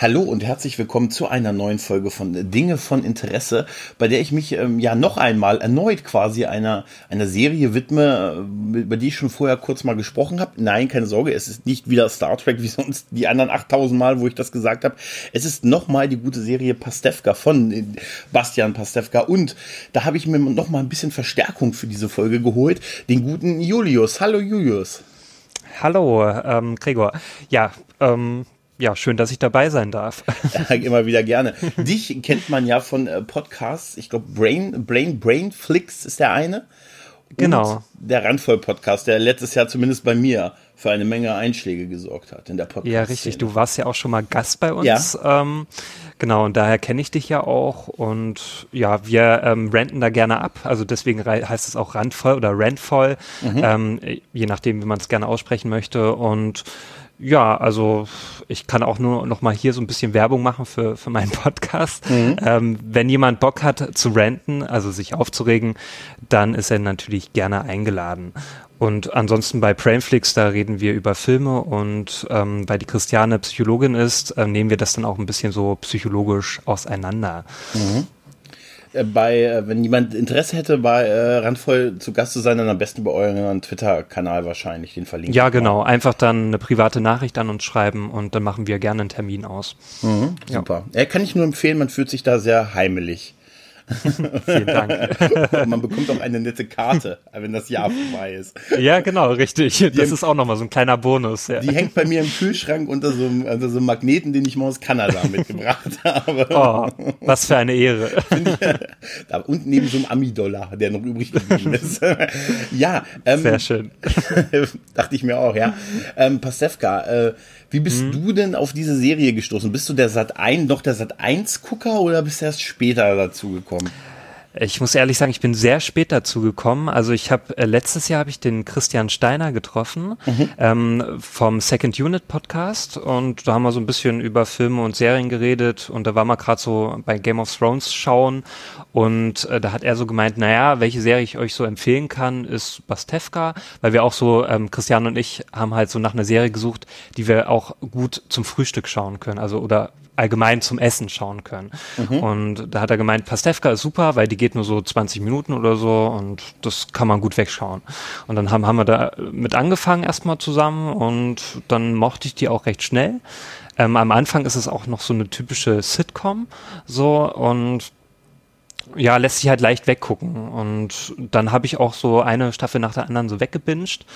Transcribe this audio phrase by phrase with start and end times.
[0.00, 3.66] Hallo und herzlich willkommen zu einer neuen Folge von Dinge von Interesse,
[3.98, 8.46] bei der ich mich ähm, ja noch einmal erneut quasi einer, einer Serie widme,
[8.76, 10.52] äh, über die ich schon vorher kurz mal gesprochen habe.
[10.54, 14.20] Nein, keine Sorge, es ist nicht wieder Star Trek wie sonst die anderen 8000 Mal,
[14.20, 14.94] wo ich das gesagt habe.
[15.32, 17.82] Es ist nochmal die gute Serie Pastewka von äh,
[18.30, 19.56] Bastian Pastewka und
[19.94, 24.20] da habe ich mir nochmal ein bisschen Verstärkung für diese Folge geholt, den guten Julius.
[24.20, 25.02] Hallo Julius.
[25.82, 27.10] Hallo, ähm, Gregor.
[27.50, 28.46] Ja, ähm,
[28.78, 30.24] ja, schön, dass ich dabei sein darf.
[30.70, 31.54] Immer wieder gerne.
[31.76, 33.96] Dich kennt man ja von äh, Podcasts.
[33.96, 36.66] Ich glaube, Brain, Brain, Brainflix ist der eine.
[37.30, 37.82] Und genau.
[37.94, 42.56] Der Randvoll-Podcast, der letztes Jahr zumindest bei mir für eine Menge Einschläge gesorgt hat in
[42.56, 42.86] der Podcast.
[42.92, 43.36] Ja, richtig.
[43.36, 44.86] Du warst ja auch schon mal Gast bei uns.
[44.86, 45.42] Ja.
[45.42, 45.66] Ähm,
[46.18, 47.88] genau, und daher kenne ich dich ja auch.
[47.88, 50.60] Und ja, wir ähm, renten da gerne ab.
[50.62, 53.60] Also deswegen heißt es auch Randvoll oder Randvoll, mhm.
[53.62, 54.00] ähm,
[54.32, 56.14] je nachdem, wie man es gerne aussprechen möchte.
[56.14, 56.62] Und
[57.18, 58.06] ja, also
[58.46, 61.30] ich kann auch nur noch mal hier so ein bisschen Werbung machen für, für meinen
[61.30, 62.08] Podcast.
[62.08, 62.36] Mhm.
[62.44, 65.74] Ähm, wenn jemand Bock hat zu ranten, also sich aufzuregen,
[66.28, 68.32] dann ist er natürlich gerne eingeladen.
[68.78, 73.96] Und ansonsten bei Brainflix, da reden wir über Filme und ähm, weil die Christiane Psychologin
[73.96, 77.44] ist, äh, nehmen wir das dann auch ein bisschen so psychologisch auseinander.
[77.74, 78.06] Mhm.
[78.98, 82.68] Äh, bei, äh, wenn jemand Interesse hätte, bei äh, Randvoll zu Gast zu sein, dann
[82.68, 85.34] am besten bei euren Twitter-Kanal wahrscheinlich, den verlinken.
[85.34, 85.82] Ja, genau.
[85.82, 89.44] Einfach dann eine private Nachricht an uns schreiben und dann machen wir gerne einen Termin
[89.44, 89.76] aus.
[90.02, 90.84] Mhm, super.
[90.92, 91.04] Ja.
[91.04, 93.34] kann ich nur empfehlen, man fühlt sich da sehr heimelig.
[94.44, 95.66] Vielen Dank.
[95.66, 98.58] man bekommt auch eine nette Karte, wenn das Jahr vorbei ist.
[98.78, 99.78] Ja, genau, richtig.
[99.78, 101.48] Die das ist auch nochmal so ein kleiner Bonus.
[101.48, 101.60] Ja.
[101.60, 104.56] Die hängt bei mir im Kühlschrank unter so, einem, unter so einem Magneten, den ich
[104.56, 106.46] mal aus Kanada mitgebracht habe.
[106.50, 108.10] Oh, was für eine Ehre.
[109.28, 112.00] da unten neben so einem Ami-Dollar, der noch übrig geblieben ist.
[112.72, 113.04] ja.
[113.24, 113.90] Ähm, Sehr schön.
[114.94, 115.74] dachte ich mir auch, ja.
[116.16, 117.34] Ähm, Pasewka, äh,
[117.70, 118.12] wie bist mhm.
[118.12, 119.70] du denn auf diese Serie gestoßen?
[119.70, 123.14] Bist du der Sat 1, doch der Sat 1 Gucker oder bist du erst später
[123.14, 123.90] dazu gekommen?
[124.54, 126.88] Ich muss ehrlich sagen, ich bin sehr spät dazu gekommen.
[126.88, 130.48] Also ich habe äh, letztes Jahr habe ich den Christian Steiner getroffen mhm.
[130.56, 134.96] ähm, vom Second Unit Podcast und da haben wir so ein bisschen über Filme und
[134.96, 138.42] Serien geredet und da war mal gerade so bei Game of Thrones schauen
[138.92, 142.46] und äh, da hat er so gemeint, naja, welche Serie ich euch so empfehlen kann,
[142.46, 146.24] ist Bastevka, weil wir auch so, ähm, Christian und ich haben halt so nach einer
[146.24, 146.86] Serie gesucht,
[147.18, 151.70] die wir auch gut zum Frühstück schauen können, also oder allgemein zum Essen schauen können.
[151.96, 152.18] Mhm.
[152.18, 155.52] Und da hat er gemeint, Pastewka ist super, weil die geht nur so 20 Minuten
[155.52, 157.82] oder so und das kann man gut wegschauen.
[158.26, 162.48] Und dann haben, haben wir da mit angefangen erstmal zusammen und dann mochte ich die
[162.48, 163.20] auch recht schnell.
[163.76, 166.48] Ähm, am Anfang ist es auch noch so eine typische Sitcom
[166.86, 167.92] so und
[168.96, 170.48] ja, lässt sich halt leicht weggucken.
[170.48, 174.06] Und dann habe ich auch so eine Staffel nach der anderen so weggebinged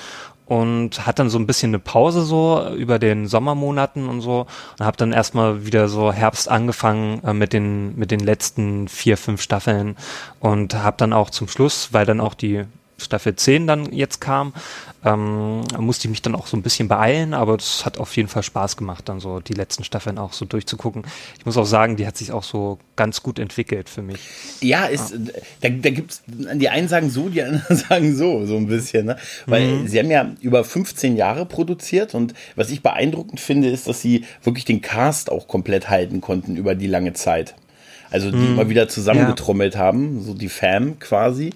[0.52, 4.46] und hat dann so ein bisschen eine Pause so über den Sommermonaten und so
[4.78, 9.16] und habe dann erstmal wieder so Herbst angefangen äh, mit den mit den letzten vier
[9.16, 9.96] fünf Staffeln
[10.40, 12.64] und habe dann auch zum Schluss, weil dann auch die
[13.04, 14.52] Staffel 10 dann jetzt kam,
[15.04, 18.28] ähm, musste ich mich dann auch so ein bisschen beeilen, aber es hat auf jeden
[18.28, 21.04] Fall Spaß gemacht, dann so die letzten Staffeln auch so durchzugucken.
[21.38, 24.20] Ich muss auch sagen, die hat sich auch so ganz gut entwickelt für mich.
[24.60, 25.18] Ja, ist, ja.
[25.60, 29.06] da, da gibt es, die einen sagen so, die anderen sagen so, so ein bisschen,
[29.06, 29.16] ne?
[29.46, 29.88] Weil mhm.
[29.88, 34.24] sie haben ja über 15 Jahre produziert und was ich beeindruckend finde, ist, dass sie
[34.42, 37.54] wirklich den Cast auch komplett halten konnten über die lange Zeit.
[38.12, 38.52] Also die mhm.
[38.52, 39.80] immer wieder zusammengetrommelt ja.
[39.80, 41.50] haben, so die Fam quasi.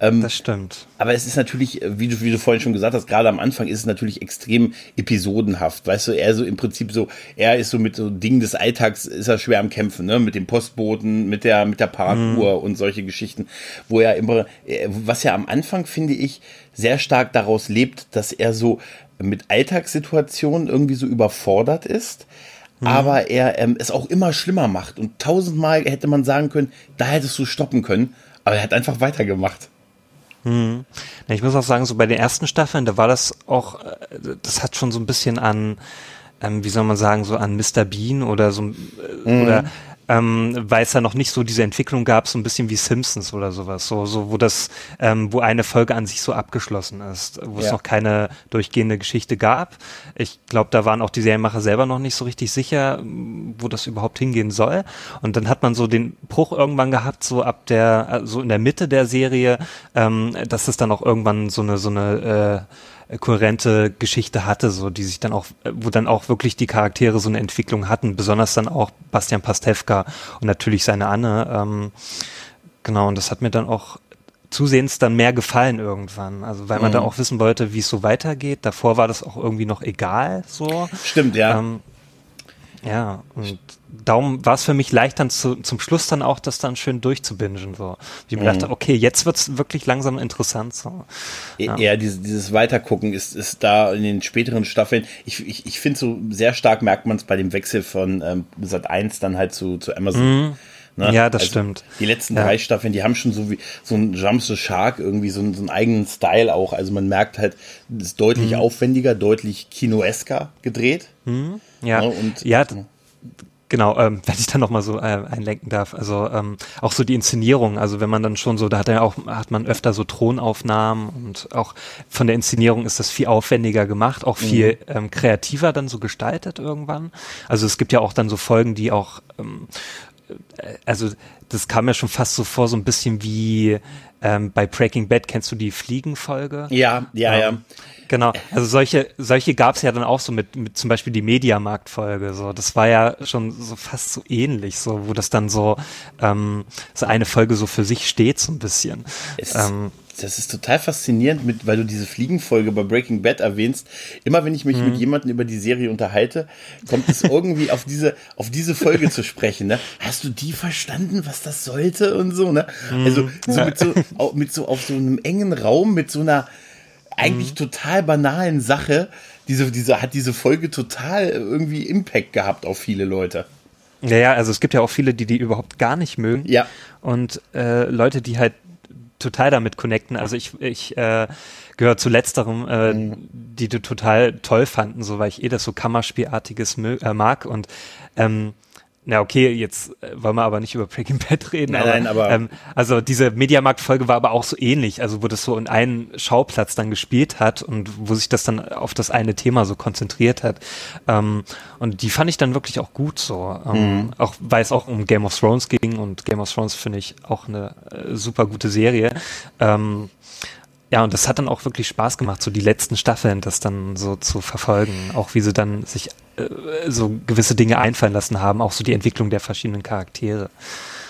[0.00, 0.86] Ähm, das stimmt.
[0.96, 3.68] Aber es ist natürlich, wie du, wie du vorhin schon gesagt hast, gerade am Anfang
[3.68, 5.86] ist es natürlich extrem episodenhaft.
[5.86, 9.04] Weißt du, er so im Prinzip so, er ist so mit so Dingen des Alltags,
[9.04, 10.18] ist er schwer am Kämpfen, ne?
[10.18, 12.64] Mit dem Postboten, mit der, mit der Parkuhr mhm.
[12.64, 13.46] und solche Geschichten,
[13.88, 16.40] wo er immer, äh, was ja am Anfang, finde ich,
[16.72, 18.80] sehr stark daraus lebt, dass er so
[19.18, 22.26] mit Alltagssituationen irgendwie so überfordert ist.
[22.80, 22.86] Mhm.
[22.86, 24.98] aber er ähm, es auch immer schlimmer macht.
[24.98, 28.14] Und tausendmal hätte man sagen können, da hättest du stoppen können,
[28.44, 29.68] aber er hat einfach weitergemacht.
[30.44, 30.84] Hm.
[31.28, 34.62] Ich muss auch sagen, so bei den ersten Staffeln, da war das auch, äh, das
[34.62, 35.78] hat schon so ein bisschen an,
[36.40, 37.84] ähm, wie soll man sagen, so an Mr.
[37.84, 39.42] Bean oder so, äh, mhm.
[39.42, 39.64] oder
[40.10, 43.32] ähm, weil es da noch nicht so diese Entwicklung gab, so ein bisschen wie Simpsons
[43.32, 44.68] oder sowas, so, so wo das,
[44.98, 47.66] ähm, wo eine Folge an sich so abgeschlossen ist, wo ja.
[47.66, 49.76] es noch keine durchgehende Geschichte gab.
[50.16, 53.00] Ich glaube, da waren auch die Serienmacher selber noch nicht so richtig sicher,
[53.58, 54.82] wo das überhaupt hingehen soll.
[55.22, 58.58] Und dann hat man so den Bruch irgendwann gehabt, so ab der, so in der
[58.58, 59.58] Mitte der Serie,
[59.94, 62.74] ähm, dass es dann auch irgendwann so eine, so eine äh,
[63.18, 67.28] kohärente Geschichte hatte, so die sich dann auch, wo dann auch wirklich die Charaktere so
[67.28, 70.04] eine Entwicklung hatten, besonders dann auch Bastian Pastewka
[70.40, 71.48] und natürlich seine Anne.
[71.50, 71.92] Ähm,
[72.82, 73.98] genau, und das hat mir dann auch
[74.50, 76.44] zusehends dann mehr gefallen irgendwann.
[76.44, 76.94] Also weil man mhm.
[76.94, 78.60] da auch wissen wollte, wie es so weitergeht.
[78.62, 80.42] Davor war das auch irgendwie noch egal.
[80.46, 80.88] So.
[81.04, 81.58] Stimmt, ja.
[81.58, 81.80] Ähm,
[82.82, 86.58] Ja, und darum war es für mich leicht dann zu, zum Schluss dann auch, das
[86.58, 87.74] dann schön durchzubingen.
[87.74, 87.96] So.
[88.28, 88.46] Ich mir mhm.
[88.46, 90.74] dachte, okay, jetzt wird's wirklich langsam interessant.
[90.74, 91.04] So.
[91.58, 95.06] E-, ja, ja dieses, dieses Weitergucken ist, ist da in den späteren Staffeln.
[95.26, 98.44] Ich, ich, ich finde so sehr stark merkt man es bei dem Wechsel von ähm,
[98.62, 100.22] Sat 1 dann halt zu, zu Amazon.
[100.22, 100.56] Mhm.
[101.00, 101.12] Ne?
[101.12, 101.84] Ja, das also stimmt.
[101.98, 102.44] Die letzten ja.
[102.44, 105.60] drei Staffeln, die haben schon so wie so ein Jump the Shark irgendwie so, so
[105.60, 106.72] einen eigenen Style auch.
[106.72, 107.56] Also man merkt halt,
[107.98, 108.58] es ist deutlich mhm.
[108.58, 111.08] aufwendiger, deutlich kinoesker gedreht.
[111.24, 111.60] Mhm.
[111.82, 112.08] Ja, ne?
[112.08, 112.64] und, ja.
[113.70, 115.94] Genau, ähm, wenn ich dann nochmal so äh, einlenken darf.
[115.94, 119.02] Also ähm, auch so die Inszenierung, also wenn man dann schon so, da hat er
[119.02, 121.74] auch, hat man öfter so Thronaufnahmen und auch
[122.08, 124.96] von der Inszenierung ist das viel aufwendiger gemacht, auch viel mhm.
[124.96, 127.12] ähm, kreativer dann so gestaltet irgendwann.
[127.48, 129.68] Also es gibt ja auch dann so Folgen, die auch ähm,
[130.84, 131.10] also
[131.48, 133.78] das kam mir schon fast so vor, so ein bisschen wie
[134.22, 136.66] ähm, bei Breaking Bad, kennst du die Fliegenfolge?
[136.70, 137.58] Ja, ja, ähm, ja.
[138.08, 141.22] Genau, also solche, solche gab es ja dann auch so mit, mit zum Beispiel die
[141.22, 142.34] Mediamarkt-Folge.
[142.34, 145.76] So, das war ja schon so fast so ähnlich, so wo das dann so
[146.20, 149.04] ähm, so eine Folge so für sich steht, so ein bisschen.
[149.36, 149.92] Es, ähm,
[150.22, 153.86] das ist total faszinierend, mit, weil du diese Fliegenfolge bei Breaking Bad erwähnst.
[154.24, 154.90] Immer wenn ich mich mhm.
[154.90, 156.48] mit jemandem über die Serie unterhalte,
[156.88, 159.66] kommt es irgendwie auf diese, auf diese Folge zu sprechen.
[159.66, 159.78] Ne?
[159.98, 162.52] Hast du die verstanden, was das sollte und so?
[162.52, 162.66] Ne?
[162.92, 163.04] Mhm.
[163.04, 163.94] Also so mit, so,
[164.34, 166.48] mit so auf so einem engen Raum, mit so einer
[167.16, 167.56] eigentlich mhm.
[167.56, 169.08] total banalen Sache.
[169.48, 173.46] Diese, diese, hat diese Folge total irgendwie Impact gehabt auf viele Leute.
[174.02, 176.44] Ja, ja, also es gibt ja auch viele, die die überhaupt gar nicht mögen.
[176.46, 176.66] Ja.
[177.02, 178.54] Und äh, Leute, die halt
[179.20, 180.16] total damit connecten.
[180.16, 181.28] Also ich, ich äh,
[181.76, 183.28] gehöre zu letzterem, äh, mhm.
[183.30, 187.68] die du total toll fanden, so weil ich eh das so Kammerspielartiges äh, mag und
[188.16, 188.54] ähm,
[189.06, 191.72] na okay, jetzt äh, wollen wir aber nicht über Breaking Bad reden.
[191.72, 195.28] Nein, aber, nein, aber ähm, also diese Mediamarkt-Folge war aber auch so ähnlich, also wo
[195.28, 199.10] das so in einen Schauplatz dann gespielt hat und wo sich das dann auf das
[199.10, 200.60] eine Thema so konzentriert hat.
[201.08, 201.44] Ähm,
[201.78, 204.10] und die fand ich dann wirklich auch gut so, ähm, mhm.
[204.18, 207.16] auch weil es auch um Game of Thrones ging und Game of Thrones finde ich
[207.22, 209.14] auch eine äh, super gute Serie.
[209.58, 210.10] Ähm,
[210.90, 213.96] ja, und das hat dann auch wirklich Spaß gemacht, so die letzten Staffeln, das dann
[213.96, 216.48] so zu verfolgen, auch wie sie dann sich äh,
[216.88, 220.50] so gewisse Dinge einfallen lassen haben, auch so die Entwicklung der verschiedenen Charaktere.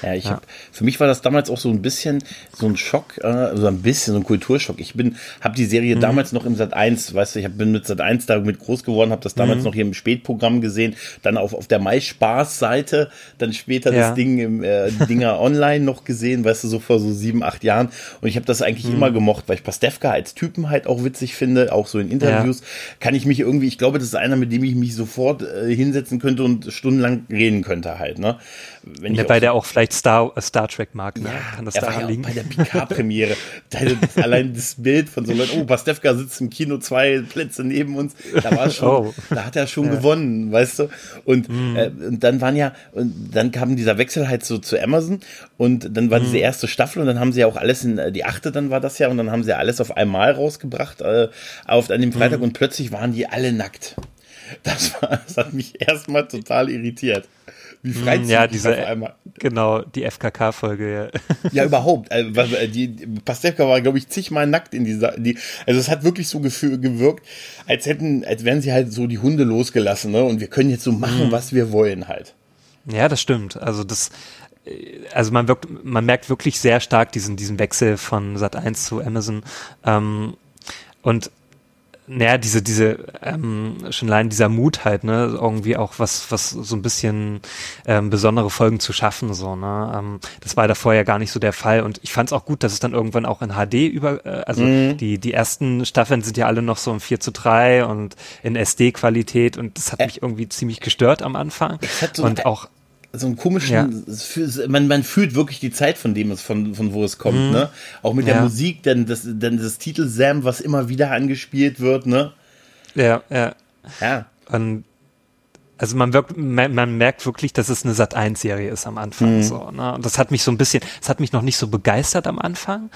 [0.03, 0.31] Ja, ich ja.
[0.33, 3.67] Hab, für mich war das damals auch so ein bisschen so ein Schock, äh, also
[3.67, 4.81] ein bisschen so ein Kulturschock.
[4.81, 6.01] Ich bin, habe die Serie mhm.
[6.01, 8.85] damals noch im Sat 1, weißt du, ich hab, bin mit Sat 1 damit groß
[8.85, 9.65] geworden, habe das damals mhm.
[9.65, 14.09] noch hier im Spätprogramm gesehen, dann auf, auf der Mai-Spaß-Seite, dann später ja.
[14.09, 17.65] das Ding im äh, Dinger online noch gesehen, weißt du, so vor so sieben, acht
[17.65, 17.91] Jahren.
[18.21, 18.95] Und ich habe das eigentlich mhm.
[18.95, 22.61] immer gemocht, weil ich Pastewka als Typen halt auch witzig finde, auch so in Interviews.
[22.61, 22.67] Ja.
[23.01, 25.75] Kann ich mich irgendwie, ich glaube, das ist einer, mit dem ich mich sofort äh,
[25.75, 28.39] hinsetzen könnte und stundenlang reden könnte halt, ne?
[28.83, 31.29] Wenn ja, bei der auch vielleicht Star, Star Trek mag, ne?
[31.29, 32.23] Ja, kann das da ja liegen?
[32.23, 33.37] bei der PK-Premiere.
[34.17, 38.15] allein das Bild von so Leuten, oh, Pastewka sitzt im Kino zwei Plätze neben uns,
[38.43, 39.15] da war schon, oh.
[39.29, 39.97] da hat er schon ja.
[39.97, 40.89] gewonnen, weißt du?
[41.25, 41.77] Und, mm.
[41.77, 45.21] äh, und dann waren ja, und dann kam dieser Wechsel halt so zu Amazon
[45.59, 46.25] und dann war mm.
[46.25, 48.81] diese erste Staffel und dann haben sie ja auch alles in, die achte dann war
[48.81, 51.29] das ja und dann haben sie ja alles auf einmal rausgebracht, äh,
[51.67, 52.45] auf, an dem Freitag mm.
[52.45, 53.97] und plötzlich waren die alle nackt.
[54.63, 57.29] Das, war, das hat mich erstmal total irritiert.
[57.83, 59.15] Wie hm, freizügig ja, diese, auf einmal.
[59.39, 61.11] Genau, die FKK-Folge.
[61.13, 61.51] Ja.
[61.53, 62.13] ja, überhaupt.
[62.13, 62.89] Also, die,
[63.25, 65.13] Pastewka war, glaube ich, zigmal nackt in dieser.
[65.19, 67.27] Die, also es hat wirklich so gefühl, gewirkt,
[67.67, 70.25] als hätten, als wären sie halt so die Hunde losgelassen, ne?
[70.25, 71.33] Und wir können jetzt so machen, mhm.
[71.33, 72.35] was wir wollen halt.
[72.87, 73.57] Ja, das stimmt.
[73.57, 74.11] Also das,
[75.13, 79.03] also man wirkt, man merkt wirklich sehr stark diesen, diesen Wechsel von Sat 1 zu
[79.03, 79.43] Amazon.
[79.85, 80.35] Ähm,
[81.03, 81.31] und
[82.13, 86.75] naja, diese, diese, ähm, schon allein dieser Mut halt, ne, irgendwie auch was, was so
[86.75, 87.41] ein bisschen
[87.87, 89.93] ähm, besondere Folgen zu schaffen, so, ne.
[89.97, 91.83] Ähm, das war davor ja gar nicht so der Fall.
[91.83, 94.43] Und ich fand es auch gut, dass es dann irgendwann auch in HD über, äh,
[94.45, 94.97] also mhm.
[94.97, 98.57] die, die ersten Staffeln sind ja alle noch so im 4 zu 3 und in
[98.57, 101.79] SD-Qualität und das hat mich irgendwie ziemlich gestört am Anfang.
[102.13, 102.69] So und auch
[103.13, 104.69] so einen komischen, ja.
[104.69, 107.51] man, man fühlt wirklich die Zeit von dem, von, von wo es kommt, mhm.
[107.51, 107.71] ne?
[108.03, 108.43] Auch mit der ja.
[108.43, 112.33] Musik, denn das, denn das Titel Sam, was immer wieder angespielt wird, ne?
[112.95, 113.55] Ja, ja.
[114.01, 114.27] Ja.
[114.49, 114.85] Und
[115.79, 118.99] also man, wirkt, man, man merkt wirklich, dass es eine Sat 1 Serie ist am
[118.99, 119.43] Anfang mhm.
[119.43, 119.95] so, ne?
[119.95, 122.39] Und das hat mich so ein bisschen, das hat mich noch nicht so begeistert am
[122.39, 122.91] Anfang.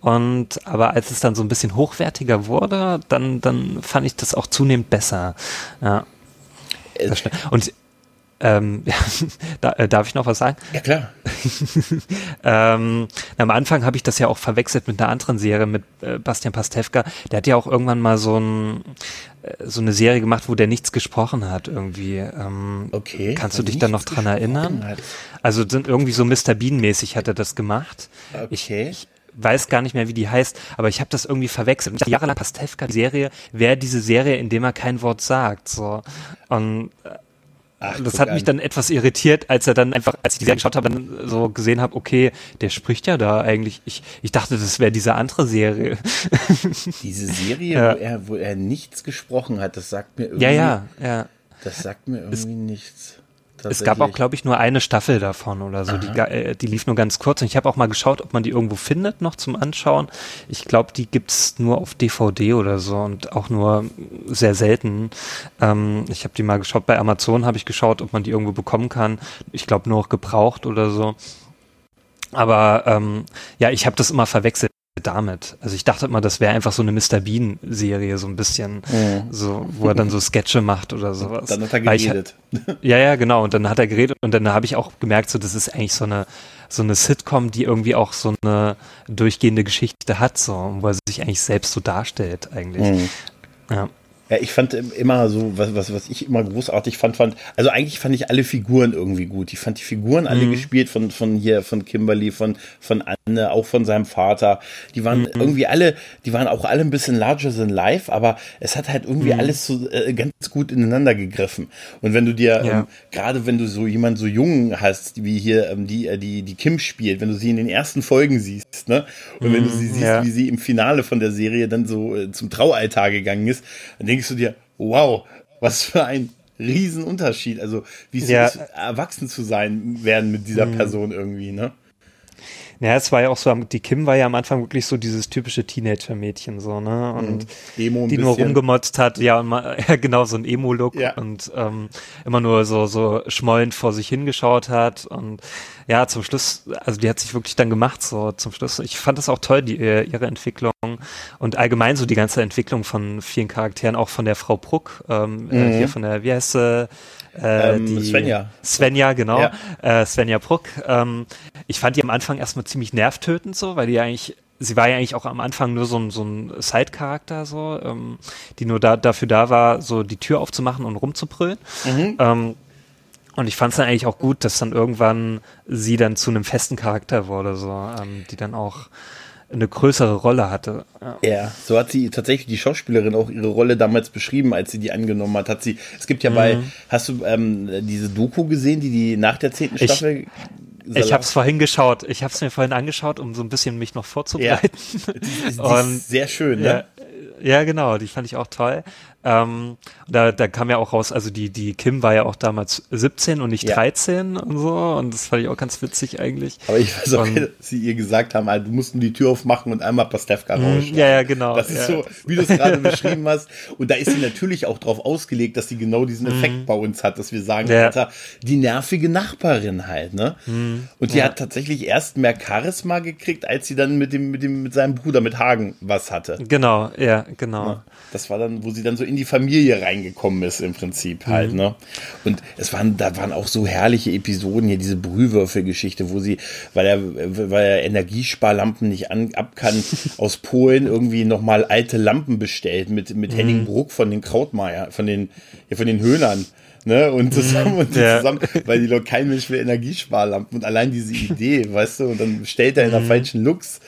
[0.00, 4.34] Und aber als es dann so ein bisschen hochwertiger wurde, dann dann fand ich das
[4.34, 5.36] auch zunehmend besser.
[5.80, 6.04] Ja.
[6.94, 7.12] Äh,
[7.50, 7.72] und
[8.42, 8.82] ähm,
[9.60, 10.56] da, äh, darf ich noch was sagen?
[10.72, 11.10] Ja, klar.
[12.44, 13.08] ähm,
[13.38, 16.52] am Anfang habe ich das ja auch verwechselt mit einer anderen Serie mit äh, Bastian
[16.52, 17.04] Pastewka.
[17.30, 18.84] Der hat ja auch irgendwann mal so, ein,
[19.42, 22.18] äh, so eine Serie gemacht, wo der nichts gesprochen hat irgendwie.
[22.18, 23.34] Ähm, okay.
[23.34, 24.84] Kannst du dich da noch dran erinnern?
[24.84, 24.98] Hat.
[25.42, 26.54] Also sind irgendwie so Mr.
[26.54, 28.08] Bean-mäßig hat er das gemacht.
[28.34, 28.48] Okay.
[28.50, 31.94] Ich, ich weiß gar nicht mehr, wie die heißt, aber ich habe das irgendwie verwechselt.
[31.94, 35.68] Ich dachte jahrelang Pastewka, die Serie, wäre diese Serie, in dem er kein Wort sagt.
[35.68, 36.02] So.
[36.48, 37.10] Und äh,
[37.84, 40.56] Ach, das hat mich dann etwas irritiert, als er dann einfach, als ich die Serie
[40.56, 43.82] geschaut habe, dann so gesehen habe, okay, der spricht ja da eigentlich.
[43.84, 45.98] Ich, ich dachte, das wäre diese andere Serie.
[47.02, 47.94] Diese Serie, ja.
[47.94, 50.44] wo, er, wo er nichts gesprochen hat, das sagt mir irgendwie.
[50.44, 51.26] Ja, ja, ja.
[51.64, 53.14] Das sagt mir irgendwie es, nichts.
[53.64, 55.96] Es gab auch, glaube ich, nur eine Staffel davon oder so.
[55.96, 57.42] Die, äh, die, lief nur ganz kurz.
[57.42, 60.08] Und ich habe auch mal geschaut, ob man die irgendwo findet noch zum Anschauen.
[60.48, 63.84] Ich glaube, die gibt's nur auf DVD oder so und auch nur
[64.26, 65.10] sehr selten.
[65.60, 66.86] Ähm, ich habe die mal geschaut.
[66.86, 69.18] Bei Amazon habe ich geschaut, ob man die irgendwo bekommen kann.
[69.52, 71.14] Ich glaube nur auch gebraucht oder so.
[72.32, 73.24] Aber ähm,
[73.58, 74.71] ja, ich habe das immer verwechselt
[75.02, 75.56] damit.
[75.60, 77.20] Also ich dachte immer, das wäre einfach so eine Mr.
[77.20, 79.24] Bean-Serie, so ein bisschen, mhm.
[79.30, 81.48] so, wo er dann so Sketche macht oder sowas.
[81.48, 82.34] Dann hat er geredet.
[82.50, 83.44] Ich, ja, ja, genau.
[83.44, 85.92] Und dann hat er geredet und dann habe ich auch gemerkt, so das ist eigentlich
[85.92, 86.26] so eine
[86.72, 91.20] so eine Sitcom, die irgendwie auch so eine durchgehende Geschichte hat, so, wo er sich
[91.20, 92.82] eigentlich selbst so darstellt, eigentlich.
[92.82, 93.08] Mhm.
[93.70, 93.88] Ja.
[94.32, 97.98] Ja, ich fand immer so, was, was, was ich immer großartig fand, fand, also eigentlich
[97.98, 99.52] fand ich alle Figuren irgendwie gut.
[99.52, 100.52] Ich fand die Figuren alle mhm.
[100.52, 104.60] gespielt von, von hier, von Kimberly, von, von Anne, auch von seinem Vater.
[104.94, 105.28] Die waren mhm.
[105.34, 109.04] irgendwie alle, die waren auch alle ein bisschen larger than life, aber es hat halt
[109.04, 109.40] irgendwie mhm.
[109.40, 111.68] alles so äh, ganz gut ineinander gegriffen.
[112.00, 112.78] Und wenn du dir, ja.
[112.78, 116.40] ähm, gerade wenn du so jemand so jung hast, wie hier ähm, die, äh, die,
[116.40, 119.04] die Kim spielt, wenn du sie in den ersten Folgen siehst, ne?
[119.40, 119.92] Und wenn du sie mhm.
[119.92, 120.24] siehst, ja.
[120.24, 123.62] wie sie im Finale von der Serie dann so äh, zum Traualtar gegangen ist,
[123.98, 125.24] dann denkst denkst du dir, wow,
[125.60, 127.60] was für ein Riesenunterschied.
[127.60, 128.46] Also, wie es ja.
[128.46, 130.76] ist, erwachsen zu sein werden mit dieser mhm.
[130.76, 131.72] Person irgendwie, ne?
[132.78, 135.30] Ja, es war ja auch so, die Kim war ja am Anfang wirklich so dieses
[135.30, 137.14] typische Teenager-Mädchen, so, ne?
[137.14, 138.08] Und mhm.
[138.08, 141.14] die nur rumgemotzt hat, ja, mal, ja, genau, so ein Emo-Look ja.
[141.14, 141.88] und ähm,
[142.24, 145.06] immer nur so, so schmollend vor sich hingeschaut hat.
[145.06, 145.40] Und
[145.86, 148.80] ja, zum Schluss, also die hat sich wirklich dann gemacht, so zum Schluss.
[148.80, 150.71] Ich fand das auch toll, die, äh, ihre Entwicklung
[151.38, 155.50] und allgemein so die ganze Entwicklung von vielen Charakteren, auch von der Frau Bruck, ähm,
[155.50, 155.72] äh, mhm.
[155.78, 156.88] hier von der, wie heißt sie?
[157.40, 158.50] Äh, ähm, die Svenja.
[158.62, 159.40] Svenja, genau.
[159.40, 159.52] Ja.
[159.80, 160.64] Äh, Svenja Bruck.
[160.86, 161.26] Ähm,
[161.66, 164.96] ich fand die am Anfang erstmal ziemlich nervtötend so, weil die eigentlich sie war ja
[164.96, 168.18] eigentlich auch am Anfang nur so ein, so ein Side-Charakter, so, ähm,
[168.58, 171.58] die nur da, dafür da war, so die Tür aufzumachen und rumzubrüllen.
[171.84, 172.16] Mhm.
[172.18, 172.54] Ähm,
[173.34, 176.44] und ich fand es dann eigentlich auch gut, dass dann irgendwann sie dann zu einem
[176.44, 178.88] festen Charakter wurde, so, ähm, die dann auch
[179.52, 180.84] eine größere Rolle hatte.
[181.00, 181.18] Ja.
[181.22, 181.52] ja.
[181.64, 185.36] so hat sie tatsächlich die Schauspielerin auch ihre Rolle damals beschrieben, als sie die angenommen
[185.36, 185.48] hat.
[185.48, 186.34] Hat sie, es gibt ja mhm.
[186.34, 190.26] bei, hast du ähm, diese Doku gesehen, die die nach der zehnten Staffel
[190.84, 192.02] ich, ich habe es vorhin geschaut.
[192.04, 194.76] Ich habe es mir vorhin angeschaut, um so ein bisschen mich noch vorzubereiten.
[195.06, 196.84] Ja, die, die und, sehr schön, ne?
[197.40, 197.98] Ja, ja, genau.
[197.98, 198.84] Die fand ich auch toll.
[199.24, 199.76] Ähm,
[200.08, 203.40] da, da kam ja auch raus, also die, die Kim war ja auch damals 17
[203.40, 203.74] und nicht ja.
[203.76, 204.74] 13 und so.
[204.74, 206.58] Und das fand ich auch ganz witzig eigentlich.
[206.66, 209.72] Aber ich weiß auch, dass sie ihr gesagt haben, du musst nur die Tür aufmachen
[209.72, 210.64] und einmal Pastewka mhm.
[210.64, 210.98] rausschneiden.
[210.98, 211.54] Ja, ja, genau.
[211.54, 211.96] Das ist ja.
[211.98, 213.48] so, wie du es gerade beschrieben hast.
[213.78, 216.32] Und da ist sie natürlich auch drauf ausgelegt, dass sie genau diesen mhm.
[216.34, 216.66] Effekt mhm.
[216.66, 217.86] bei uns hat, dass wir sagen, ja.
[217.86, 218.10] Alter,
[218.42, 220.36] die nervige Nachbarin halt, ne?
[220.46, 220.88] Mhm.
[220.98, 221.24] Und die ja.
[221.24, 224.96] hat tatsächlich erst mehr Charisma gekriegt, als sie dann mit dem, mit dem, mit seinem
[224.96, 226.38] Bruder, mit Hagen, was hatte.
[226.48, 227.82] Genau, ja, genau.
[228.12, 231.50] Das war dann, wo sie dann so in die Familie reingekommen ist im Prinzip halt,
[231.50, 231.58] mhm.
[231.58, 231.74] ne?
[232.24, 236.38] Und es waren, da waren auch so herrliche Episoden hier, diese Brühwürfelgeschichte, wo sie,
[236.72, 239.74] weil er, weil er Energiesparlampen nicht an, ab kann,
[240.16, 243.36] aus Polen irgendwie nochmal alte Lampen bestellt mit, mit mhm.
[243.36, 245.28] Henning Bruck von den Krautmeier, von den,
[245.68, 246.46] ja, von den Höhlern.
[246.84, 248.16] Ne, und zusammen, und ja.
[248.16, 252.20] zusammen, weil die Leute kein Mensch will Energiesparlampen und allein diese Idee, weißt du, und
[252.20, 253.06] dann stellt er in der mhm.
[253.06, 253.78] falschen Lux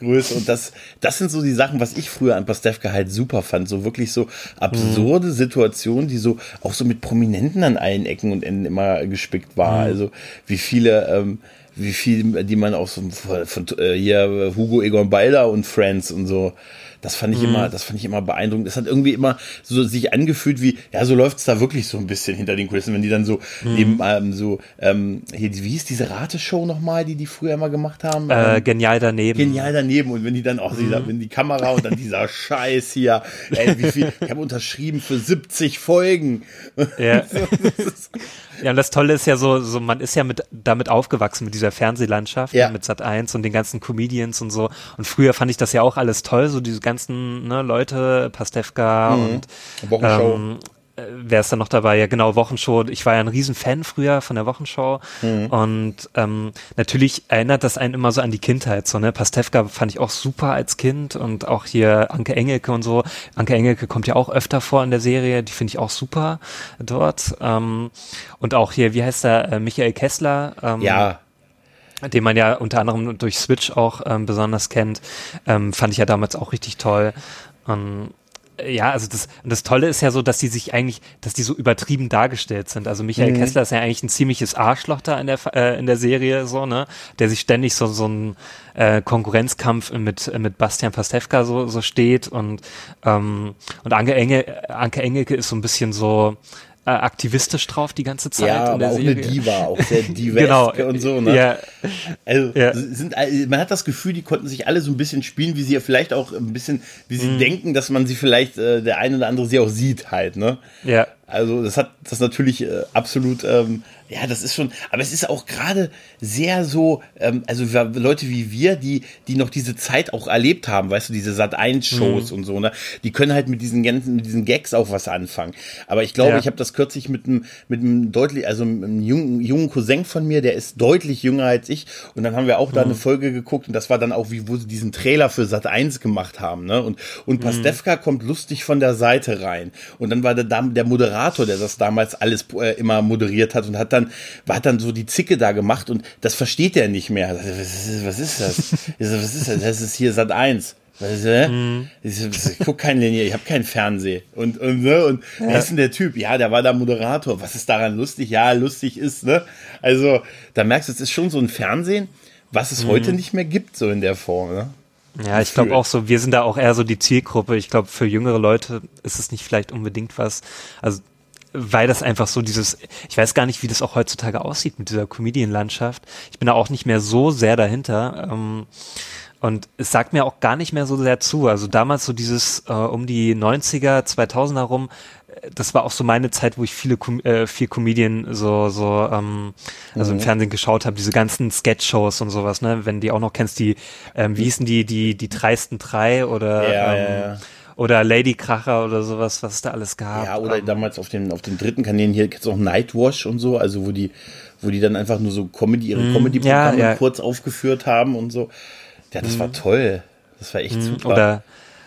[0.00, 0.34] Größe.
[0.34, 3.68] Und das, das sind so die Sachen, was ich früher an Pastewka halt super fand.
[3.68, 5.32] So wirklich so absurde mhm.
[5.32, 9.82] Situationen, die so auch so mit Prominenten an allen Ecken und Enden immer gespickt war.
[9.82, 9.86] Mhm.
[9.86, 10.10] Also
[10.46, 11.38] wie viele, ähm,
[11.74, 16.10] wie viel, die man auch so von, von äh, hier Hugo Egon Balder und Friends
[16.10, 16.52] und so
[17.06, 17.50] das fand ich mhm.
[17.50, 18.66] immer, das fand ich immer beeindruckend.
[18.66, 22.08] Das hat irgendwie immer so sich angefühlt wie, ja, so läuft's da wirklich so ein
[22.08, 23.74] bisschen hinter den Kulissen, wenn die dann so mhm.
[23.74, 28.02] neben ähm, so, ähm, hier, wie hieß diese Rateshow nochmal, die die früher immer gemacht
[28.02, 28.28] haben?
[28.28, 29.38] Äh, ähm, genial daneben.
[29.38, 30.10] Genial daneben.
[30.10, 30.78] Und wenn die dann auch, mhm.
[30.78, 33.22] dieser, wenn die Kamera und dann dieser Scheiß hier,
[33.52, 36.42] ey, wie viel, ich habe unterschrieben für 70 Folgen.
[36.98, 37.22] Ja.
[38.62, 41.54] Ja, und das Tolle ist ja so, so man ist ja mit damit aufgewachsen mit
[41.54, 42.70] dieser Fernsehlandschaft, ja.
[42.70, 44.70] mit Sat 1 und den ganzen Comedians und so.
[44.96, 49.16] Und früher fand ich das ja auch alles toll, so diese ganzen ne, Leute, Pastewka
[49.16, 49.24] mhm.
[49.24, 49.46] und
[49.90, 51.98] ähm, äh, wer ist da noch dabei?
[51.98, 52.84] Ja, genau, Wochenshow.
[52.88, 55.00] Ich war ja ein Riesenfan früher von der Wochenshow.
[55.22, 55.46] Mhm.
[55.46, 58.88] Und ähm, natürlich erinnert das einen immer so an die Kindheit.
[58.88, 59.12] So, ne?
[59.12, 63.02] Pastewka fand ich auch super als Kind und auch hier Anke Engelke und so.
[63.34, 66.40] Anke Engelke kommt ja auch öfter vor in der Serie, die finde ich auch super
[66.78, 67.36] dort.
[67.40, 67.90] Ähm,
[68.38, 70.54] und auch hier, wie heißt der, äh, Michael Kessler?
[70.62, 71.20] Ähm, ja
[72.12, 75.00] den man ja unter anderem durch Switch auch ähm, besonders kennt,
[75.46, 77.14] ähm, fand ich ja damals auch richtig toll.
[77.66, 78.10] Ähm,
[78.64, 81.42] ja, also das, und das Tolle ist ja so, dass die sich eigentlich, dass die
[81.42, 82.88] so übertrieben dargestellt sind.
[82.88, 83.36] Also Michael mhm.
[83.36, 86.66] Kessler ist ja eigentlich ein ziemliches Arschloch da in der, äh, in der Serie, so,
[86.66, 86.86] ne,
[87.18, 88.36] der sich ständig so, so ein
[88.74, 92.62] äh, Konkurrenzkampf mit, mit Bastian Pastewka so, so steht und,
[93.04, 96.36] ähm, und Anke Enge, Anke Engelke ist so ein bisschen so,
[96.86, 98.46] äh, aktivistisch drauf die ganze Zeit.
[98.48, 99.10] Ja, in der aber auch Serie.
[99.12, 100.42] eine Diva, auch sehr divers
[100.74, 100.88] Genau.
[100.88, 101.20] und so.
[101.20, 101.34] Ne?
[101.36, 101.58] Ja.
[102.24, 102.72] Also Ja.
[102.74, 103.14] sind,
[103.48, 105.80] man hat das Gefühl, die konnten sich alle so ein bisschen spielen, wie sie ja
[105.80, 107.20] vielleicht auch ein bisschen, wie Mhm.
[107.20, 110.36] sie denken, dass man sie vielleicht, äh, der eine oder andere sie auch sieht halt,
[110.36, 110.58] ne?
[110.84, 111.06] Ja.
[111.26, 115.28] Also das hat das natürlich äh, absolut, ähm, ja, das ist schon, aber es ist
[115.28, 117.64] auch gerade sehr so, ähm, also
[117.98, 121.54] Leute wie wir, die, die noch diese Zeit auch erlebt haben, weißt du, diese Sat
[121.54, 122.38] 1 Shows Mhm.
[122.38, 122.72] und so, ne,
[123.04, 125.52] die können halt mit diesen ganzen, mit diesen Gags auch was anfangen.
[125.86, 126.38] Aber ich glaube, Ja.
[126.38, 130.26] ich habe das kürzlich mit einem, mit einem deutlich, also einem jungen, jungen Cousin von
[130.26, 132.90] mir, der ist deutlich jünger als ich, und dann haben wir auch da Mhm.
[132.90, 135.66] eine Folge geguckt und das war dann auch, wie wo sie diesen Trailer für Sat
[135.66, 137.44] 1 gemacht haben, ne, und und Mhm.
[137.44, 141.76] Pastewka kommt lustig von der Seite rein und dann war der, der Moderator, der das
[141.76, 144.12] damals alles äh, immer moderiert hat und hat dann
[144.48, 147.36] hat dann so die Zicke da gemacht und das versteht er nicht mehr.
[147.36, 147.46] Was
[147.88, 148.58] ist, was ist das?
[148.98, 149.60] Ich so, was ist das?
[149.60, 150.76] Das ist hier Sat 1.
[150.98, 151.48] Was, äh?
[152.02, 154.22] Ich, so, ich guck kein Linie, ich habe keinen Fernseh.
[154.34, 155.04] Und, und, ne?
[155.04, 156.16] und wer ist denn der Typ?
[156.16, 157.40] Ja, der war da Moderator.
[157.40, 158.30] Was ist daran lustig?
[158.30, 159.44] Ja, lustig ist, ne?
[159.82, 160.22] Also,
[160.54, 162.08] da merkst du, es ist schon so ein Fernsehen,
[162.50, 164.70] was es heute nicht mehr gibt, so in der Form, ne?
[165.24, 167.56] Ja, ich glaube auch so, wir sind da auch eher so die Zielgruppe.
[167.56, 170.42] Ich glaube, für jüngere Leute ist es nicht vielleicht unbedingt was.
[170.80, 171.00] Also,
[171.56, 174.90] weil das einfach so dieses, ich weiß gar nicht, wie das auch heutzutage aussieht mit
[174.90, 176.02] dieser Comedian-Landschaft.
[176.30, 178.28] Ich bin da auch nicht mehr so sehr dahinter.
[178.30, 178.66] Ähm,
[179.40, 181.46] und es sagt mir auch gar nicht mehr so sehr zu.
[181.48, 184.88] Also damals so dieses äh, um die 90er, 2000er rum,
[185.28, 188.70] äh, das war auch so meine Zeit, wo ich viele Com äh, viel Comedian so
[188.70, 189.52] so ähm,
[189.94, 190.18] also Mhm.
[190.18, 192.86] im Fernsehen geschaut habe, diese ganzen Sketch-Shows und sowas, ne?
[192.86, 193.76] Wenn die auch noch kennst, die
[194.14, 197.38] ähm, wie hießen die die die dreisten drei oder Ja, ähm, ja, ja.
[197.76, 200.24] Oder Lady Kracher oder sowas, was es da alles gab.
[200.24, 203.38] Ja, oder ähm, damals auf den, auf den dritten Kanälen hier gibt's auch Nightwash und
[203.38, 204.10] so, also wo die,
[204.62, 206.78] wo die dann einfach nur so Comedy, ihre Comedy-Programme Mhm.
[206.78, 206.94] ja, ja.
[206.96, 208.48] kurz aufgeführt haben und so.
[209.12, 210.02] Ja, das war toll.
[210.38, 211.08] Das war echt super.
[211.08, 211.12] Mhm.
[211.12, 211.42] Oder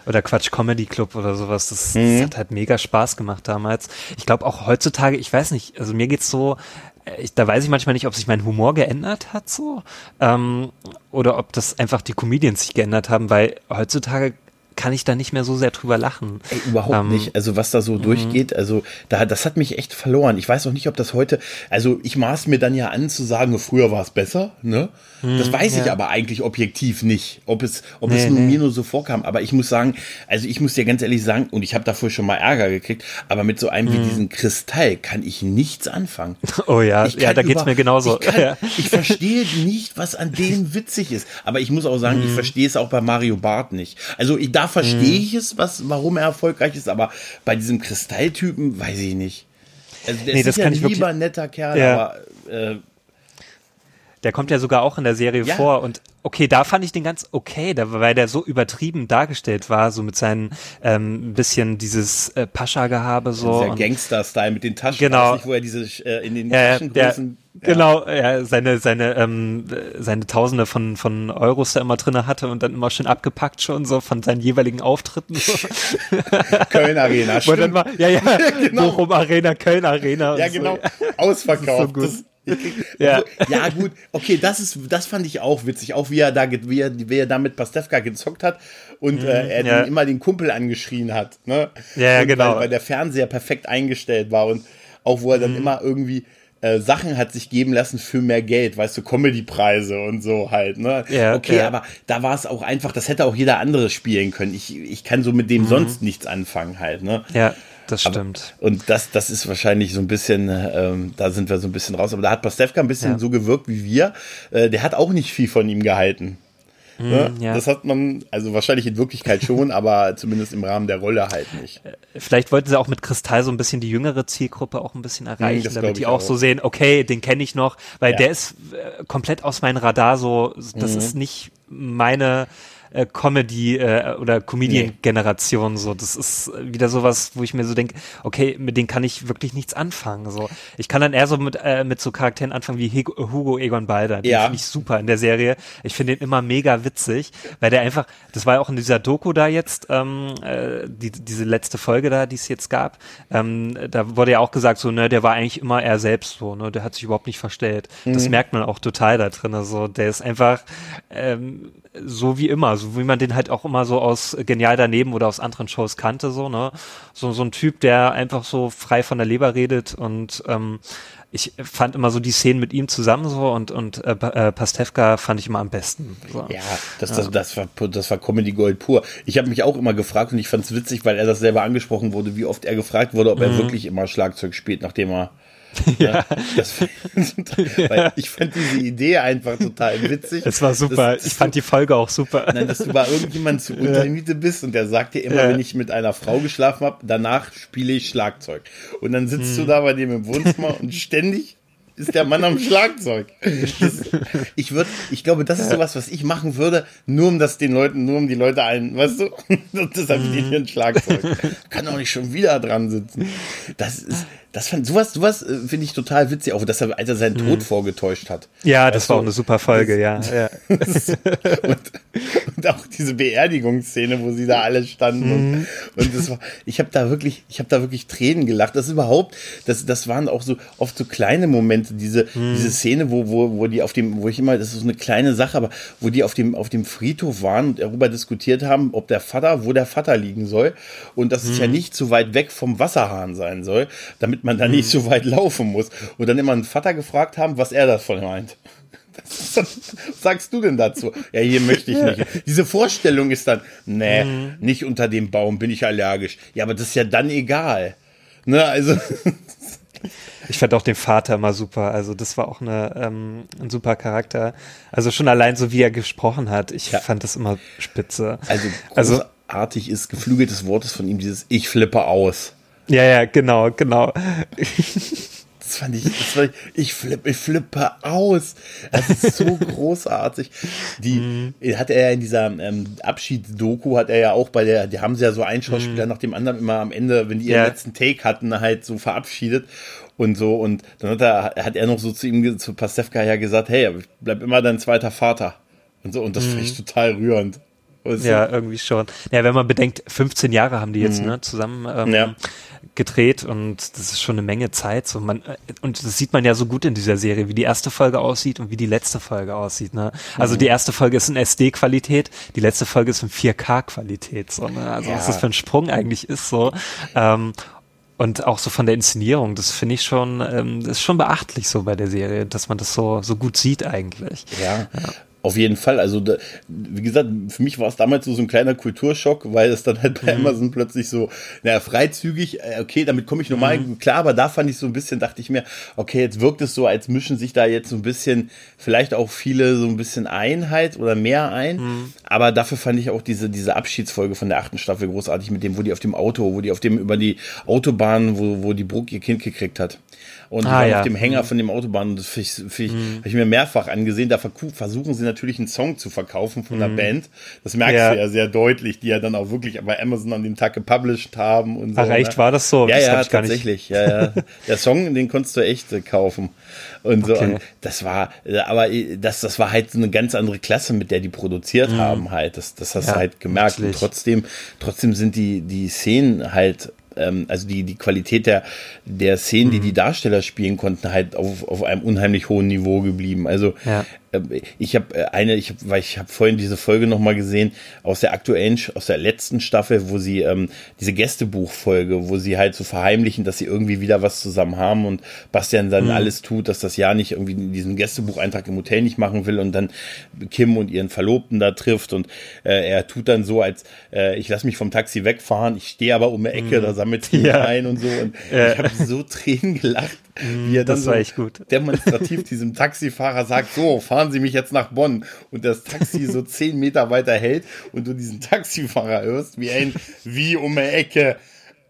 [0.05, 1.69] oder Quatsch Comedy Club oder sowas.
[1.69, 2.13] Das, Mhm.
[2.17, 3.89] das hat halt mega Spaß gemacht damals.
[4.17, 6.57] Ich glaube auch heutzutage, ich weiß nicht, also mir geht's so,
[7.05, 9.83] äh, ich, da weiß ich manchmal nicht, ob sich mein Humor geändert hat so
[10.19, 10.71] ähm,
[11.11, 14.33] oder ob das einfach die Comedians sich geändert haben, weil heutzutage
[14.79, 16.39] kann ich da nicht mehr so sehr drüber lachen.
[16.49, 17.35] Ey, überhaupt Ähm, nicht.
[17.35, 20.37] Also was da so durchgeht, also da, das hat mich echt verloren.
[20.37, 21.39] Ich weiß auch nicht, ob das heute,
[21.69, 24.87] also ich maß mir dann ja an zu sagen, früher war es besser, ne?
[25.21, 25.91] Das weiß ich ja.
[25.91, 28.45] aber eigentlich objektiv nicht, ob es, ob Nee, es nur nee.
[28.47, 29.23] mir nur so vorkam.
[29.23, 29.95] Aber ich muss sagen,
[30.27, 33.03] also ich muss dir ganz ehrlich sagen, und ich habe dafür schon mal Ärger gekriegt,
[33.27, 36.35] aber mit so einem wie diesen Kristall kann ich nichts anfangen.
[36.67, 38.19] Oh ja, Ich ja, da geht's über- mir genauso.
[38.19, 38.57] Ich, kann, Ja.
[38.77, 41.27] ich verstehe nicht, was an dem witzig ist.
[41.43, 42.25] Aber ich muss auch sagen, Mhm.
[42.27, 43.97] ich verstehe es auch bei Mario Barth nicht.
[44.17, 47.11] Also ich, da verstehe ich es, was, warum er erfolgreich ist, aber
[47.45, 49.45] bei diesem Kristalltypen weiß ich nicht.
[50.07, 51.93] Also der Nee, ist das sicher kann ein ich wirklich- lieber, netter Kerl, Ja.
[51.93, 52.15] aber
[52.51, 52.75] äh,
[54.23, 55.55] Der kommt ja sogar auch in der Serie Ja.
[55.55, 59.69] vor und okay, da fand ich den ganz okay, da, weil der so übertrieben dargestellt
[59.69, 60.49] war, so mit seinen
[60.83, 63.63] ähm, bisschen dieses äh, Pascha-Gehabe so.
[63.63, 65.35] dieser Gangster-Style mit den Taschen, Genau.
[65.35, 66.79] nicht, wo er diese äh, in den ja, ja, der,
[67.11, 67.37] Taschengrößen.
[67.61, 69.63] genau, ja, seine seine ähm,
[69.97, 73.85] seine Tausende von von Euros da immer drinne hatte und dann immer schön abgepackt schon
[73.85, 75.35] so von seinen jeweiligen Auftritten.
[75.35, 75.53] So.
[76.69, 77.73] Köln Arena, Wo dann stimmt.
[77.73, 78.19] mal, ja ja,
[78.61, 78.91] Genau.
[78.91, 80.35] Bochum Arena, Köln Arena.
[80.37, 80.53] Ja, so.
[80.53, 80.77] genau.
[81.17, 81.93] Ausverkauft.
[81.93, 82.03] gut.
[82.03, 82.23] Das-
[82.99, 83.19] Ja.
[83.19, 83.91] Obwohl- ja, gut.
[84.11, 85.93] Okay, das ist, das fand ich auch witzig.
[85.93, 88.59] Auch wie er da, wie er, wie er da mit Pastewka gezockt hat
[88.99, 89.79] und äh, er Mhm, ja.
[89.81, 91.39] den, immer den Kumpel angeschrien hat.
[91.45, 91.69] Ne?
[91.95, 92.53] Ja, und genau.
[92.55, 94.65] Weil, weil der Fernseher perfekt eingestellt war und
[95.03, 95.41] auch wo er Mhm.
[95.41, 96.25] dann immer irgendwie
[96.61, 100.77] äh, Sachen hat sich geben lassen für mehr Geld, weißt du, Comedy-Preise und so halt,
[100.77, 101.05] ne?
[101.07, 101.67] Ja, okay, ja.
[101.67, 104.53] aber da war es auch einfach, das hätte auch jeder andere spielen können.
[104.53, 105.37] Ich, ich kann so Mhm.
[105.37, 107.23] mit dem sonst nichts anfangen halt, ne?
[107.33, 107.55] Ja,
[107.91, 108.55] das stimmt.
[108.59, 111.95] Und das, das ist wahrscheinlich so ein bisschen, ähm, da sind wir so ein bisschen
[111.95, 112.13] raus.
[112.13, 113.19] Aber da hat Pastewka ein bisschen Ja.
[113.19, 114.13] so gewirkt wie wir.
[114.51, 116.37] Äh, der hat auch nicht viel von ihm gehalten.
[116.97, 117.31] ne?
[117.39, 117.53] ja.
[117.53, 121.47] Das hat man, also wahrscheinlich in Wirklichkeit schon, aber zumindest im Rahmen der Rolle halt
[121.61, 121.81] nicht.
[122.15, 125.25] Vielleicht wollten sie auch mit Kristall so ein bisschen die jüngere Zielgruppe auch ein bisschen
[125.27, 126.19] erreichen, das damit die auch.
[126.21, 128.17] so sehen, okay, den kenne ich noch, weil Ja.
[128.17, 130.97] der ist äh, komplett aus meinem Radar so, das Mhm.
[130.97, 132.47] ist nicht meine
[132.91, 135.93] äh, Comedy äh, oder Comedian-Generation so.
[135.93, 139.53] Das ist wieder sowas, wo ich mir so denke, okay, mit denen kann ich wirklich
[139.53, 140.29] nichts anfangen.
[140.31, 143.57] So, ich kann dann eher so mit äh, mit so Charakteren anfangen wie Hugo, Hugo
[143.57, 144.21] Egon Balder.
[144.21, 144.43] Den Ja.
[144.43, 145.55] finde ich super in der Serie.
[145.83, 148.99] Ich finde den immer mega witzig, weil der einfach, das war ja auch in dieser
[148.99, 152.97] Doku da jetzt, ähm, äh, die, diese letzte Folge da, die es jetzt gab,
[153.31, 156.55] ähm, da wurde ja auch gesagt, so, ne, der war eigentlich immer er selbst so,
[156.55, 157.87] ne, der hat sich überhaupt nicht verstellt.
[158.05, 159.53] Das merkt man auch total da drin.
[159.53, 160.61] Also der ist einfach
[161.09, 161.71] ähm,
[162.05, 165.27] so wie immer, also wie man den halt auch immer so aus Genial daneben oder
[165.27, 166.71] aus anderen Shows kannte, so, ne?
[167.13, 170.79] So, so ein Typ, der einfach so frei von der Leber redet und ähm,
[171.31, 175.17] ich fand immer so die Szenen mit ihm zusammen so und und äh, äh Pastewka
[175.17, 176.17] fand ich immer am besten.
[176.31, 176.47] So.
[176.49, 176.61] Ja,
[176.99, 179.03] das, das, das war das war Comedy Gold pur.
[179.25, 181.61] Ich habe mich auch immer gefragt und ich fand es witzig, weil er das selber
[181.61, 183.43] angesprochen wurde, wie oft er gefragt wurde, ob mhm.
[183.43, 185.31] er wirklich immer Schlagzeug spielt, nachdem er
[185.99, 186.25] ja.
[186.55, 186.81] Das,
[187.89, 190.45] weil ich fand diese Idee einfach total witzig.
[190.45, 191.15] Es war super.
[191.15, 192.45] Das, ich fand die Folge auch super.
[192.53, 195.49] Nein, dass du bei irgendjemand zu Untermiete bist und der sagt dir immer, ja.
[195.49, 198.63] wenn ich mit einer Frau geschlafen habe, danach spiele ich Schlagzeug.
[199.01, 199.57] Und dann sitzt hm.
[199.57, 201.57] du da bei dem im Wohnzimmer und ständig
[201.99, 203.27] ist der Mann am Schlagzeug.
[203.41, 204.09] Das,
[204.55, 207.73] ich würde, ich glaube, das ist sowas, was ich machen würde, nur um das den
[207.73, 209.29] Leuten, nur um die Leute ein, weißt du,
[209.73, 211.21] deshalb steht hier ein Schlagzeug.
[211.69, 213.27] Kann auch nicht schon wieder dran sitzen.
[213.75, 217.07] Das ist, das fand sowas, sowas äh, finde ich total witzig, auch dass er, als
[217.07, 217.61] er seinen Tod mhm.
[217.61, 218.47] vorgetäuscht hat.
[218.63, 220.35] Ja, das war auch eine super Folge, das, ja.
[220.39, 220.49] ja.
[221.63, 221.77] und,
[222.57, 225.53] und, auch diese Beerdigungsszene, wo sie da alle standen mhm.
[225.53, 228.75] und, und das war, ich habe da wirklich, ich habe da wirklich Tränen gelacht.
[228.75, 229.35] Das ist überhaupt,
[229.65, 232.55] das, das waren auch so oft so kleine Momente, diese, mhm.
[232.55, 234.95] diese Szene, wo, wo, wo die auf dem, wo ich immer, das ist so eine
[234.95, 238.89] kleine Sache, aber wo die auf dem, auf dem Friedhof waren und darüber diskutiert haben,
[238.93, 240.73] ob der Vater, wo der Vater liegen soll
[241.15, 241.73] und dass es ja mhm.
[241.73, 245.25] nicht zu weit weg vom Wasserhahn sein soll, damit damit man da nicht so weit
[245.25, 245.89] laufen muss.
[246.17, 248.57] Und dann immer einen Vater gefragt haben, was er davon meint.
[249.55, 249.67] Was
[250.21, 251.11] sagst du denn dazu?
[251.33, 252.25] Ja, hier möchte ich nicht.
[252.45, 254.53] Diese Vorstellung ist dann, nee, mhm.
[254.59, 256.37] nicht unter dem Baum, bin ich allergisch.
[256.53, 257.95] Ja, aber das ist ja dann egal.
[258.45, 258.97] Ne, also.
[260.47, 261.91] Ich fand auch den Vater immer super.
[261.91, 264.53] Also das war auch eine, ähm, ein super Charakter.
[264.91, 266.71] Also schon allein so, wie er gesprochen hat.
[266.71, 266.99] Ich ja.
[266.99, 268.39] fand das immer spitze.
[268.47, 272.53] Also, also großartig also, ist geflügeltes Wortes von ihm dieses Ich flippe aus.
[272.89, 274.11] Ja, ja, genau, genau.
[275.69, 278.55] Das fand ich, das fand ich, ich, flipp, ich flippe aus.
[278.91, 280.49] Das ist so großartig.
[280.97, 281.53] Die mm.
[281.75, 285.15] hat er ja in dieser ähm, Abschiedsdoku, hat er ja auch bei der, die haben
[285.15, 286.09] sie ja so einen Schauspieler mm.
[286.09, 287.67] nach dem anderen immer am Ende, wenn die ihren yeah.
[287.67, 289.65] letzten Take hatten, halt so verabschiedet
[290.17, 290.55] und so.
[290.55, 293.93] Und dann hat er, hat er noch so zu ihm, zu Pastewka ja gesagt, hey,
[294.21, 295.53] bleib immer dein zweiter Vater.
[296.03, 296.49] Und so, und das mm.
[296.49, 296.85] fand ich mhm.
[296.85, 297.59] total rührend.
[298.17, 299.07] Ja, irgendwie schon.
[299.31, 301.27] Ja, wenn man bedenkt, 15 Jahre haben die jetzt mhm.
[301.27, 302.35] ne, zusammen ähm, ja.
[302.95, 305.07] gedreht und das ist schon eine Menge Zeit.
[305.07, 307.63] So man, äh, und das sieht man ja so gut in dieser Serie, wie die
[307.63, 309.93] erste Folge aussieht und wie die letzte Folge aussieht.
[309.93, 310.11] Ne?
[310.37, 310.59] Also mhm.
[310.59, 314.51] die erste Folge ist in SD-Qualität, die letzte Folge ist in 4K-Qualität.
[314.51, 314.91] So, ne?
[314.91, 315.17] Also ja.
[315.17, 316.49] was das für ein Sprung eigentlich ist.
[316.49, 316.71] so.
[317.15, 317.53] Ähm,
[318.19, 321.69] und auch so von der Inszenierung, das finde ich schon, ähm, das ist schon beachtlich
[321.69, 324.45] so bei der Serie, dass man das so, so gut sieht eigentlich.
[324.61, 324.89] Ja.
[324.93, 325.09] ja.
[325.41, 325.99] Auf jeden Fall.
[326.01, 329.71] Also, da, wie gesagt, für mich war es damals so, so ein kleiner Kulturschock, weil
[329.71, 330.45] es dann halt bei mhm.
[330.45, 331.29] Amazon plötzlich so,
[331.63, 333.99] naja, freizügig, äh, okay, damit komme ich normal mhm.
[333.99, 335.63] klar, aber da fand ich so ein bisschen, dachte ich mir,
[335.95, 339.29] okay, jetzt wirkt es so, als mischen sich da jetzt so ein bisschen, vielleicht auch
[339.29, 341.77] viele so ein bisschen Einheit oder mehr ein.
[341.77, 342.13] Mhm.
[342.23, 345.77] Aber dafür fand ich auch diese, diese Abschiedsfolge von der achten Staffel großartig mit dem,
[345.77, 348.83] wo die auf dem Auto, wo die auf dem über die Autobahn, wo, wo die
[348.83, 349.99] Brooke ihr Kind gekriegt hat
[350.49, 350.97] und ah, ja.
[350.97, 352.15] auf dem Hänger von dem Autobahn.
[352.15, 352.69] Das mhm.
[353.17, 354.29] habe ich mir mehrfach angesehen.
[354.29, 356.81] Da versuchen sie natürlich einen Song zu verkaufen von mhm.
[356.81, 357.29] der Band.
[357.63, 358.13] Das merkst ja.
[358.13, 361.37] du ja sehr deutlich, die ja dann auch wirklich bei Amazon an dem Tag gepublished
[361.37, 362.01] haben und so.
[362.01, 362.37] Ach echt, ne?
[362.37, 362.87] war das so?
[362.87, 363.89] Ja, das ja, tatsächlich.
[363.89, 364.33] Ja, ja.
[364.67, 366.49] Der Song, den konntest du echt äh, kaufen.
[367.03, 367.45] Und so, okay.
[367.45, 370.93] und das war, äh, aber äh, das, das war halt so eine ganz andere Klasse,
[370.93, 371.97] mit der die produziert mhm.
[371.97, 372.57] haben halt.
[372.57, 373.79] Das, das hast ja, du halt gemerkt.
[373.79, 374.45] Und trotzdem,
[374.79, 378.63] trotzdem sind die, die Szenen halt ähm, also die, die Qualität der,
[379.05, 379.71] der Szenen, mhm.
[379.71, 383.47] die die Darsteller spielen konnten, halt auf, auf einem unheimlich hohen Niveau geblieben.
[383.47, 384.05] Also ja.
[384.31, 387.71] Äh, ich habe äh, eine, ich habe, weil ich habe vorhin diese Folge nochmal gesehen
[388.03, 392.75] aus der aktuellen, aus der letzten Staffel, wo sie ähm, diese Gästebuchfolge, wo sie halt
[392.75, 396.11] so verheimlichen, dass sie irgendwie wieder was zusammen haben und Bastian dann mhm.
[396.11, 399.71] alles tut, dass das ja nicht irgendwie diesen Gästebucheintrag im Hotel nicht machen will und
[399.71, 399.89] dann
[400.49, 402.27] Kim und ihren Verlobten da trifft und
[402.63, 406.15] äh, er tut dann so, als äh, ich lasse mich vom Taxi wegfahren, ich stehe
[406.15, 406.83] aber um die Ecke, mhm.
[406.83, 407.65] da sammelt ihn ja.
[407.65, 408.73] ein und so und ja.
[408.73, 411.61] ich habe so Tränen gelacht, wie er dann das war so gut.
[411.71, 416.41] demonstrativ diesem Taxifahrer sagt, so, fahren Sie mich jetzt nach Bonn und das Taxi so
[416.43, 421.37] zehn Meter weiter hält und du diesen Taxifahrer hörst, wie ein, wie um die Ecke.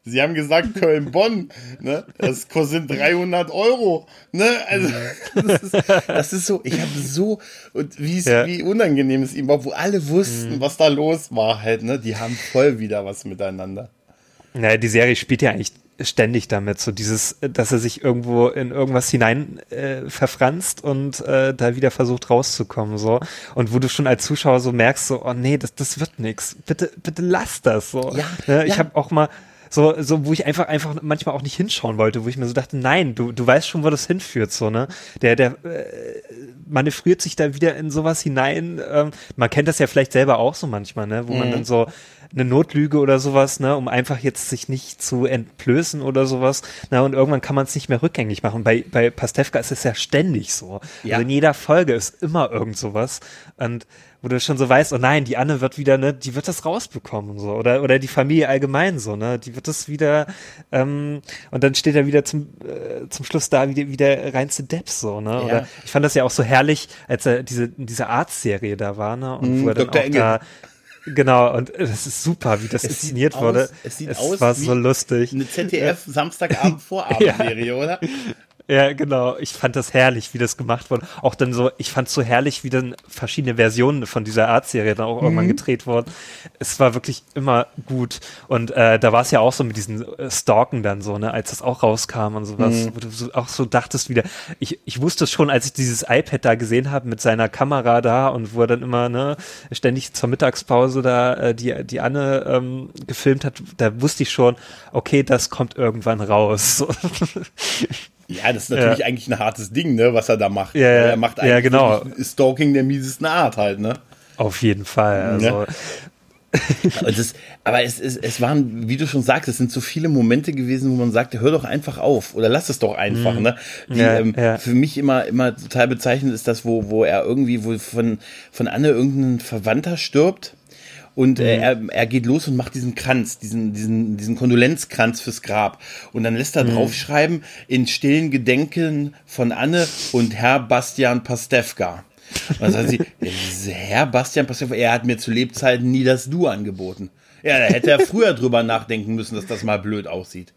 [0.05, 1.49] Sie haben gesagt Köln-Bonn,
[1.81, 2.05] ne?
[2.17, 4.49] Das kostet 300 Euro, ne?
[4.67, 4.89] Also
[5.35, 7.39] das ist, das ist so, ich habe so
[7.73, 8.47] und wie ja.
[8.47, 10.61] wie unangenehm es ihm war, wo alle wussten, mhm.
[10.61, 11.99] was da los war, halt, ne?
[11.99, 13.89] Die haben voll wieder was miteinander.
[14.53, 18.71] Naja, die Serie spielt ja eigentlich ständig damit, so dieses, dass er sich irgendwo in
[18.71, 23.19] irgendwas hinein äh, verfranst und äh, da wieder versucht rauszukommen, so.
[23.55, 26.55] Und wo du schon als Zuschauer so merkst, so, oh nee, das, das wird nix.
[26.65, 28.13] Bitte, bitte lass das so.
[28.15, 28.65] Ja, ne?
[28.65, 28.79] Ich ja.
[28.79, 29.29] habe auch mal
[29.69, 32.53] so, so, wo ich einfach, einfach manchmal auch nicht hinschauen wollte, wo ich mir so
[32.53, 34.87] dachte, nein, du, du weißt schon, wo das hinführt, so, ne?
[35.21, 35.85] Der, der äh,
[36.67, 38.81] manövriert sich da wieder in sowas hinein.
[38.91, 41.27] Ähm, man kennt das ja vielleicht selber auch so manchmal, ne?
[41.27, 41.39] Wo mhm.
[41.39, 41.87] man dann so
[42.31, 46.61] eine Notlüge oder sowas, ne, um einfach jetzt sich nicht zu entblößen oder sowas.
[46.91, 48.63] Na, und irgendwann kann man es nicht mehr rückgängig machen.
[48.63, 50.79] Bei, bei Pastewka ist es ja ständig so.
[51.03, 51.15] Ja.
[51.15, 53.19] Also in jeder Folge ist immer irgend sowas.
[53.57, 53.87] Und
[54.21, 56.65] wo du schon so weißt, oh nein, die Anne wird wieder, ne, die wird das
[56.65, 60.27] rausbekommen, so, oder, oder die Familie allgemein, so, ne, die wird das wieder,
[60.71, 64.63] ähm, und dann steht er wieder zum, äh, zum Schluss da wie, wie der reinste
[64.63, 65.41] Depp, so, ne, ja.
[65.41, 69.15] oder ich fand das ja auch so herrlich, als er diese, diese Arzt-Serie da war,
[69.15, 70.01] ne, und mm, wo er dann Dr.
[70.01, 70.19] auch Engel.
[70.19, 70.39] da,
[71.05, 73.69] Genau, und es ist super, wie das es inszeniert wurde.
[73.83, 75.33] es sieht es aus war so lustig.
[75.33, 77.73] Eine ZDF Samstagabend Vorabendserie, ja.
[77.73, 77.99] oder?
[78.69, 79.35] Ja, genau.
[79.37, 81.07] Ich fand das herrlich, wie das gemacht wurde.
[81.23, 84.93] Auch dann so, ich fand es so herrlich, wie dann verschiedene Versionen von dieser Art-Serie
[84.93, 85.23] dann auch mhm.
[85.23, 86.11] irgendwann gedreht wurden.
[86.59, 88.19] Es war wirklich immer gut.
[88.47, 91.33] Und äh, da war es ja auch so mit diesen äh, Stalken dann so, ne,
[91.33, 92.91] als das auch rauskam und sowas, mhm.
[92.95, 94.21] wo du so, auch so dachtest wieder,
[94.59, 98.01] ich, ich wusste es schon, als ich dieses iPad da gesehen habe mit seiner Kamera
[98.01, 99.35] da und wo er dann immer, ne,
[99.71, 104.57] ständig zur Mittagspause da äh, die, die Anne ähm, gefilmt hat, da wusste ich schon,
[104.91, 106.85] okay, das kommt irgendwann raus.
[108.29, 109.05] Ja, das ist natürlich ja.
[109.07, 110.75] eigentlich ein hartes Ding, ne, was er da macht.
[110.75, 112.03] Ja, er macht eigentlich ja, genau.
[112.21, 113.95] Stalking der miesesten Art halt, ne?
[114.37, 115.21] Auf jeden Fall.
[115.21, 115.65] Also.
[117.05, 120.51] Das, aber es, es, es waren, wie du schon sagst, es sind so viele Momente
[120.51, 123.35] gewesen, wo man sagte, hör doch einfach auf oder lass es doch einfach.
[123.35, 123.41] Mhm.
[123.43, 123.55] Ne?
[123.87, 124.57] Die, ja, ähm, ja.
[124.57, 128.17] Für mich immer, immer total bezeichnend ist das, wo, wo er irgendwie, wo von,
[128.51, 130.55] von Anne irgendein Verwandter stirbt
[131.19, 131.89] und äh, mhm.
[131.89, 135.81] er, er geht los und macht diesen Kranz, diesen, diesen, diesen Kondolenzkranz fürs Grab.
[136.13, 136.75] Und dann lässt er mhm.
[136.75, 142.05] draufschreiben, in stillen Gedenken von Anne und Herr Bastian Pastewka.
[142.51, 143.01] Und dann sagt sie,
[143.69, 147.09] Herr Bastian Pastewka, er hat mir zu Lebzeiten nie das Du angeboten.
[147.43, 150.53] Ja, da hätte er früher drüber nachdenken müssen, dass das mal blöd aussieht.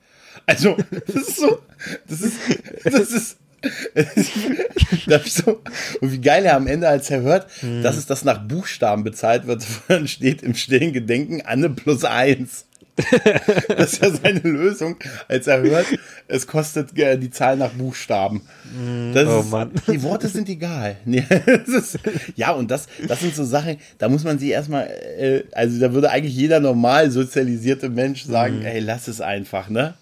[0.47, 1.59] Also, das ist so,
[2.07, 2.37] das ist,
[2.85, 3.37] das ist,
[5.27, 5.61] so,
[6.01, 7.83] und wie geil er am Ende, als er hört, hm.
[7.83, 12.67] dass es das nach Buchstaben bezahlt wird, dann steht im stillen Gedenken Anne plus eins.
[13.69, 14.97] das ist ja seine Lösung,
[15.27, 15.87] als er hört,
[16.29, 18.43] es kostet äh, die Zahl nach Buchstaben.
[18.75, 19.13] Hm.
[19.15, 19.73] Das oh ist, Mann.
[19.87, 20.97] Die Worte sind egal.
[21.07, 21.99] ist,
[22.37, 25.95] ja, und das, das sind so Sachen, da muss man sich erstmal, äh, also da
[25.95, 28.67] würde eigentlich jeder normal sozialisierte Mensch sagen, mhm.
[28.67, 29.95] ey, lass es einfach, ne?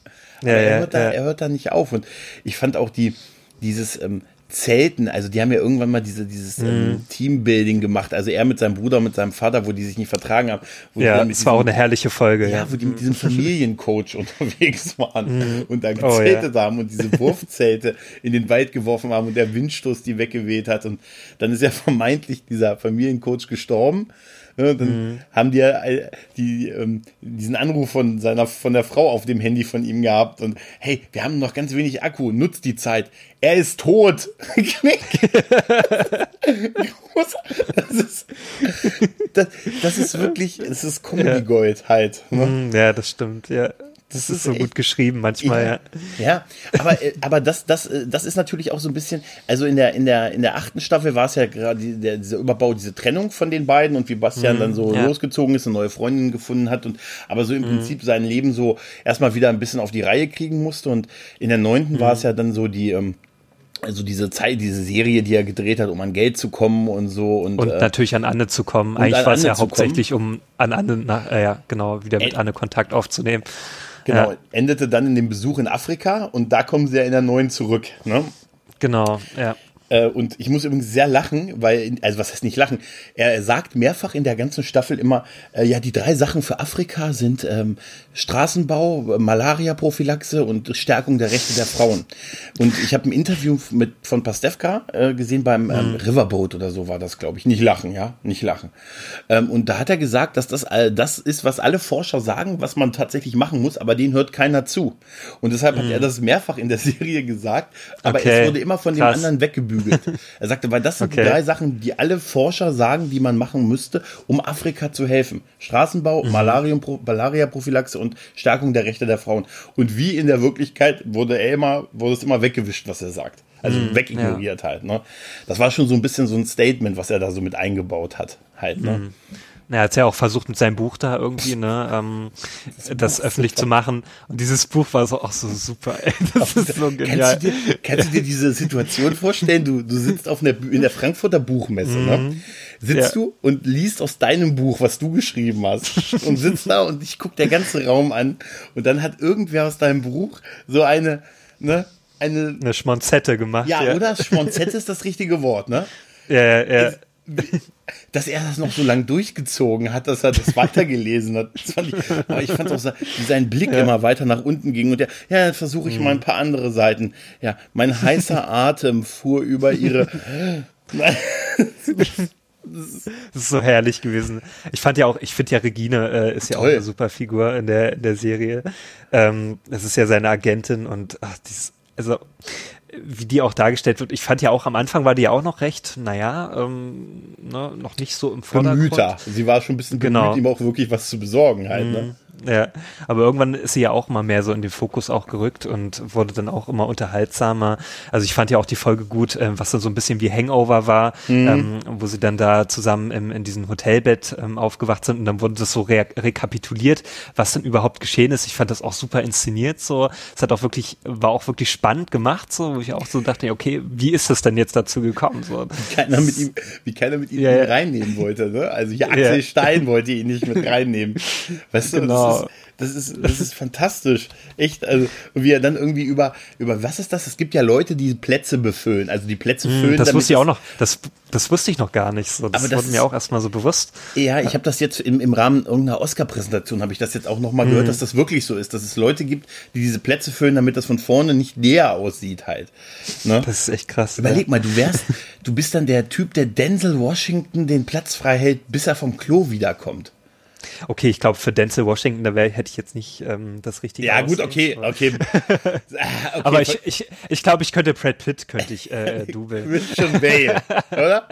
[0.42, 1.92] Ja, er, hört ja, da, er hört da nicht auf.
[1.92, 2.06] Und
[2.44, 3.14] ich fand auch die,
[3.60, 6.90] dieses ähm, Zelten, also die haben ja irgendwann mal diese, dieses ähm, mhm.
[6.90, 10.08] ähm, Teambuilding gemacht, also er mit seinem Bruder mit seinem Vater, wo die sich nicht
[10.08, 10.62] vertragen haben.
[10.94, 12.48] ja, es war auch eine herrliche Folge.
[12.48, 15.62] Ja, ja, wo die mit diesem Familiencoach unterwegs waren mhm.
[15.68, 16.64] und da gezeltet oh, ja.
[16.64, 20.84] haben und diese Wurfzelte in den Wald geworfen haben und der Windstoß die weggeweht hat
[20.84, 21.00] und
[21.38, 24.08] dann ist ja vermeintlich dieser Familiencoach gestorben
[24.56, 25.18] Ne, dann mhm.
[25.32, 25.82] haben die ja
[26.36, 30.40] die, ähm, diesen Anruf von seiner, von der Frau auf dem Handy von ihm gehabt
[30.40, 33.10] und hey, wir haben noch ganz wenig Akku, nutzt die Zeit.
[33.40, 34.28] Er ist tot.
[37.74, 38.26] das, ist,
[39.32, 39.48] das,
[39.82, 42.24] das ist wirklich, es ist Comedy Gold halt.
[42.30, 42.46] Ne?
[42.46, 43.72] Mhm, ja, das stimmt, ja.
[44.12, 45.80] Das, das ist so echt, gut geschrieben manchmal,
[46.18, 46.24] ja.
[46.24, 46.44] Ja,
[46.78, 49.76] aber, äh, aber das, das, äh, das ist natürlich auch so ein bisschen, also in
[49.76, 52.92] der, in der, in der achten Staffel war es ja gerade der, dieser Überbau, diese
[52.92, 55.06] Trennung von den beiden und wie Bastian mhm, dann so ja.
[55.06, 57.66] losgezogen ist, eine neue Freundin gefunden hat und aber so im mhm.
[57.66, 61.06] Prinzip sein Leben so erstmal wieder ein bisschen auf die Reihe kriegen musste und
[61.38, 62.00] in der neunten mhm.
[62.00, 63.14] war es ja dann so die, ähm,
[63.82, 67.08] also diese Zeit, diese Serie, die er gedreht hat, um an Geld zu kommen und
[67.08, 68.96] so und, und äh, natürlich an Anne zu kommen.
[68.96, 70.34] Eigentlich war es ja hauptsächlich, kommen.
[70.34, 73.44] um an Anne, nach, äh, ja genau, wieder mit Anne Kontakt aufzunehmen.
[74.10, 74.36] Genau, ja.
[74.50, 77.50] endete dann in dem Besuch in Afrika und da kommen sie ja in der neuen
[77.50, 77.86] zurück.
[78.04, 78.24] Ne?
[78.78, 79.56] Genau, ja.
[79.90, 82.78] Äh, und ich muss übrigens sehr lachen, weil, also was heißt nicht lachen?
[83.14, 87.12] Er sagt mehrfach in der ganzen Staffel immer, äh, ja, die drei Sachen für Afrika
[87.12, 87.76] sind ähm,
[88.14, 92.06] Straßenbau, Malaria-Prophylaxe und Stärkung der Rechte der Frauen.
[92.58, 95.96] Und ich habe ein Interview mit von Pastewka äh, gesehen beim ähm, mhm.
[95.96, 97.46] Riverboat oder so war das, glaube ich.
[97.46, 98.70] Nicht lachen, ja, nicht lachen.
[99.28, 102.60] Ähm, und da hat er gesagt, dass das äh, das ist, was alle Forscher sagen,
[102.60, 104.96] was man tatsächlich machen muss, aber den hört keiner zu.
[105.40, 105.80] Und deshalb mhm.
[105.80, 107.74] hat er das mehrfach in der Serie gesagt,
[108.04, 108.42] aber okay.
[108.42, 109.14] es wurde immer von Krass.
[109.14, 110.18] dem anderen weggebügelt gebügelt.
[110.38, 111.22] Er sagte, weil das sind okay.
[111.22, 115.42] die drei Sachen, die alle Forscher sagen, die man machen müsste, um Afrika zu helfen.
[115.58, 116.32] Straßenbau, mhm.
[116.32, 119.46] Malaria-Prophylaxe und Stärkung der Rechte der Frauen.
[119.76, 123.42] Und wie in der Wirklichkeit wurde er immer, wurde es immer weggewischt, was er sagt.
[123.62, 124.68] Also mhm, wegignoriert ja.
[124.68, 124.84] halt.
[124.84, 125.00] Ne?
[125.46, 128.18] Das war schon so ein bisschen so ein Statement, was er da so mit eingebaut
[128.18, 128.38] hat.
[128.56, 128.98] Halt, ne?
[128.98, 129.14] Mhm.
[129.72, 132.30] Er hat ja auch versucht mit seinem Buch da irgendwie, ne, ähm,
[132.76, 133.60] das, das öffentlich super.
[133.60, 134.02] zu machen.
[134.26, 135.96] Und dieses Buch war so auch so super.
[136.02, 137.18] Ey, das ist so genial.
[137.18, 139.64] Kannst du, dir, kannst du dir diese Situation vorstellen?
[139.64, 142.18] Du, du sitzt auf einer, in der Frankfurter Buchmesse, ne?
[142.18, 142.28] mhm.
[142.28, 142.36] ne?
[142.80, 143.22] Sitzt ja.
[143.22, 146.14] du und liest aus deinem Buch, was du geschrieben hast.
[146.24, 148.38] Und sitzt da und ich guck der ganze Raum an.
[148.74, 151.22] Und dann hat irgendwer aus deinem Buch so eine,
[151.58, 151.84] ne,
[152.18, 152.58] eine.
[152.60, 153.68] Eine Schmonzette gemacht.
[153.68, 153.94] Ja, ja.
[153.94, 154.16] oder?
[154.16, 155.86] Schmonzette ist das richtige Wort, ne?
[156.28, 156.92] Ja, ja, ja
[158.12, 161.50] dass er das noch so lang durchgezogen hat, dass er das weitergelesen hat.
[161.54, 163.80] Das fand ich, aber ich fand auch, wie sein Blick ja.
[163.80, 166.04] immer weiter nach unten ging und der, ja, dann versuche ich mhm.
[166.04, 167.14] mal ein paar andere Seiten.
[167.40, 170.08] Ja, mein heißer Atem fuhr über ihre.
[172.62, 172.96] Das
[173.34, 174.42] ist so herrlich gewesen.
[174.72, 176.68] Ich fand ja auch, ich finde ja Regine äh, ist ja Toll.
[176.68, 178.62] auch eine super Figur in der, in der Serie.
[179.12, 182.18] Ähm, das ist ja seine Agentin und ach, die ist, also
[183.02, 184.12] wie die auch dargestellt wird.
[184.12, 187.72] Ich fand ja auch am Anfang war die ja auch noch recht, naja, ähm, ne,
[187.76, 188.90] noch nicht so im Vordergrund.
[188.90, 189.16] Gemüter.
[189.24, 190.36] Sie war schon ein bisschen bemüht, genau.
[190.36, 191.86] ihm auch wirklich was zu besorgen halt.
[191.86, 192.16] Ne?
[192.46, 192.68] Ja,
[193.06, 196.14] aber irgendwann ist sie ja auch mal mehr so in den Fokus auch gerückt und
[196.14, 197.76] wurde dann auch immer unterhaltsamer.
[198.10, 200.30] Also ich fand ja auch die Folge gut, äh, was dann so ein bisschen wie
[200.30, 201.48] Hangover war, mhm.
[201.48, 205.40] ähm, wo sie dann da zusammen im, in diesem Hotelbett ähm, aufgewacht sind und dann
[205.40, 207.02] wurde das so re rekapituliert,
[207.36, 208.46] was denn überhaupt geschehen ist.
[208.46, 210.08] Ich fand das auch super inszeniert so.
[210.34, 213.50] Es hat auch wirklich, war auch wirklich spannend gemacht, so, wo ich auch so dachte,
[213.50, 215.42] okay, wie ist es denn jetzt dazu gekommen?
[215.42, 215.66] So.
[215.66, 218.70] Wie keiner mit ihm, wie keiner mit ihm ja, reinnehmen wollte, ne?
[218.70, 219.42] Also ja, Axel ja.
[219.42, 221.16] Stein wollte ihn nicht mit reinnehmen.
[221.72, 222.48] Weißt du, genau ist,
[222.80, 224.28] das ist, das ist fantastisch.
[224.56, 224.86] Echt.
[224.86, 227.26] Also, und wie er dann irgendwie über, über, was ist das?
[227.26, 229.10] Es gibt ja Leute, die Plätze befüllen.
[229.10, 229.96] Also die Plätze hm, füllen.
[229.98, 230.58] Das wusste ich auch noch.
[230.78, 230.98] Das,
[231.30, 232.30] das wusste ich noch gar nicht.
[232.30, 233.92] So, das, aber das wurde mir auch erstmal so bewusst.
[234.14, 237.38] Ja, ich habe das jetzt im, im Rahmen irgendeiner Oscar-Präsentation, habe ich das jetzt auch
[237.38, 237.70] nochmal mhm.
[237.70, 240.78] gehört, dass das wirklich so ist, dass es Leute gibt, die diese Plätze füllen, damit
[240.78, 242.68] das von vorne nicht näher aussieht halt.
[243.24, 243.42] Ne?
[243.44, 244.18] Das ist echt krass.
[244.18, 244.50] Überleg ja.
[244.52, 245.04] mal, du wärst,
[245.42, 249.18] du bist dann der Typ, der Denzel Washington den Platz frei hält, bis er vom
[249.18, 250.12] Klo wiederkommt.
[250.88, 254.08] Okay, ich glaube, für Denzel Washington, da wär, hätte ich jetzt nicht ähm, das richtige.
[254.08, 255.14] Ja, gut, okay, okay.
[255.64, 255.80] okay.
[256.42, 259.68] Aber ich, ich, ich glaube, ich könnte Brad Pitt, könnte ich äh, dubeln.
[259.68, 261.28] Christian Bale, oder?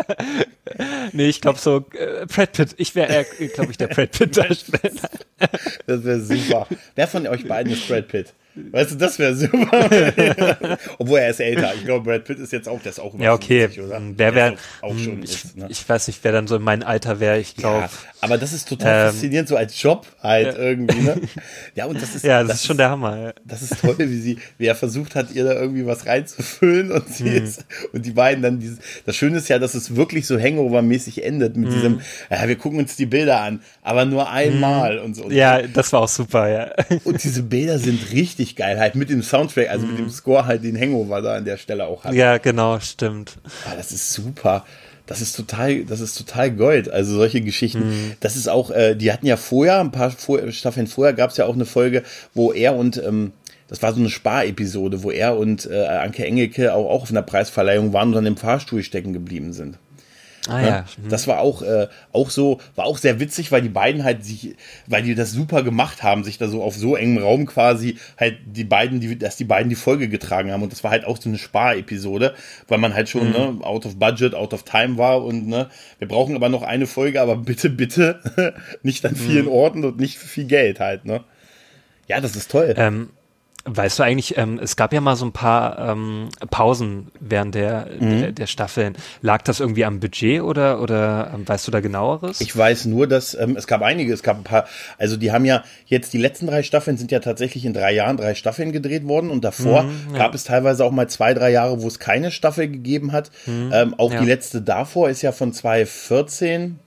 [1.12, 5.11] nee, ich glaube so, äh, Brad Pitt, ich wäre, glaube ich, der Brad Pitt-Darsteller.
[5.87, 6.67] das wäre super.
[6.95, 8.35] Wer von euch beiden ist Brad Pitt?
[8.71, 9.88] Weißt du, das wäre super.
[10.99, 11.75] Obwohl er ist älter.
[11.75, 13.62] Ich glaube, Brad Pitt ist jetzt auch, der ist auch über Ja, okay.
[13.62, 14.03] 50, oder?
[14.16, 15.66] Wer wäre auch, auch, schon ich, ist, ne?
[15.68, 17.81] ich weiß nicht, wer dann so in meinem Alter wäre, ich glaube.
[17.81, 17.90] Ja,
[18.21, 20.59] aber das ist total ähm, faszinierend, so als Job halt ja.
[20.59, 21.21] irgendwie, ne?
[21.75, 22.25] Ja, und das ist.
[22.25, 23.16] Ja, das, das ist schon der Hammer.
[23.16, 23.33] Ja.
[23.44, 27.09] Das ist toll, wie sie, wie er versucht hat, ihr da irgendwie was reinzufüllen und
[27.09, 27.44] sie mhm.
[27.44, 31.25] ist, und die beiden dann dieses, das Schöne ist ja, dass es wirklich so Hangover-mäßig
[31.25, 31.75] endet mit mhm.
[31.75, 35.05] diesem, ja, wir gucken uns die Bilder an, aber nur einmal mhm.
[35.05, 35.31] und so.
[35.31, 36.73] Ja, das war auch super, ja.
[37.05, 40.11] Und diese Bilder sind richtig geil, halt mit dem Soundtrack, also mit dem mhm.
[40.11, 42.15] Score halt den Hangover da an der Stelle auch hat.
[42.15, 43.39] Ja, genau, stimmt.
[43.67, 44.65] Ja, das ist super.
[45.07, 46.91] Das ist total, das ist total Gold.
[46.91, 47.89] Also solche Geschichten.
[47.89, 48.13] Mhm.
[48.21, 51.39] Das ist auch, äh, die hatten ja vorher, ein paar vor, Staffeln vorher gab es
[51.39, 52.03] ja auch eine Folge,
[52.35, 53.33] wo er und ähm,
[53.69, 57.23] das war so eine Sparepisode, wo er und äh, Anke Engelke auch, auch auf einer
[57.23, 59.79] Preisverleihung waren und dann im Fahrstuhl stecken geblieben sind.
[60.49, 60.85] Ah, ja.
[60.97, 61.09] Mhm.
[61.09, 64.57] Das war auch, äh, auch so, war auch sehr witzig, weil die beiden halt sich,
[64.87, 68.39] weil die das super gemacht haben, sich da so auf so engem Raum quasi halt
[68.47, 70.63] die beiden, die, dass die beiden die Folge getragen haben.
[70.63, 72.35] Und das war halt auch so eine Sparepisode,
[72.67, 73.33] weil man halt schon, mhm.
[73.33, 76.87] ne, out of budget, out of time war und ne, wir brauchen aber noch eine
[76.87, 78.21] Folge, aber bitte, bitte
[78.83, 79.53] nicht an vielen mhm.
[79.53, 81.25] Orten und nicht für viel Geld halt, ne?
[82.07, 82.75] Ja, das ist toll.
[82.79, 83.11] Ähm,
[83.77, 87.87] Weißt du eigentlich, ähm, es gab ja mal so ein paar ähm, Pausen während der,
[87.99, 88.21] mhm.
[88.21, 88.97] der, der, Staffeln.
[89.21, 92.41] Lag das irgendwie am Budget oder, oder ähm, weißt du da genaueres?
[92.41, 95.45] Ich weiß nur, dass ähm, es gab einige, es gab ein paar, also die haben
[95.45, 99.07] ja jetzt die letzten drei Staffeln sind ja tatsächlich in drei Jahren drei Staffeln gedreht
[99.07, 100.19] worden und davor mhm, ja.
[100.19, 103.31] gab es teilweise auch mal zwei, drei Jahre, wo es keine Staffel gegeben hat.
[103.47, 104.21] Mhm, ähm, auch ja.
[104.21, 106.79] die letzte davor ist ja von 2014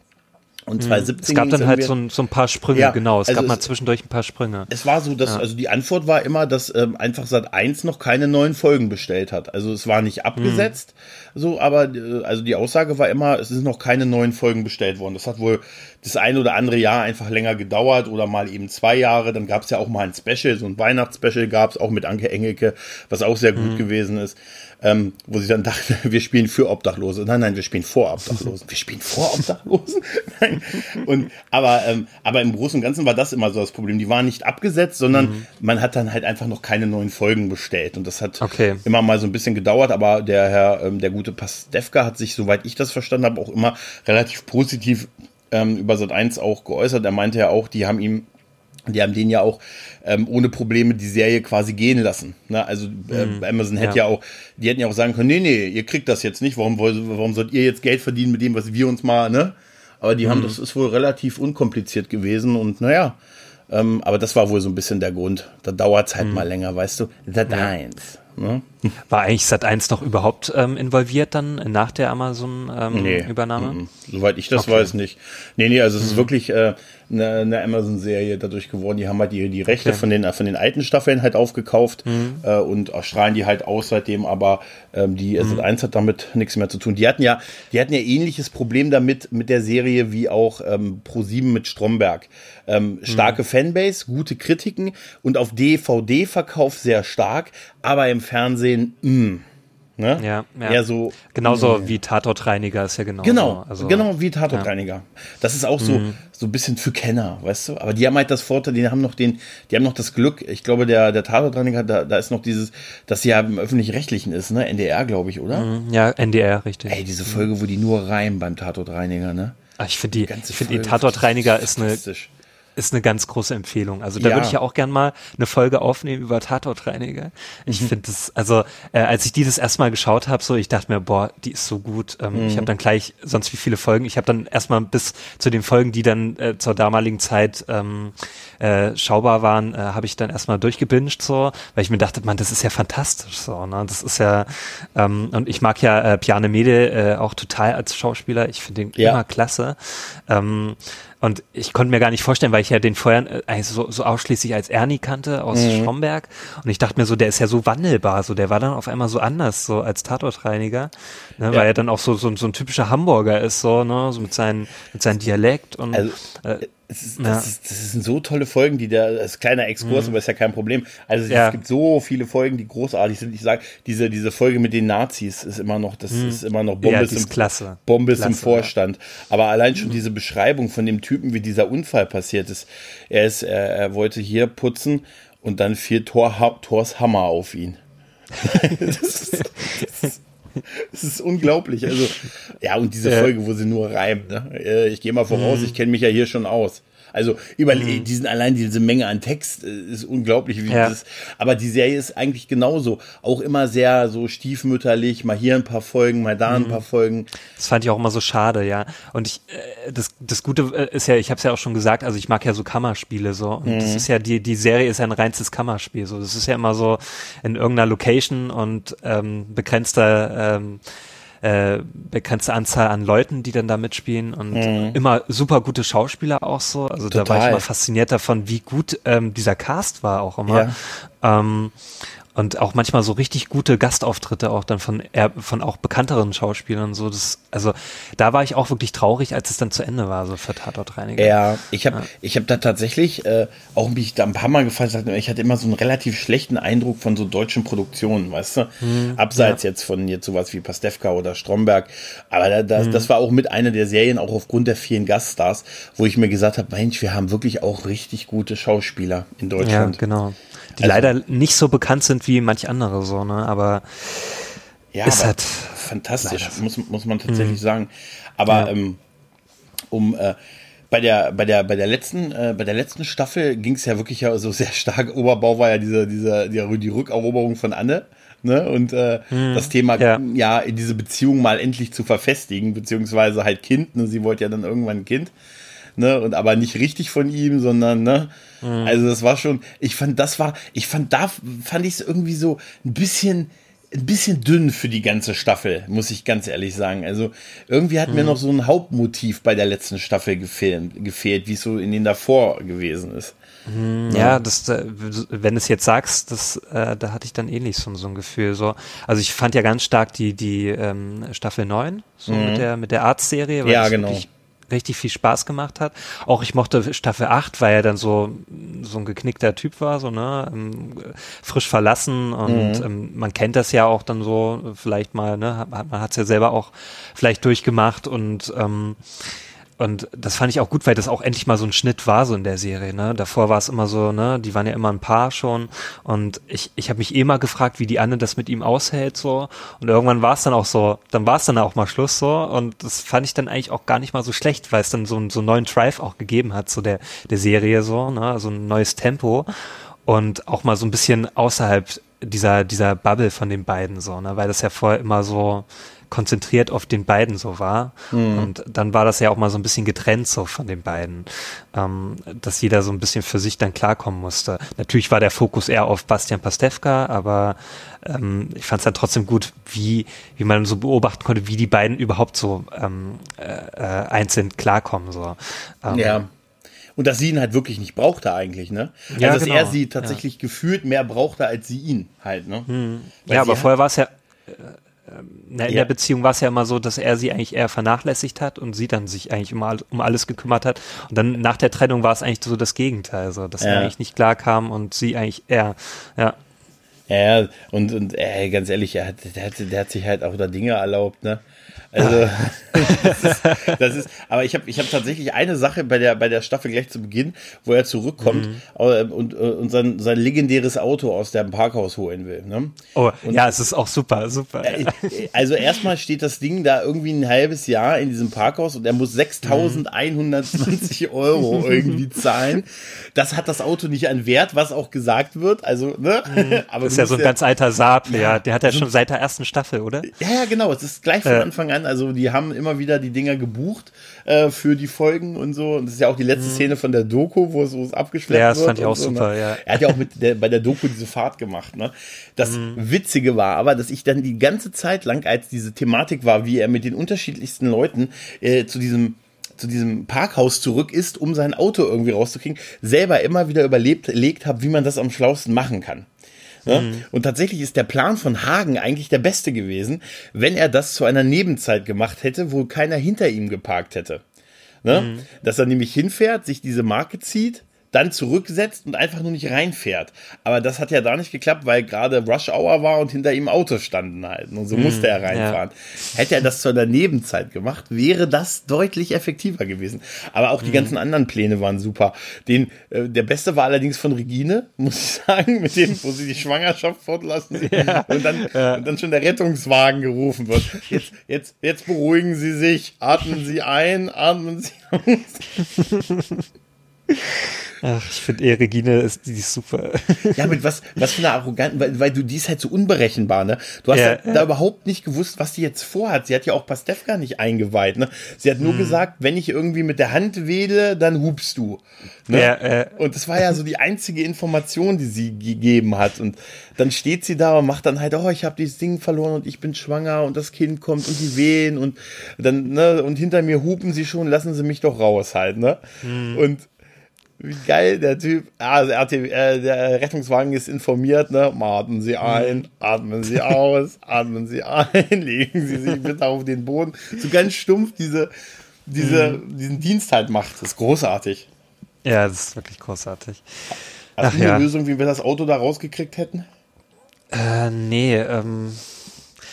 [0.72, 1.22] und 2017 hm.
[1.22, 3.22] Es gab dann halt so ein, so ein paar Sprünge, ja, genau.
[3.22, 4.66] Es also gab es, mal zwischendurch ein paar Sprünge.
[4.70, 5.40] Es war so, dass, ja.
[5.40, 9.32] also die Antwort war immer, dass ähm, einfach Sat 1 noch keine neuen Folgen bestellt
[9.32, 9.54] hat.
[9.54, 10.94] Also es war nicht abgesetzt,
[11.34, 11.42] hm.
[11.42, 15.00] so, aber äh, also die Aussage war immer, es sind noch keine neuen Folgen bestellt
[15.00, 15.14] worden.
[15.14, 15.60] Das hat wohl
[16.04, 19.34] das eine oder andere Jahr einfach länger gedauert oder mal eben zwei Jahre.
[19.34, 22.06] Dann gab es ja auch mal ein Special, so ein Weihnachtsspecial gab es auch mit
[22.06, 22.74] Anke Engelke,
[23.10, 23.78] was auch sehr gut hm.
[23.78, 24.38] gewesen ist
[24.84, 27.24] ähm, wo sie dann dachte, wir spielen für Obdachlose.
[27.24, 28.70] Nein, nein, wir spielen vor Obdachlosen.
[28.70, 30.02] Wir spielen vor Obdachlosen?
[30.42, 30.62] nein.
[31.06, 34.00] Und, aber, ähm, aber im Großen und Ganzen war das immer so das Problem.
[34.00, 35.48] Die waren nicht abgesetzt, sondern mhm.
[35.60, 37.98] man hat dann halt einfach noch keine neuen Folgen bestellt.
[37.98, 38.76] Und das hat okay.
[38.84, 42.34] immer mal so ein bisschen gedauert, aber der Herr, ähm, der gute Pastewka hat sich,
[42.34, 43.76] soweit ich das verstanden habe, auch immer
[44.08, 45.08] relativ positiv
[45.52, 47.06] ähm, über Sat 1 auch geäußert.
[47.06, 48.26] Er meinte ja auch, die haben ihm
[48.88, 49.60] die haben den ja auch
[50.04, 52.36] ähm, ohne Probleme die Serie quasi gehen lassen.
[52.50, 52.66] Ne?
[52.66, 53.44] Also äh, mhm.
[53.44, 54.06] Amazon hätte ja.
[54.08, 54.12] ja.
[54.14, 54.22] auch,
[54.58, 56.58] die hätten ja auch sagen können, nee, nee, ihr kriegt das jetzt nicht.
[56.58, 59.54] Warum, warum sollt ihr jetzt Geld verdienen mit dem, was wir uns mal, ne?
[60.02, 60.30] aber die mhm.
[60.32, 63.16] haben, das ist wohl relativ unkompliziert gewesen und naja,
[63.70, 65.50] ähm, aber das war wohl so ein bisschen der Grund.
[65.64, 66.34] Da dauert es halt mhm.
[66.34, 67.08] mal länger, weißt du.
[67.26, 67.88] The ja.
[68.38, 68.62] Ne?
[69.10, 73.68] War eigentlich Sat1 noch überhaupt ähm, involviert dann nach der Amazon-Übernahme?
[73.68, 74.72] Ähm, nee, soweit ich das okay.
[74.72, 75.18] weiß nicht.
[75.58, 76.18] Nee, nee, also es ist mhm.
[76.18, 76.74] wirklich äh,
[77.12, 78.98] eine, eine Amazon-Serie dadurch geworden.
[78.98, 79.98] Die haben halt die, die Rechte okay.
[79.98, 82.36] von, den, von den alten Staffeln halt aufgekauft mhm.
[82.44, 84.62] äh, und strahlen die halt aus seitdem, aber
[84.94, 85.60] ähm, die mhm.
[85.60, 86.96] Sat1 hat damit nichts mehr zu tun.
[86.96, 87.40] Die hatten ja,
[87.72, 92.28] die hatten ja ähnliches Problem damit mit der Serie wie auch ähm, Pro7 mit Stromberg.
[92.68, 93.48] Ähm, starke mhm.
[93.48, 94.92] Fanbase, gute Kritiken
[95.22, 97.52] und auf DVD-Verkauf sehr stark,
[97.82, 99.40] aber im Fernsehen, mh.
[100.02, 100.20] Ne?
[100.24, 100.70] Ja, ja.
[100.72, 101.14] Eher so.
[101.34, 101.88] Genauso mh.
[101.88, 103.24] wie Tatortreiniger ist ja genau.
[103.24, 104.96] Genau, also, genau wie Tatortreiniger.
[104.96, 105.04] Ja.
[105.40, 106.16] Das ist auch so, mhm.
[106.32, 107.78] so ein bisschen für Kenner, weißt du?
[107.78, 109.40] Aber die haben halt das Vorteil, die haben noch den,
[109.70, 112.72] die haben noch das Glück, ich glaube, der, der Tatortreiniger, da, da ist noch dieses,
[113.06, 114.66] dass sie ja im Öffentlich-Rechtlichen ist, ne?
[114.68, 115.62] NDR, glaube ich, oder?
[115.62, 115.94] Mhm.
[115.94, 116.92] Ja, NDR, richtig.
[116.92, 119.54] Ey, diese Folge, wo die nur reimen beim Tatortreiniger, ne?
[119.78, 121.98] Ach, ich finde die, ich finde die Tatortreiniger ist eine
[122.76, 124.04] ist eine ganz große Empfehlung.
[124.04, 124.36] Also da ja.
[124.36, 127.32] würde ich ja auch gern mal eine Folge aufnehmen über Tatortreiniger.
[127.66, 127.88] Ich mhm.
[127.88, 131.00] finde das, also äh, als ich die das erstmal geschaut habe, so ich dachte mir,
[131.00, 132.18] boah, die ist so gut.
[132.22, 132.48] Ähm, mhm.
[132.48, 135.64] Ich habe dann gleich, sonst wie viele Folgen, ich habe dann erstmal bis zu den
[135.64, 138.14] Folgen, die dann äh, zur damaligen Zeit ähm,
[138.60, 142.38] äh, schaubar waren, äh, habe ich dann erstmal durchgebinged so, weil ich mir dachte, man,
[142.38, 143.84] das ist ja fantastisch so, ne?
[143.88, 144.46] Das ist ja
[144.96, 148.50] ähm, und ich mag ja äh, Piane Mede äh, auch total als Schauspieler.
[148.50, 149.12] Ich finde den ja.
[149.12, 149.76] immer klasse.
[150.30, 150.76] Ähm,
[151.22, 153.90] und ich konnte mir gar nicht vorstellen, weil ich ja den vorher äh, eigentlich so,
[153.92, 155.82] so ausschließlich als Ernie kannte aus mhm.
[155.82, 156.28] Stromberg.
[156.64, 158.88] Und ich dachte mir so, der ist ja so wandelbar, so der war dann auf
[158.88, 160.90] einmal so anders, so als Tatortreiniger,
[161.38, 161.54] ne, ja.
[161.54, 164.34] weil er dann auch so, so, so ein typischer Hamburger ist, so, ne, so mit
[164.34, 166.12] seinem, mit seinem Dialekt und also,
[166.44, 169.66] äh, es ist, das, ist, das sind so tolle Folgen, die da, das ist kleiner
[169.68, 170.10] Exkurs, mhm.
[170.10, 170.86] aber ist ja kein Problem.
[171.08, 171.48] Also ja.
[171.48, 173.34] es gibt so viele Folgen, die großartig sind.
[173.34, 176.28] Ich sage, diese, diese Folge mit den Nazis ist immer noch, das mhm.
[176.28, 177.78] ist immer noch Bombes, ja, im, klasse.
[177.86, 178.98] Bombes klasse, im Vorstand.
[178.98, 179.04] Ja.
[179.30, 179.94] Aber allein schon mhm.
[179.94, 182.68] diese Beschreibung von dem Typen, wie dieser Unfall passiert ist.
[183.08, 185.06] Er ist, er, er wollte hier putzen
[185.40, 187.78] und dann fiel Thor, Thors Hammer auf ihn.
[188.80, 189.44] das ist,
[189.82, 190.22] das ist
[190.94, 191.86] Es ist unglaublich.
[191.86, 192.08] Also,
[192.62, 194.30] ja, und diese Folge, wo sie nur reimt.
[194.30, 194.52] Ne?
[194.54, 195.66] Äh, ich gehe mal voraus, mhm.
[195.66, 196.82] ich kenne mich ja hier schon aus.
[197.14, 198.04] Also über mhm.
[198.04, 200.90] diesen allein diese Menge an Text äh, ist unglaublich, wie ja.
[200.90, 201.06] das.
[201.38, 205.24] Aber die Serie ist eigentlich genauso, auch immer sehr so stiefmütterlich.
[205.24, 206.70] Mal hier ein paar Folgen, mal da ein mhm.
[206.70, 207.26] paar Folgen.
[207.56, 208.86] Das fand ich auch immer so schade, ja.
[209.14, 211.74] Und ich, äh, das, das Gute äh, ist ja, ich habe es ja auch schon
[211.74, 213.52] gesagt, also ich mag ja so Kammerspiele so.
[213.52, 213.80] Und mhm.
[213.80, 216.06] das ist ja die die Serie ist ja ein reinstes Kammerspiel.
[216.06, 216.98] So, das ist ja immer so
[217.44, 220.80] in irgendeiner Location und ähm, begrenzter ähm,
[221.42, 224.92] äh, begrenzte Anzahl an Leuten, die dann da mitspielen und mhm.
[224.94, 226.88] immer super gute Schauspieler auch so.
[226.88, 227.24] Also Total.
[227.24, 230.74] da war ich immer fasziniert davon, wie gut ähm, dieser Cast war auch immer.
[231.24, 231.40] Ja.
[231.40, 231.72] Ähm,
[232.34, 236.94] und auch manchmal so richtig gute Gastauftritte auch dann von eher, von auch bekannteren Schauspielern
[236.94, 237.74] so das also
[238.16, 240.98] da war ich auch wirklich traurig als es dann zu Ende war so für Tatort
[240.98, 242.04] Reiniger ja ich habe ja.
[242.22, 245.58] ich habe da tatsächlich äh, auch mich da ein paar Mal gefallen ich hatte immer
[245.58, 249.72] so einen relativ schlechten Eindruck von so deutschen Produktionen weißt du hm, abseits ja.
[249.72, 251.90] jetzt von jetzt sowas wie Pastewka oder Stromberg
[252.30, 252.92] aber da, da, hm.
[252.92, 255.66] das war auch mit einer der Serien auch aufgrund der vielen Gaststars
[255.98, 259.96] wo ich mir gesagt habe Mensch wir haben wirklich auch richtig gute Schauspieler in Deutschland
[259.96, 260.34] ja genau
[260.82, 263.46] die also, leider nicht so bekannt sind wie manch andere so, ne?
[263.48, 263.84] Aber
[264.94, 267.64] ja, ist aber halt fantastisch, muss, muss man tatsächlich mhm.
[267.64, 267.90] sagen.
[268.38, 268.68] Aber ja.
[268.70, 268.98] ähm,
[269.90, 270.36] um äh,
[270.90, 273.98] bei der bei der bei der letzten äh, bei der letzten Staffel ging es ja
[273.98, 275.16] wirklich ja so sehr stark.
[275.16, 278.06] Oberbau war ja diese diese die, die Rückeroberung von Anne.
[278.44, 278.68] Ne?
[278.68, 280.20] Und äh, hm, das Thema, ja.
[280.34, 284.08] ja, diese Beziehung mal endlich zu verfestigen, beziehungsweise halt Kind, ne?
[284.08, 285.32] sie wollte ja dann irgendwann ein Kind
[285.96, 288.30] ne, und aber nicht richtig von ihm, sondern, ne,
[288.62, 288.86] mhm.
[288.88, 291.32] also das war schon, ich fand, das war, ich fand, da
[291.64, 293.50] fand ich es irgendwie so ein bisschen,
[293.94, 297.04] ein bisschen dünn für die ganze Staffel, muss ich ganz ehrlich sagen.
[297.04, 297.32] Also
[297.68, 298.16] irgendwie hat mhm.
[298.16, 301.92] mir noch so ein Hauptmotiv bei der letzten Staffel gefehlt, gefehlt wie es so in
[301.92, 303.36] den davor gewesen ist.
[303.66, 304.12] Mhm.
[304.16, 304.86] Ja, das, äh,
[305.30, 308.16] wenn du es jetzt sagst, das, äh, da hatte ich dann ähnlich so, so ein
[308.16, 308.54] Gefühl.
[308.56, 308.76] So.
[309.08, 312.46] Also ich fand ja ganz stark die, die ähm, Staffel 9, so mhm.
[312.46, 314.08] mit der, mit der Arztserie, weil ja, genau.
[314.08, 314.30] wirklich
[314.72, 315.94] richtig viel Spaß gemacht hat.
[316.26, 318.30] Auch ich mochte Staffel 8, weil er dann so,
[318.82, 320.96] so ein geknickter Typ war, so, ne, ähm,
[321.42, 322.86] frisch verlassen und mhm.
[322.86, 326.26] ähm, man kennt das ja auch dann so, vielleicht mal, ne, man hat es ja
[326.26, 326.72] selber auch
[327.16, 328.96] vielleicht durchgemacht und ähm,
[329.82, 332.28] und das fand ich auch gut, weil das auch endlich mal so ein Schnitt war
[332.28, 332.94] so in der Serie.
[332.94, 333.16] Ne?
[333.16, 335.70] Davor war es immer so, ne, die waren ja immer ein Paar schon.
[336.04, 339.18] Und ich, ich habe mich eh mal gefragt, wie die Anne das mit ihm aushält
[339.18, 339.50] so.
[339.80, 342.44] Und irgendwann war es dann auch so, dann war es dann auch mal Schluss so.
[342.44, 345.08] Und das fand ich dann eigentlich auch gar nicht mal so schlecht, weil es dann
[345.08, 347.00] so, so einen neuen Drive auch gegeben hat, so der,
[347.32, 348.40] der Serie so, ne?
[348.40, 349.48] so ein neues Tempo.
[350.06, 351.90] Und auch mal so ein bisschen außerhalb
[352.22, 354.36] dieser, dieser Bubble von den beiden so, ne?
[354.36, 355.66] Weil das ja vorher immer so
[356.12, 357.94] konzentriert auf den beiden so war.
[358.12, 358.38] Mhm.
[358.38, 361.26] Und dann war das ja auch mal so ein bisschen getrennt so von den beiden,
[361.74, 364.60] ähm, dass jeder so ein bisschen für sich dann klarkommen musste.
[364.78, 367.56] Natürlich war der Fokus eher auf Bastian Pastewka, aber
[368.06, 370.06] ähm, ich fand es dann trotzdem gut, wie,
[370.38, 375.12] wie man so beobachten konnte, wie die beiden überhaupt so ähm, äh, äh einzeln klarkommen.
[375.12, 375.38] So.
[375.84, 376.28] Ähm, ja.
[376.98, 378.92] Und dass sie ihn halt wirklich nicht brauchte eigentlich, ne?
[379.10, 379.56] Also, ja, dass genau.
[379.56, 380.42] er sie tatsächlich ja.
[380.42, 382.64] gefühlt mehr brauchte als sie ihn halt, ne?
[382.68, 383.02] Hm.
[383.26, 384.04] Ja, aber vorher war es ja,
[384.48, 384.52] äh,
[385.50, 385.68] in ja.
[385.68, 388.74] der Beziehung war es ja immer so, dass er sie eigentlich eher vernachlässigt hat und
[388.74, 390.82] sie dann sich eigentlich um, um alles gekümmert hat.
[391.10, 393.72] Und dann nach der Trennung war es eigentlich so das Gegenteil, so dass ja.
[393.72, 395.76] er eigentlich nicht klar kam und sie eigentlich eher,
[396.18, 396.36] ja.
[397.12, 400.38] Ja, und, und ey, ganz ehrlich, er hat, der, hat, der hat sich halt auch
[400.38, 401.42] da Dinge erlaubt, ne?
[401.92, 402.30] Also,
[403.04, 403.42] das ist,
[403.80, 406.72] das ist, aber ich habe ich hab tatsächlich eine Sache bei der, bei der Staffel
[406.72, 407.34] gleich zu Beginn,
[407.66, 408.62] wo er zurückkommt mhm.
[409.12, 412.44] und, und sein, sein legendäres Auto aus dem Parkhaus holen will.
[412.44, 412.72] Ne?
[412.96, 414.64] Oh, und, ja, es ist auch super, super.
[415.34, 418.94] Also erstmal steht das Ding da irgendwie ein halbes Jahr in diesem Parkhaus und er
[418.94, 421.14] muss 6120 mhm.
[421.14, 422.64] Euro irgendwie zahlen.
[423.16, 425.66] Das hat das Auto nicht an Wert, was auch gesagt wird.
[425.66, 426.24] Also, ne?
[426.34, 426.62] Mhm.
[426.70, 428.20] Aber das ja so ein ganz alter Saab, ja.
[428.20, 428.40] ja.
[428.40, 430.02] Der hat ja schon seit der ersten Staffel, oder?
[430.20, 430.72] Ja, ja, genau.
[430.72, 431.86] Es ist gleich von Anfang an.
[431.86, 433.92] Also, die haben immer wieder die Dinger gebucht
[434.26, 435.76] äh, für die Folgen und so.
[435.76, 436.54] Und das ist ja auch die letzte mhm.
[436.54, 438.68] Szene von der Doku, wo es, wo es abgeschleppt ja, das wird.
[438.68, 439.40] Ja, das fand ich auch so, super, ne?
[439.40, 439.58] ja.
[439.66, 441.92] Er hat ja auch mit der, bei der Doku diese Fahrt gemacht, ne?
[442.36, 442.76] Das mhm.
[442.78, 446.60] Witzige war aber, dass ich dann die ganze Zeit lang, als diese Thematik war, wie
[446.60, 449.16] er mit den unterschiedlichsten Leuten äh, zu diesem
[449.58, 454.48] zu diesem Parkhaus zurück ist, um sein Auto irgendwie rauszukriegen, selber immer wieder überlebt, legt
[454.48, 456.08] habe, wie man das am schlausten machen kann.
[456.66, 456.82] Ne?
[456.82, 457.04] Mhm.
[457.12, 460.02] Und tatsächlich ist der Plan von Hagen eigentlich der beste gewesen,
[460.34, 464.22] wenn er das zu einer Nebenzeit gemacht hätte, wo keiner hinter ihm geparkt hätte.
[464.84, 465.02] Ne?
[465.02, 465.20] Mhm.
[465.44, 470.14] Dass er nämlich hinfährt, sich diese Marke zieht, dann zurücksetzt und einfach nur nicht reinfährt.
[470.44, 473.50] Aber das hat ja da nicht geklappt, weil gerade Rush Hour war und hinter ihm
[473.50, 474.52] Autos standen halt.
[474.52, 475.70] Und so mm, musste er reinfahren.
[475.70, 476.20] Ja.
[476.20, 480.02] Hätte er das zu einer Nebenzeit gemacht, wäre das deutlich effektiver gewesen.
[480.32, 480.74] Aber auch die mm.
[480.74, 482.14] ganzen anderen Pläne waren super.
[482.48, 486.28] Den, äh, der beste war allerdings von Regine, muss ich sagen, mit dem, wo sie
[486.28, 488.06] die Schwangerschaft fortlassen ja.
[488.08, 488.76] und, dann, ja.
[488.76, 490.64] und dann schon der Rettungswagen gerufen wird.
[490.90, 496.40] Jetzt, jetzt, jetzt beruhigen Sie sich, atmen Sie ein, atmen Sie aus.
[497.84, 499.92] Ach, ich finde eh, Regine ist, die ist super.
[500.36, 503.44] Ja, mit was, was für eine arrogante, weil, weil du, die ist halt so unberechenbar,
[503.44, 503.58] ne?
[503.84, 504.34] Du hast ja, da, ja.
[504.34, 506.28] da, überhaupt nicht gewusst, was die jetzt vorhat.
[506.28, 508.10] Sie hat ja auch Pastewka nicht eingeweiht, ne?
[508.38, 508.78] Sie hat nur hm.
[508.78, 511.80] gesagt, wenn ich irgendwie mit der Hand wähle, dann hupst du.
[512.28, 512.40] Ne?
[512.40, 512.86] Ja, äh.
[512.98, 516.20] Und das war ja so die einzige Information, die sie gegeben hat.
[516.20, 516.38] Und
[516.78, 519.48] dann steht sie da und macht dann halt, oh, ich habe dieses Ding verloren und
[519.48, 521.98] ich bin schwanger und das Kind kommt und die wehen und
[522.38, 525.80] dann, ne, und hinter mir hupen sie schon, lassen sie mich doch raus halt, ne?
[526.02, 526.38] Hm.
[526.38, 526.60] Und
[527.44, 528.52] wie geil der Typ.
[528.58, 531.54] Ah, der, äh, der Rettungswagen ist informiert, ne?
[531.60, 536.66] Atmen Sie ein, atmen Sie aus, atmen Sie ein, legen Sie sich bitte auf den
[536.66, 536.94] Boden.
[537.18, 538.30] So ganz stumpf diese,
[538.86, 539.58] diese, mhm.
[539.58, 540.54] diesen Dienst halt macht.
[540.56, 541.48] Das ist großartig.
[542.04, 543.42] Ja, das ist wirklich großartig.
[544.18, 544.58] Hast du eine ja.
[544.58, 546.46] Lösung, wie wir das Auto da rausgekriegt hätten?
[547.32, 548.72] Äh, nee, ähm,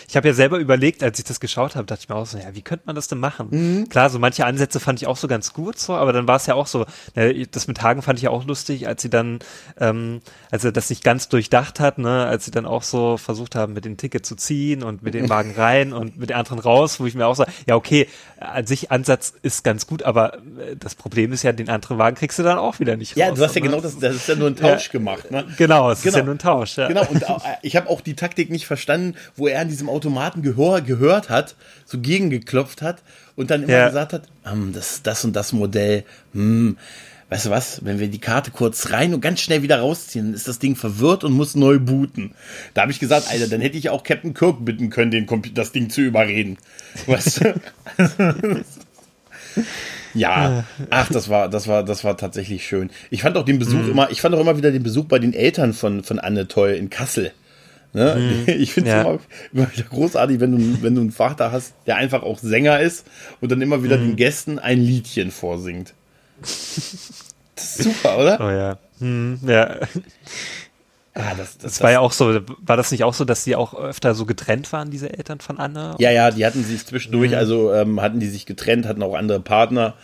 [0.08, 2.38] ich habe ja selber überlegt, als ich das geschaut habe, dachte ich mir auch so,
[2.38, 3.48] ja, wie könnte man das denn machen?
[3.50, 3.88] Mhm.
[3.90, 6.46] Klar, so manche Ansätze fand ich auch so ganz gut, so, aber dann war es
[6.46, 9.40] ja auch so, ne, das mit Hagen fand ich auch lustig, als sie dann,
[9.78, 13.54] ähm, als er das nicht ganz durchdacht hat, ne, als sie dann auch so versucht
[13.54, 16.58] haben, mit dem Ticket zu ziehen und mit den Wagen rein und mit den anderen
[16.58, 18.08] raus, wo ich mir auch so, ja, okay,
[18.40, 22.16] an sich Ansatz ist ganz gut, aber äh, das Problem ist ja, den anderen Wagen
[22.16, 23.18] kriegst du dann auch wieder nicht raus.
[23.18, 23.68] Ja, du hast ja ne?
[23.68, 25.44] genau das, das ist ja nur ein Tausch ja, gemacht, ne?
[25.58, 26.08] Genau, es genau.
[26.08, 26.24] ist ja genau.
[26.24, 26.88] nur ein Tausch, ja.
[26.88, 29.97] Genau, und auch, ich habe auch die Taktik nicht verstanden, wo er in diesem Auto
[29.98, 33.02] Automaten gehör, gehört hat, so gegengeklopft hat
[33.34, 33.86] und dann immer ja.
[33.88, 36.78] gesagt hat, hm, das, das und das Modell, hm,
[37.30, 40.46] weißt du was, wenn wir die Karte kurz rein und ganz schnell wieder rausziehen, ist
[40.46, 42.34] das Ding verwirrt und muss neu booten.
[42.74, 45.72] Da habe ich gesagt, Alter, dann hätte ich auch Captain Kirk bitten können, den das
[45.72, 46.58] Ding zu überreden.
[47.06, 47.60] Weißt du?
[50.14, 52.90] Ja, ach, das war, das war, das war tatsächlich schön.
[53.10, 53.90] Ich fand auch den Besuch mhm.
[53.90, 56.70] immer, ich fand auch immer wieder den Besuch bei den Eltern von, von Anne toll
[56.70, 57.32] in Kassel.
[57.98, 58.44] Ne?
[58.46, 58.52] Mhm.
[58.60, 59.02] Ich finde es ja.
[59.02, 59.18] immer,
[59.52, 63.06] immer, großartig, wenn du, wenn du einen Vater hast, der einfach auch Sänger ist
[63.40, 64.10] und dann immer wieder mhm.
[64.10, 65.94] den Gästen ein Liedchen vorsingt.
[66.40, 66.96] Das
[67.56, 68.38] ist super, oder?
[68.40, 68.78] Oh ja.
[69.00, 69.76] Mhm, ja.
[71.16, 73.56] Ja, das, das, das, war ja auch so, war das nicht auch so, dass sie
[73.56, 75.96] auch öfter so getrennt waren, diese Eltern von Anne?
[75.98, 77.38] Ja, ja, die hatten sich zwischendurch, mhm.
[77.38, 79.94] also ähm, hatten die sich getrennt, hatten auch andere Partner,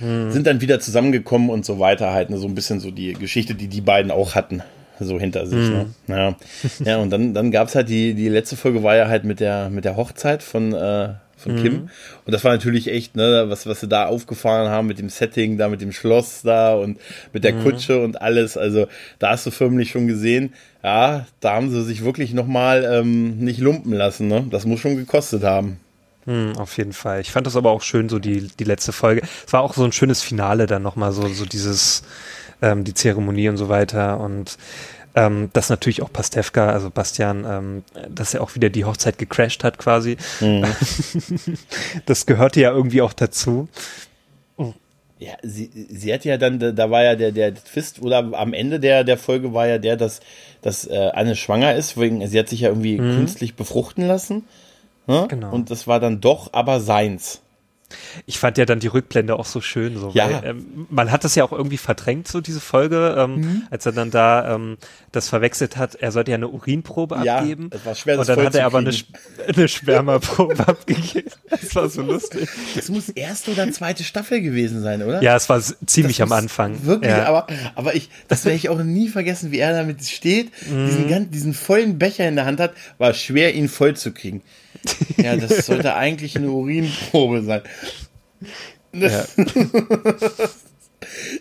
[0.00, 0.30] mhm.
[0.30, 3.54] sind dann wieder zusammengekommen und so weiter halt, ne, so ein bisschen so die Geschichte,
[3.54, 4.62] die die beiden auch hatten
[5.04, 5.58] so hinter sich.
[5.58, 5.94] Mhm.
[6.06, 6.16] Ne?
[6.16, 6.36] Ja.
[6.84, 9.40] ja, und dann, dann gab es halt die, die letzte Folge war ja halt mit
[9.40, 11.88] der, mit der Hochzeit von, äh, von Kim.
[12.24, 15.58] Und das war natürlich echt, ne, was, was sie da aufgefahren haben mit dem Setting,
[15.58, 16.98] da mit dem Schloss da und
[17.32, 18.56] mit der Kutsche und alles.
[18.56, 18.86] Also
[19.18, 23.60] da hast du förmlich schon gesehen, ja, da haben sie sich wirklich nochmal ähm, nicht
[23.60, 24.28] lumpen lassen.
[24.28, 24.46] Ne?
[24.50, 25.78] Das muss schon gekostet haben.
[26.24, 27.20] Hm, auf jeden Fall.
[27.20, 29.22] Ich fand das aber auch schön, so die, die letzte Folge.
[29.44, 32.04] Es war auch so ein schönes Finale dann nochmal, so, so dieses,
[32.62, 34.20] ähm, die Zeremonie und so weiter.
[34.20, 34.56] Und
[35.14, 39.62] ähm, dass natürlich auch Pastewka, also Bastian, ähm, dass er auch wieder die Hochzeit gecrashed
[39.62, 40.16] hat quasi.
[40.40, 40.64] Mhm.
[42.06, 43.68] das gehörte ja irgendwie auch dazu.
[45.22, 48.80] Ja, sie, sie hat ja dann, da war ja der, der Twist, oder am Ende
[48.80, 50.18] der, der Folge war ja der, dass,
[50.62, 53.18] dass äh, Anne schwanger ist, wegen, sie hat sich ja irgendwie mhm.
[53.18, 54.44] künstlich befruchten lassen.
[55.06, 55.26] Ne?
[55.28, 55.52] Genau.
[55.52, 57.40] Und das war dann doch aber seins.
[58.26, 60.26] Ich fand ja dann die Rückblende auch so schön, so, ja.
[60.26, 63.62] weil ähm, man hat das ja auch irgendwie verdrängt, so diese Folge, ähm, mhm.
[63.70, 64.78] als er dann da ähm,
[65.12, 65.94] das verwechselt hat.
[65.94, 67.70] Er sollte ja eine Urinprobe ja, abgeben.
[67.70, 68.94] Das war schwer, das Und dann hat er aber eine,
[69.46, 71.30] eine Spermaprobe abgegeben.
[71.50, 72.48] Das war so lustig.
[72.74, 75.22] Das muss erste oder zweite Staffel gewesen sein, oder?
[75.22, 76.84] Ja, es war ziemlich das am Anfang.
[76.84, 77.26] Wirklich, ja.
[77.26, 80.86] aber, aber ich, das werde ich auch nie vergessen, wie er damit steht, mhm.
[80.86, 84.42] diesen, diesen vollen Becher in der Hand hat, war schwer, ihn voll zu kriegen.
[85.16, 87.62] Ja, das sollte eigentlich eine Urinprobe sein.
[88.92, 89.24] Ja.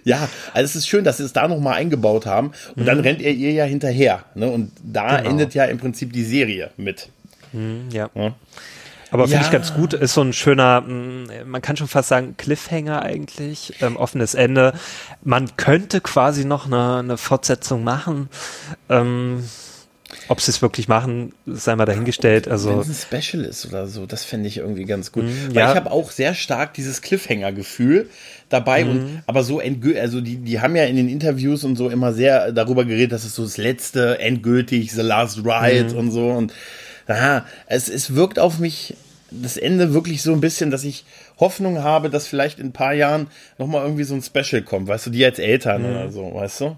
[0.03, 2.51] ja, also es ist schön, dass sie es da nochmal eingebaut haben.
[2.75, 2.85] Und mhm.
[2.85, 4.25] dann rennt er ihr ja hinterher.
[4.35, 4.49] Ne?
[4.49, 5.31] Und da genau.
[5.31, 7.09] endet ja im Prinzip die Serie mit.
[7.53, 8.09] Mhm, ja.
[8.13, 8.33] ja.
[9.11, 9.45] Aber finde ja.
[9.45, 13.73] ich ganz gut, ist so ein schöner, mm, man kann schon fast sagen, Cliffhanger eigentlich,
[13.81, 14.73] ähm, offenes Ende.
[15.21, 18.29] Man könnte quasi noch eine, eine Fortsetzung machen.
[18.87, 19.43] Ähm,
[20.27, 22.47] ob sie es wirklich machen, sei mal dahingestellt.
[22.47, 25.23] Also Wenn es ein Special ist oder so, das fände ich irgendwie ganz gut.
[25.23, 25.69] Mm, Weil ja.
[25.71, 28.09] ich habe auch sehr stark dieses Cliffhanger-Gefühl
[28.49, 28.83] dabei.
[28.83, 28.89] Mm.
[28.89, 29.19] Und, mhm.
[29.27, 32.51] aber so endgültig, also die, die haben ja in den Interviews und so immer sehr
[32.51, 35.97] darüber geredet, dass es so das letzte, endgültig, The Last Ride mm.
[35.97, 36.29] und so.
[36.29, 36.53] Und
[37.07, 38.95] aha, es, es wirkt auf mich
[39.31, 41.05] das Ende wirklich so ein bisschen, dass ich
[41.39, 45.07] Hoffnung habe, dass vielleicht in ein paar Jahren nochmal irgendwie so ein Special kommt, weißt
[45.07, 45.89] du, die als Eltern mhm.
[45.89, 46.77] oder so, weißt du?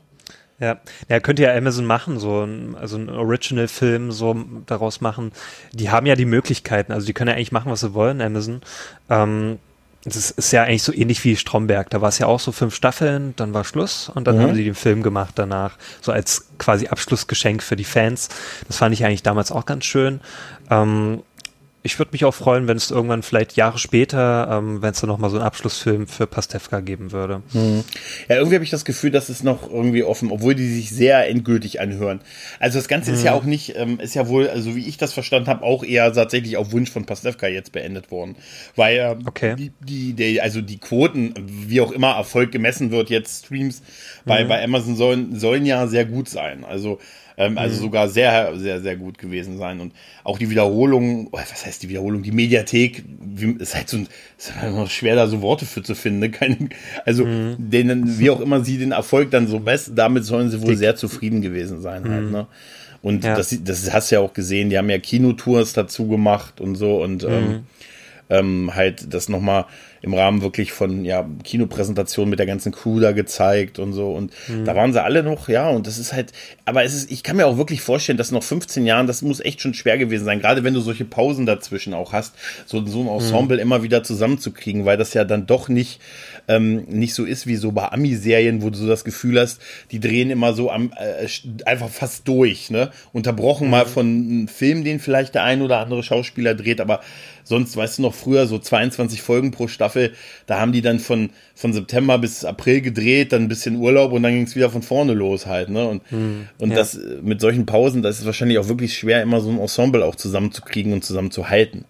[0.63, 0.77] Ja,
[1.09, 4.33] ja, könnte ja Amazon machen, so ein, also ein Original-Film so
[4.65, 5.33] daraus machen.
[5.73, 8.61] Die haben ja die Möglichkeiten, also die können ja eigentlich machen, was sie wollen, Amazon.
[9.09, 9.59] Ähm,
[10.05, 11.89] das ist ja eigentlich so ähnlich wie Stromberg.
[11.89, 14.41] Da war es ja auch so fünf Staffeln, dann war Schluss und dann mhm.
[14.41, 15.77] haben sie den Film gemacht danach.
[15.99, 18.29] So als quasi Abschlussgeschenk für die Fans.
[18.67, 20.21] Das fand ich eigentlich damals auch ganz schön.
[20.69, 21.23] Ähm,
[21.85, 25.09] ich würde mich auch freuen, wenn es irgendwann vielleicht Jahre später, ähm, wenn es dann
[25.09, 27.43] nochmal so einen Abschlussfilm für Pastewka geben würde.
[27.51, 27.83] Hm.
[28.29, 31.27] Ja, irgendwie habe ich das Gefühl, dass es noch irgendwie offen, obwohl die sich sehr
[31.27, 32.21] endgültig anhören.
[32.59, 33.17] Also das Ganze hm.
[33.17, 35.83] ist ja auch nicht, ähm, ist ja wohl, also wie ich das verstanden habe, auch
[35.83, 38.37] eher tatsächlich auf Wunsch von Pastewka jetzt beendet worden.
[38.77, 39.55] Weil ähm, okay.
[39.57, 43.83] die, die, die, also die Quoten, wie auch immer Erfolg gemessen wird, jetzt Streams
[44.23, 44.47] bei, mhm.
[44.47, 46.63] bei Amazon sollen, sollen ja sehr gut sein.
[46.63, 46.99] Also
[47.37, 47.81] ähm, also mhm.
[47.81, 49.79] sogar sehr, sehr, sehr gut gewesen sein.
[49.79, 52.23] Und auch die Wiederholung, oh, was heißt die Wiederholung?
[52.23, 54.07] Die Mediathek, wie, ist halt so ein,
[54.37, 56.19] ist halt noch schwer, da so Worte für zu finden.
[56.19, 56.31] Ne?
[56.31, 56.69] Kein,
[57.05, 57.55] also, mhm.
[57.57, 60.79] denen, wie auch immer sie den Erfolg dann so best, damit sollen sie wohl Dick.
[60.79, 62.31] sehr zufrieden gewesen sein halt, mhm.
[62.31, 62.47] ne?
[63.03, 63.35] Und ja.
[63.35, 67.03] das, das hast du ja auch gesehen, die haben ja Kinotours dazu gemacht und so
[67.03, 67.63] und ähm, mhm.
[68.29, 69.65] ähm, halt das nochmal
[70.03, 74.11] im Rahmen wirklich von ja, Kinopräsentationen mit der ganzen Crew da gezeigt und so.
[74.11, 74.65] Und mhm.
[74.65, 76.33] da waren sie alle noch, ja, und das ist halt,
[76.65, 79.39] aber es ist, ich kann mir auch wirklich vorstellen, dass noch 15 Jahren, das muss
[79.39, 82.35] echt schon schwer gewesen sein, gerade wenn du solche Pausen dazwischen auch hast,
[82.65, 83.61] so, so ein Ensemble mhm.
[83.61, 86.01] immer wieder zusammenzukriegen, weil das ja dann doch nicht,
[86.49, 90.01] ähm, nicht so ist wie so bei Ami-Serien, wo du so das Gefühl hast, die
[90.01, 91.29] drehen immer so am, äh,
[91.65, 92.91] einfach fast durch, ne?
[93.13, 93.71] Unterbrochen mhm.
[93.71, 96.99] mal von einem Film, den vielleicht der ein oder andere Schauspieler dreht, aber
[97.43, 100.13] sonst, weißt du noch, früher so 22 Folgen pro Staffel,
[100.45, 104.23] da haben die dann von, von September bis April gedreht, dann ein bisschen Urlaub und
[104.23, 105.87] dann ging es wieder von vorne los halt, ne?
[105.87, 106.75] Und, hm, und ja.
[106.75, 110.15] das mit solchen Pausen, das ist wahrscheinlich auch wirklich schwer, immer so ein Ensemble auch
[110.15, 111.85] zusammenzukriegen und zusammenzuhalten.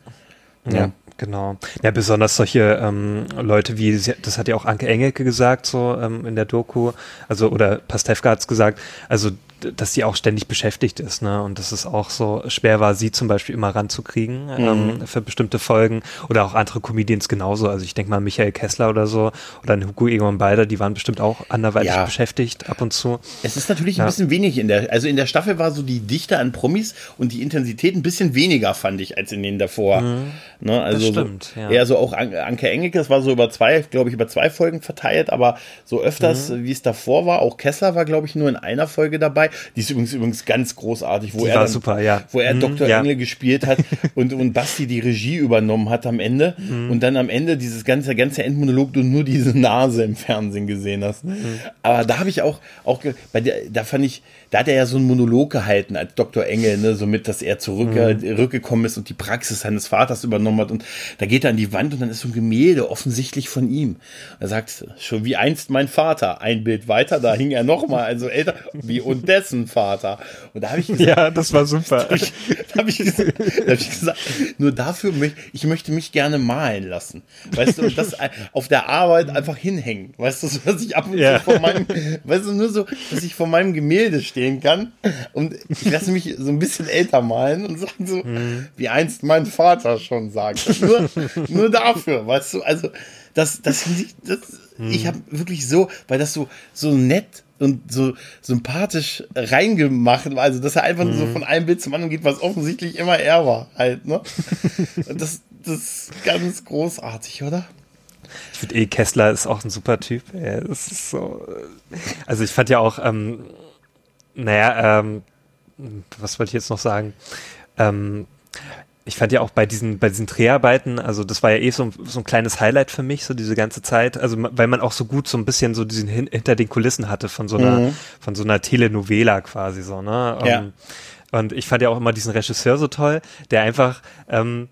[0.69, 0.73] Ja.
[0.73, 0.91] ja.
[1.17, 1.57] Genau.
[1.83, 6.25] Ja, besonders solche ähm, Leute wie, das hat ja auch Anke Engelke gesagt, so ähm,
[6.25, 6.91] in der Doku,
[7.27, 8.79] also oder Pastewka hat's gesagt,
[9.09, 9.29] also
[9.75, 11.41] dass sie auch ständig beschäftigt ist, ne?
[11.41, 14.99] Und dass es auch so schwer war, sie zum Beispiel immer ranzukriegen mhm.
[14.99, 17.67] ähm, für bestimmte Folgen oder auch andere Comedians genauso.
[17.69, 19.31] Also ich denke mal Michael Kessler oder so
[19.63, 22.05] oder Hugo Egon Beider, die waren bestimmt auch anderweitig ja.
[22.05, 23.19] beschäftigt ab und zu.
[23.43, 24.03] Es ist natürlich ja.
[24.03, 26.95] ein bisschen wenig in der, also in der Staffel war so die Dichte an Promis
[27.17, 30.01] und die Intensität ein bisschen weniger, fand ich, als in denen davor.
[30.01, 30.31] Mhm.
[30.59, 30.81] Ne?
[30.81, 31.69] Also das stimmt, so, ja.
[31.69, 34.81] eher so auch Anke Engelke, das war so über zwei, glaube ich, über zwei Folgen
[34.81, 36.63] verteilt, aber so öfters, mhm.
[36.63, 39.49] wie es davor war, auch Kessler war, glaube ich, nur in einer Folge dabei.
[39.75, 42.23] Die ist übrigens übrigens ganz großartig, wo Die er dann, super, ja.
[42.31, 42.87] wo er Mhm, Dr.
[42.87, 42.99] ja.
[42.99, 43.77] Engel gespielt hat
[44.15, 46.91] und, und Basti die Regie übernommen hat am Ende Mhm.
[46.91, 51.03] und dann am Ende dieses ganze ganze Endmonolog du nur diese Nase im Fernsehen gesehen
[51.03, 51.23] hast.
[51.23, 51.37] Mhm.
[51.81, 53.01] Aber da habe ich auch auch
[53.31, 56.45] bei der da fand ich da hat er ja so einen Monolog gehalten als Dr.
[56.45, 58.19] Engel, ne, somit, dass er zurück, äh, Mhm.
[58.19, 60.83] zurückgekommen ist und die Praxis seines Vaters übernommen hat und
[61.17, 63.95] da geht er an die Wand und dann ist so ein Gemälde offensichtlich von ihm.
[64.39, 66.41] Er sagt, schon wie einst mein Vater.
[66.41, 70.19] Ein Bild weiter, da hing er noch mal, also älter, wie und dessen Vater.
[70.53, 72.05] Und da habe ich gesagt, Ja, das war super.
[72.09, 74.17] da habe ich, gesagt- da hab ich gesagt,
[74.57, 77.21] nur dafür möchte ich möchte mich gerne malen lassen.
[77.55, 78.15] Weißt du, und das
[78.53, 80.13] auf der Arbeit einfach hinhängen.
[80.17, 81.37] Weißt du, so, dass ich ab und Ja.
[81.39, 81.85] zu vor meinem,
[82.23, 84.91] weißt du, nur so, dass ich vor meinem Gemälde stehen kann
[85.33, 88.23] und ich lasse mich so ein bisschen älter malen und sagen so,
[88.77, 90.81] wie einst mein Vater schon sagt.
[90.81, 91.09] Nur,
[91.49, 92.89] nur dafür, weißt du, also
[93.33, 94.39] das, das, ich, das
[94.89, 100.75] ich habe wirklich so, weil das so, so nett und so sympathisch reingemacht also dass
[100.75, 103.67] er einfach nur so von einem Bild zum anderen geht, was offensichtlich immer er war,
[103.75, 104.21] halt, ne?
[105.07, 107.65] Das, das ist ganz großartig, oder?
[108.51, 110.23] Ich finde eh, Kessler ist auch ein super Typ.
[110.33, 111.47] Ja, das ist so.
[112.25, 113.45] Also ich fand ja auch, ähm,
[114.35, 115.23] naja, ähm,
[116.19, 117.13] was wollte ich jetzt noch sagen?
[117.77, 118.27] Ähm,
[119.05, 121.83] ich fand ja auch bei diesen, bei diesen Dreharbeiten, also das war ja eh so,
[121.83, 124.93] ein- so ein kleines Highlight für mich, so diese ganze Zeit, also weil man auch
[124.93, 127.91] so gut so ein bisschen so diesen hin, hinter den Kulissen hatte von so einer,
[128.21, 130.37] von so einer Telenovela quasi so, ne?
[130.45, 130.59] Ja.
[130.59, 130.73] Ähm,
[131.33, 134.69] und ich fand ja auch immer diesen Regisseur so toll, der einfach, ähm,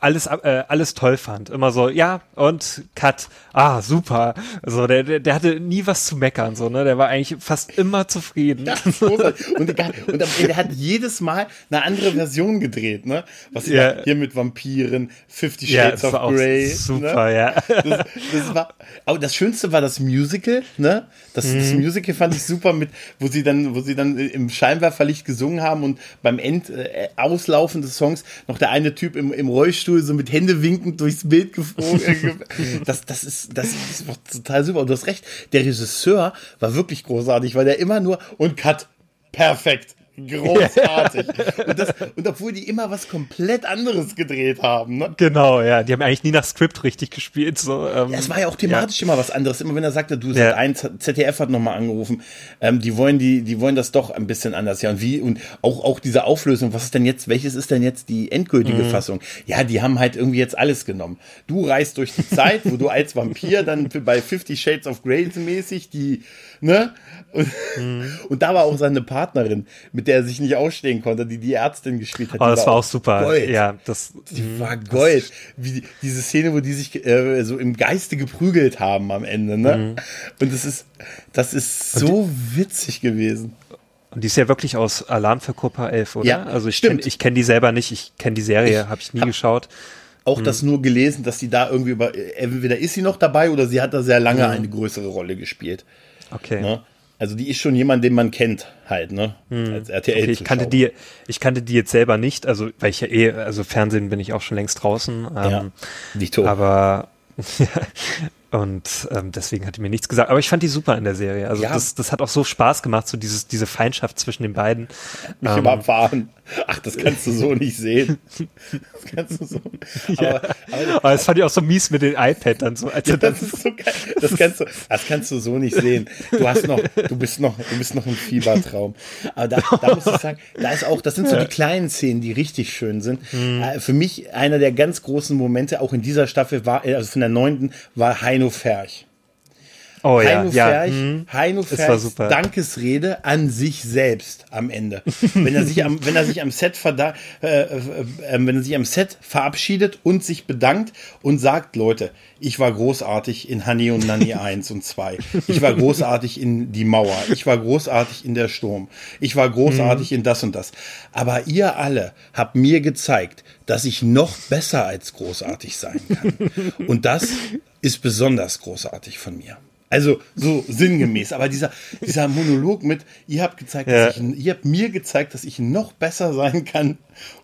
[0.00, 1.50] alles, äh, alles toll fand.
[1.50, 3.28] Immer so, ja, und Cut.
[3.52, 4.34] Ah, super.
[4.64, 6.84] So, der, der, der hatte nie was zu meckern, so, ne?
[6.84, 8.66] Der war eigentlich fast immer zufrieden.
[8.66, 9.56] Ja, großartig.
[9.58, 13.24] und, egal, und am Ende hat jedes Mal eine andere Version gedreht, ne?
[13.52, 13.96] Was Ja.
[13.96, 14.04] ja.
[14.04, 16.66] hier mit Vampiren, Fifty Ja, Shades das of Grey.
[16.68, 17.34] super, ne?
[17.34, 17.54] ja.
[17.68, 18.74] Das, das war,
[19.06, 21.06] aber das Schönste war das Musical, ne?
[21.34, 21.80] Das, das Mhm.
[21.80, 25.82] Musical fand ich super mit, wo sie dann, wo sie dann im Scheinwerferlicht gesungen haben
[25.82, 30.12] und beim End äh, Auslaufen des Songs noch der eine Typ im, im Rollstuhl so
[30.14, 32.00] mit Hände winkend durchs Bild geflogen.
[32.00, 32.34] ge-
[32.84, 34.80] das, das ist, das ist total super.
[34.80, 38.88] Und du hast recht, der Regisseur war wirklich großartig, weil der immer nur und Cut,
[39.32, 39.94] perfekt.
[40.26, 41.26] Großartig.
[41.66, 45.14] Und, das, und obwohl die immer was komplett anderes gedreht haben, ne?
[45.16, 45.82] Genau, ja.
[45.82, 47.86] Die haben eigentlich nie nach Skript richtig gespielt, so.
[47.88, 49.60] Ähm, Ja, es war ja auch thematisch immer was anderes.
[49.60, 50.54] Immer wenn er sagte, du, Ja.
[50.54, 52.22] ein ZDF hat nochmal angerufen,
[52.60, 54.82] ähm, die wollen die, die wollen das doch ein bisschen anders.
[54.82, 57.82] Ja, und wie, und auch, auch diese Auflösung, was ist denn jetzt, welches ist denn
[57.82, 58.90] jetzt die endgültige Mhm.
[58.90, 59.20] Fassung?
[59.46, 61.18] Ja, die haben halt irgendwie jetzt alles genommen.
[61.46, 65.28] Du reist durch die Zeit, wo du als Vampir dann bei Fifty Shades of Grey
[65.34, 66.22] mäßig die,
[66.60, 66.94] ne?
[67.32, 68.10] Und, Mhm.
[68.30, 71.52] und da war auch seine Partnerin, mit der er sich nicht ausstehen konnte, die die
[71.54, 72.40] Ärztin gespielt hat.
[72.40, 73.22] Oh, Die das war auch super.
[73.22, 73.48] Gold.
[73.50, 74.12] Ja, das.
[74.30, 75.30] Die war Gold.
[75.56, 79.56] Wie die, diese Szene, wo die sich äh, so im Geiste geprügelt haben am Ende,
[79.56, 79.76] ne?
[79.76, 79.96] Mhm.
[80.40, 80.86] Und das ist,
[81.32, 83.54] das ist so witzig gewesen.
[84.10, 86.26] Und die ist ja wirklich aus Alarm für Copa 11, oder?
[86.26, 87.06] Ja, also ich kenne stimmt.
[87.06, 87.92] ich kenn die selber nicht.
[87.92, 89.68] Ich kenne die Serie, habe ich nie hab- geschaut.
[90.24, 93.66] Auch das nur gelesen, dass sie da irgendwie über, entweder ist sie noch dabei oder
[93.66, 94.50] sie hat da sehr lange Mhm.
[94.50, 95.84] eine größere Rolle gespielt.
[96.30, 96.60] Okay.
[96.60, 96.82] Ne?
[97.20, 99.34] Also die ist schon jemand, den man kennt, halt, ne?
[99.50, 100.22] Als RTL.
[100.22, 100.90] Okay, ich kannte die,
[101.26, 104.32] ich kannte die jetzt selber nicht, also weil ich ja eh, also Fernsehen bin ich
[104.32, 105.24] auch schon längst draußen.
[105.24, 105.64] Ähm, Ja,
[106.14, 106.46] Dito.
[106.46, 107.08] Aber
[108.50, 110.30] und ähm, deswegen hat die mir nichts gesagt.
[110.30, 111.48] Aber ich fand die super in der Serie.
[111.48, 111.72] Also Ja.
[111.74, 114.88] das, das hat auch so Spaß gemacht, so dieses, diese Feindschaft zwischen den beiden.
[115.40, 116.30] mich Ähm, immer fahren.
[116.66, 118.18] Ach, das kannst du so nicht sehen.
[118.38, 119.60] Das kannst du so.
[120.18, 122.88] Aber, aber Aber das fand ich auch so mies mit den iPad dann so.
[122.88, 123.94] Also Ja, dann, das ist so geil.
[124.20, 126.08] Das kannst du, das kannst du so nicht sehen.
[126.30, 128.94] Du hast noch, du bist noch, du bist noch ein Fiebertraum.
[129.34, 132.20] Aber da, da muss ich sagen, da ist auch, das sind so die kleinen Szenen,
[132.20, 133.20] die richtig schön sind.
[133.32, 133.64] Mhm.
[133.78, 137.28] Für mich einer der ganz großen Momente, auch in dieser Staffel war, also von der
[137.28, 139.07] neunten, war Heino Ferch.
[140.02, 140.68] Oh ja, Heino ja.
[140.68, 141.26] Ferch, mhm.
[141.32, 142.34] Heino Das war Ferchs.
[142.34, 145.02] Dankesrede an sich selbst am Ende.
[145.34, 148.62] wenn er sich am, wenn er sich am Set verda äh, äh, äh, wenn er
[148.62, 150.92] sich am Set verabschiedet und sich bedankt
[151.22, 155.18] und sagt, Leute, ich war großartig in Honey und Nanny 1 und 2.
[155.48, 157.16] Ich war großartig in Die Mauer.
[157.32, 158.88] Ich war großartig in Der Sturm.
[159.20, 160.72] Ich war großartig in das und das.
[161.12, 166.72] Aber ihr alle habt mir gezeigt, dass ich noch besser als großartig sein kann.
[166.86, 167.28] Und das
[167.82, 169.58] ist besonders großartig von mir.
[169.90, 174.64] Also so sinngemäß, aber dieser, dieser Monolog mit, ihr habt gezeigt, dass ich, ihr habt
[174.66, 176.98] mir gezeigt, dass ich noch besser sein kann.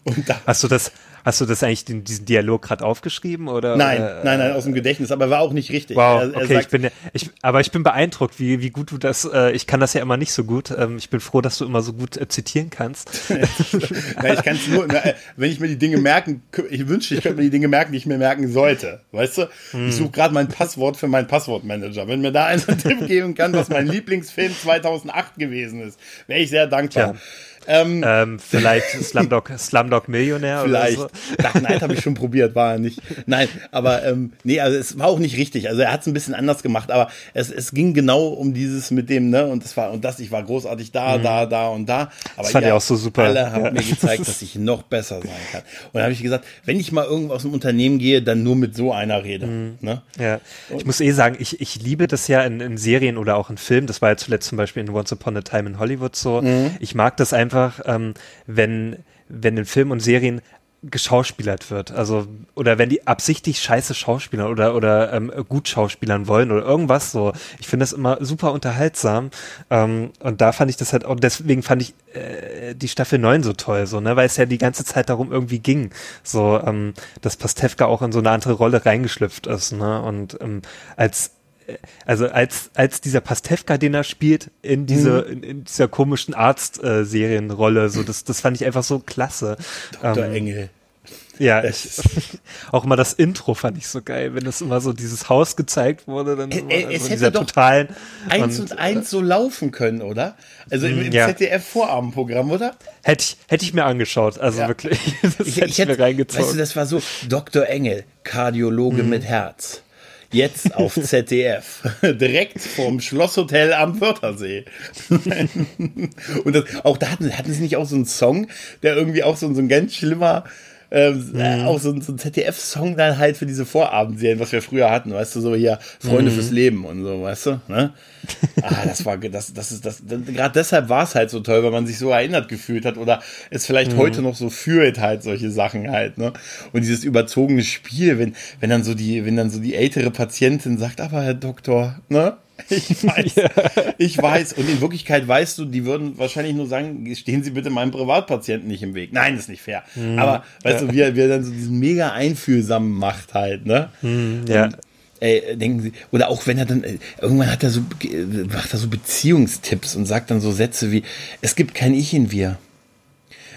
[0.04, 0.92] Und da, Hast du das,
[1.24, 3.76] Hast du das eigentlich, den, diesen Dialog gerade aufgeschrieben oder?
[3.76, 5.96] Nein, oder, nein, nein, aus dem Gedächtnis, aber war auch nicht richtig.
[5.96, 8.90] Wow, Er- er okay, sagt- ich bin, ich, aber ich bin beeindruckt, wie, wie gut
[8.90, 10.70] du das, äh, ich kann das ja immer nicht so gut.
[10.76, 13.10] Ähm, ich bin froh, dass du immer so gut äh, zitieren kannst.
[14.22, 17.14] Na, ich kann es nur, na, äh, wenn ich mir die Dinge merken, ich wünschte,
[17.14, 19.00] ich könnte mir die Dinge merken, die ich mir merken sollte.
[19.12, 19.48] Weißt du?
[19.72, 19.88] Hm.
[19.88, 22.06] Ich suche gerade mein Passwort für meinen Passwortmanager.
[22.06, 26.40] Wenn mir da einer einen Tipp geben kann, was mein Lieblingsfilm 2008 gewesen ist, wäre
[26.40, 27.12] ich sehr dankbar.
[27.14, 27.20] Tja.
[27.68, 30.98] Ähm, vielleicht Slumdog, Slumdog Millionär Vielleicht.
[30.98, 33.00] oder Dark Knight habe ich schon probiert, war er nicht.
[33.26, 35.68] Nein, aber ähm, nee, also es war auch nicht richtig.
[35.68, 38.90] Also er hat es ein bisschen anders gemacht, aber es, es ging genau um dieses
[38.90, 41.86] mit dem, ne, und das war, und das, ich war großartig da, da, da und
[41.86, 42.10] da.
[42.36, 42.52] Aber Mhm.
[42.52, 43.24] fand ihr ich auch so super.
[43.24, 43.70] Alle haben Ja.
[43.70, 45.62] mir gezeigt, dass ich noch besser sein kann.
[45.86, 48.56] Und dann habe ich gesagt, wenn ich mal irgendwo aus dem Unternehmen gehe, dann nur
[48.56, 49.46] mit so einer rede.
[49.46, 49.78] Mhm.
[49.80, 50.02] Ne?
[50.18, 50.40] Ja,
[50.76, 53.56] ich muss eh sagen, ich, ich liebe das ja in, in Serien oder auch in
[53.56, 53.86] Filmen.
[53.86, 56.42] Das war ja zuletzt zum Beispiel in Once Upon a Time in Hollywood so.
[56.80, 57.53] Ich mag das einfach,
[57.84, 58.14] ähm,
[58.46, 58.98] wenn,
[59.28, 60.40] wenn in Filmen und Serien
[60.90, 61.92] geschauspielert wird.
[61.92, 67.12] Also, oder wenn die absichtlich scheiße Schauspieler oder, oder ähm, gut schauspielern wollen oder irgendwas
[67.12, 67.32] so.
[67.58, 69.30] Ich finde das immer super unterhaltsam.
[69.70, 73.42] Ähm, und da fand ich das halt auch, deswegen fand ich äh, die Staffel 9
[73.42, 75.90] so toll, so, ne, weil es ja die ganze Zeit darum irgendwie ging.
[76.22, 80.02] So, ähm, dass Pastewka auch in so eine andere Rolle reingeschlüpft ist, ne?
[80.02, 80.62] Und ähm,
[80.96, 81.30] als
[82.06, 87.88] also als, als dieser Pastewka, den er spielt, in diese, in, in dieser komischen Arzt-Serienrolle,
[87.88, 89.56] so, das, das fand ich einfach so klasse.
[90.02, 90.24] Dr.
[90.26, 90.68] Ähm, Engel.
[91.38, 91.88] ja, ich,
[92.72, 96.06] auch immer das Intro fand ich so geil, wenn das immer so dieses Haus gezeigt
[96.06, 97.88] wurde, dann Ä- immer ä- so es in hätte dieser doch totalen
[98.28, 100.36] Eins und, und eins so laufen können, oder?
[100.70, 101.26] Also im, im Ja.
[101.26, 102.74] ZDF-Vorabendprogramm, oder?
[103.02, 104.68] hätte ich hätte ich mir angeschaut, also Ja.
[104.68, 106.44] wirklich, das hätte ich, mir reingezogen.
[106.44, 107.66] Weißt du, das war so Dr.
[107.66, 109.08] Engel, Kardiologe Mhm.
[109.10, 109.82] mit Herz.
[110.34, 111.82] Jetzt auf ZDF.
[112.02, 114.64] Direkt vom Schlosshotel am Wörthersee.
[116.44, 118.48] Und das, auch da hatten, hatten sie nicht auch so einen Song,
[118.82, 120.44] der irgendwie auch so, so ein ganz schlimmer,
[120.90, 121.66] ähm, Mhm.
[121.66, 125.12] auch so, ein- so ein ZDF-Song dann halt für diese Vorabendserien, was wir früher hatten,
[125.12, 126.34] weißt du, so hier Freunde Mhm.
[126.34, 127.92] fürs Leben und so, weißt du, ne?
[128.62, 131.70] Ah, das war, das, das ist, das, gerade deshalb war es halt so toll, weil
[131.70, 135.50] man sich so erinnert gefühlt hat oder es vielleicht heute noch so fühlt halt solche
[135.50, 136.32] Sachen halt, ne?
[136.72, 140.78] Und dieses überzogene Spiel, wenn, wenn dann so die, wenn dann so die ältere Patientin
[140.78, 142.36] sagt, aber Herr Doktor, ne?
[142.70, 143.34] Ich weiß,
[143.98, 144.52] ich weiß.
[144.54, 148.68] Und in Wirklichkeit weißt du, die würden wahrscheinlich nur sagen, stehen Sie bitte meinem Privatpatienten
[148.68, 149.12] nicht im Weg.
[149.12, 149.82] Nein, das ist nicht fair.
[150.16, 153.90] Aber weißt du, wie er, wie er dann so diesen mega einfühlsamen macht halt, ne?
[154.48, 154.68] ja.
[155.24, 156.84] Ey, denken Sie, oder auch wenn er dann,
[157.18, 161.02] irgendwann hat er so, äh, macht er so Beziehungstipps und sagt dann so Sätze wie,
[161.40, 162.58] es gibt kein Ich in wir.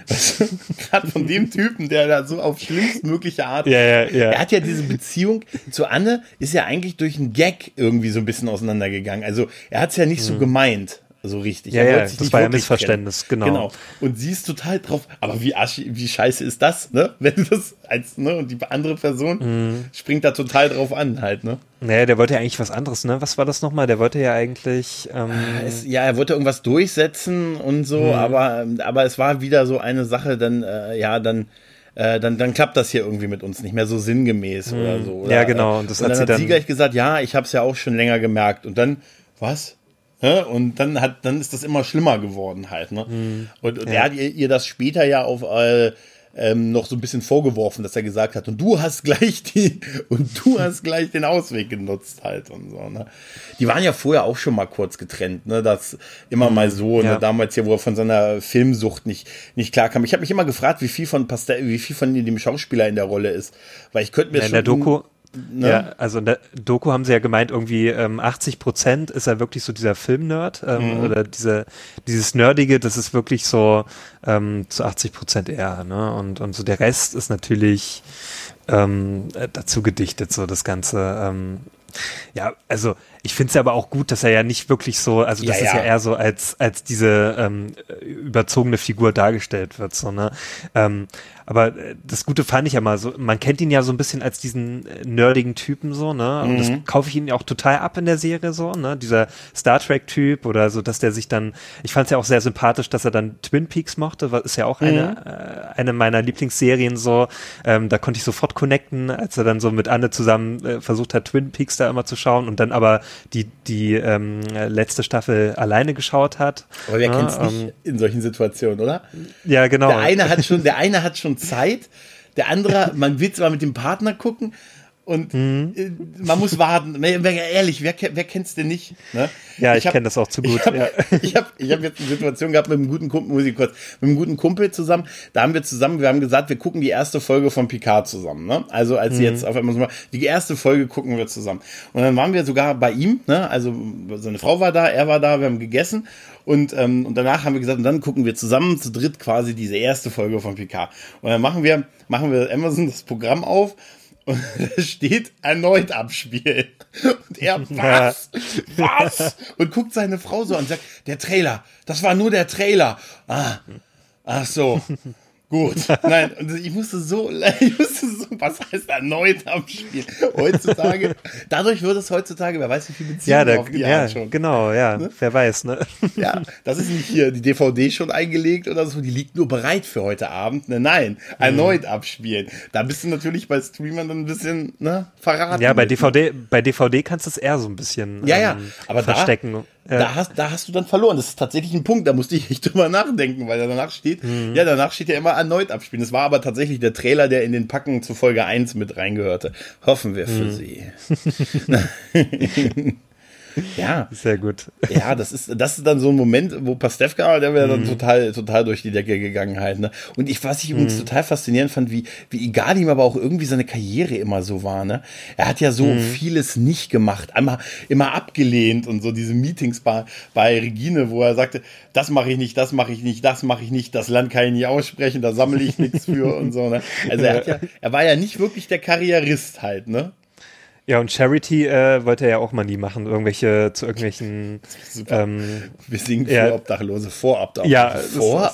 [0.07, 0.45] Weißt du,
[0.77, 3.67] gerade von dem Typen, der da so auf schlimmstmögliche Art.
[3.67, 4.31] Ja, ja, ja.
[4.31, 8.19] Er hat ja diese Beziehung zu Anne, ist ja eigentlich durch einen Gag irgendwie so
[8.19, 9.25] ein bisschen auseinandergegangen.
[9.25, 11.73] Also er hat es ja nicht so gemeint, so richtig.
[11.73, 11.79] Mhm.
[11.79, 13.45] Ja, ja, das war ja Missverständnis, genau.
[13.47, 13.71] Genau.
[13.99, 17.15] Und sie ist total drauf, aber wie, aschi, wie scheiße ist das, ne?
[17.19, 18.35] Wenn das als, ne?
[18.37, 19.85] Und die andere Person Mhm.
[19.93, 21.57] springt da total drauf an, halt, ne?
[21.81, 23.19] Naja, der wollte ja eigentlich was anderes, ne?
[23.21, 23.87] Was war das nochmal?
[23.87, 25.31] Der wollte ja eigentlich, ähm,
[25.65, 28.13] Es, ja, er wollte irgendwas durchsetzen und so, Mhm.
[28.13, 31.47] aber, aber es war wieder so eine Sache, dann, äh, ja, dann,
[31.95, 35.13] äh, dann, dann klappt das hier irgendwie mit uns nicht mehr so sinngemäß oder so.
[35.13, 35.31] Oder, Mhm.
[35.31, 37.35] Ja, genau, äh, und das und hat dann sie hat sie gleich gesagt, ja, ich
[37.35, 38.65] habe es ja auch schon länger gemerkt.
[38.67, 38.97] Und dann,
[39.39, 39.75] was?
[40.19, 40.41] Hä?
[40.41, 43.05] Und dann hat, dann ist das immer schlimmer geworden halt, ne?
[43.07, 43.49] Mhm.
[43.61, 45.91] Und, und er hat ihr, ihr das später ja auf äh,
[46.37, 49.79] ähm, noch so ein bisschen vorgeworfen, dass er gesagt hat, und du hast gleich die,
[50.09, 53.07] und du hast gleich den Ausweg genutzt halt und so, ne?
[53.59, 55.63] Die waren ja vorher auch schon mal kurz getrennt, ne?
[55.63, 55.97] Das
[56.29, 57.13] immer mal so, ja.
[57.13, 57.19] ne?
[57.19, 60.03] Damals ja, wo er von seiner Filmsucht nicht, nicht klar kam.
[60.03, 62.95] Ich habe mich immer gefragt, wie viel von Pastel, wie viel von dem Schauspieler in
[62.95, 63.53] der Rolle ist.
[63.91, 64.53] Weil ich könnte mir in schon.
[64.53, 65.01] der Doku,
[65.51, 65.69] ne?
[65.69, 69.39] ja, also in der Doku haben sie ja gemeint, irgendwie ähm, 80 Prozent ist er
[69.39, 71.65] wirklich so dieser Filmnerd ähm, oder diese,
[72.07, 73.85] dieses Nerdige, das ist wirklich so
[74.25, 76.13] ähm, zu 80 Prozent er, ne?
[76.13, 78.03] Und, und so der Rest ist natürlich
[78.67, 81.19] ähm, äh, dazu gedichtet, so das Ganze.
[81.23, 81.59] Ähm,
[82.33, 85.23] ja, also ich finde es ja aber auch gut, dass er ja nicht wirklich so,
[85.23, 85.79] also das Ja, ist ja.
[85.79, 90.31] ja eher so als, als diese ähm, überzogene Figur dargestellt wird, so, ne?
[90.75, 91.07] Ähm,
[91.47, 93.97] aber äh, das Gute fand ich ja mal so, man kennt ihn ja so ein
[93.97, 96.43] bisschen als diesen äh, nerdigen Typen so, ne?
[96.43, 98.97] Und das kaufe ich ihn ja auch total ab in der Serie so, ne?
[98.97, 102.41] Dieser Star Trek-Typ oder so, dass der sich dann, ich fand es ja auch sehr
[102.41, 106.21] sympathisch, dass er dann Twin Peaks mochte, was ist ja auch eine, äh, eine meiner
[106.21, 107.29] Lieblingsserien so.
[107.63, 111.13] Ähm, da konnte ich sofort connecten, als er dann so mit Anne zusammen äh, versucht
[111.13, 112.99] hat, Twin Peaks da immer zu schauen und dann aber
[113.33, 116.65] die, die ähm, letzte Staffel alleine geschaut hat.
[116.89, 119.03] Aber wer Ja, kennt's nicht ähm, in solchen Situationen, oder?
[119.45, 119.87] Ja, genau.
[119.87, 121.89] Der eine hat schon, der eine hat schon Zeit,
[122.35, 124.53] der andere, man will zwar mit dem Partner gucken
[125.07, 125.73] Und mhm.
[125.73, 125.91] Äh,
[126.21, 127.01] man muss warten.
[127.01, 128.93] Ehrlich, wer, wer kennt's denn nicht?
[129.13, 129.29] Ne?
[129.57, 130.57] Ja, ich, ich kenne das auch zu gut.
[130.57, 130.87] Ich habe ja.
[131.21, 133.71] ich hab, ich hab jetzt eine Situation gehabt mit einem guten Kumpel, muss ich kurz,
[134.01, 135.07] mit einem guten Kumpel zusammen.
[135.31, 138.47] Da haben wir zusammen, wir haben gesagt, wir gucken die erste Folge von Picard zusammen.
[138.47, 138.65] Ne?
[138.67, 139.21] Also als mhm.
[139.21, 141.61] jetzt auf einmal so mal, die erste Folge gucken wir zusammen.
[141.93, 143.21] Und dann waren wir sogar bei ihm.
[143.27, 143.49] Ne?
[143.49, 143.73] Also
[144.17, 146.05] seine Frau war da, er war da, wir haben gegessen.
[146.43, 149.55] Und, ähm, und danach haben wir gesagt, und dann gucken wir zusammen zu dritt quasi
[149.55, 150.89] diese erste Folge von Picard.
[151.21, 153.77] Und dann machen wir, machen wir Amazon das Programm auf
[154.27, 156.67] und da steht erneut abspielen.
[157.29, 158.29] Und er, was?
[158.75, 159.35] Was?
[159.57, 162.99] Und guckt seine Frau so an und sagt, der Trailer, das war nur der Trailer.
[163.27, 163.59] Ah,
[164.25, 164.81] ach so.
[165.49, 167.31] Gut, nein, und ich musste so,
[167.61, 170.03] ich musste so, was heißt erneut am Spiel?
[170.35, 171.15] Heutzutage,
[171.47, 174.29] dadurch wird es heutzutage, wer weiß, wie viel Beziehungen ja, da, auf die ja, schon.
[174.29, 175.09] Genau, ja, ne?
[175.17, 175.79] wer weiß, ne?
[176.17, 179.85] Ja, das ist nicht hier die DVD schon eingelegt oder so, die liegt nur bereit
[179.85, 180.67] für heute Abend.
[180.67, 181.87] Ne, nein, erneut mhm.
[181.87, 182.47] abspielen.
[182.73, 185.61] Da bist du natürlich bei Streamern dann ein bisschen, ne, verraten.
[185.61, 186.47] Ja, bei DVD, ne?
[186.49, 189.53] bei DVD kannst du es eher so ein bisschen ja, ja, ähm, aber verstecken.
[189.53, 189.99] Da, ja.
[189.99, 191.17] Da, hast, da hast du dann verloren.
[191.17, 194.53] Das ist tatsächlich ein Punkt, da musste ich nicht drüber nachdenken, weil danach steht, mhm.
[194.55, 196.01] ja, danach steht ja immer erneut abspielen.
[196.01, 199.53] Das war aber tatsächlich der Trailer, der in den Packen zu Folge 1 mit reingehörte.
[199.85, 200.51] Hoffen wir für mhm.
[200.51, 200.83] Sie.
[203.77, 204.07] Ja.
[204.11, 204.65] Sehr gut.
[204.89, 207.89] Ja, das ist, das ist dann so ein Moment, wo Pastewka, der wäre dann mhm.
[207.89, 209.91] total, total durch die Decke gegangen halt, ne?
[210.15, 210.99] Und ich, was ich übrigens mhm.
[210.99, 214.85] total faszinierend fand, wie, wie egal ihm aber auch irgendwie seine Karriere immer so war,
[214.85, 215.01] ne?
[215.35, 215.99] Er hat ja so mhm.
[215.99, 221.35] vieles nicht gemacht, einmal, immer abgelehnt und so diese Meetings bei, bei Regine, wo er
[221.35, 221.61] sagte,
[221.93, 224.45] das mache ich nicht, das mache ich nicht, das mache ich nicht, das Land kann
[224.45, 226.81] ich nicht aussprechen, da sammle ich nichts für und so, ne?
[227.09, 230.11] Also er hat ja, er war ja nicht wirklich der Karrierist halt, ne?
[230.89, 234.61] Ja, und Charity äh, wollte er ja auch mal nie machen, irgendwelche zu irgendwelchen.
[235.09, 237.73] Ähm, Wir singen für ja, Obdachlose, Vorobdachlose.
[237.73, 238.53] Ja, vor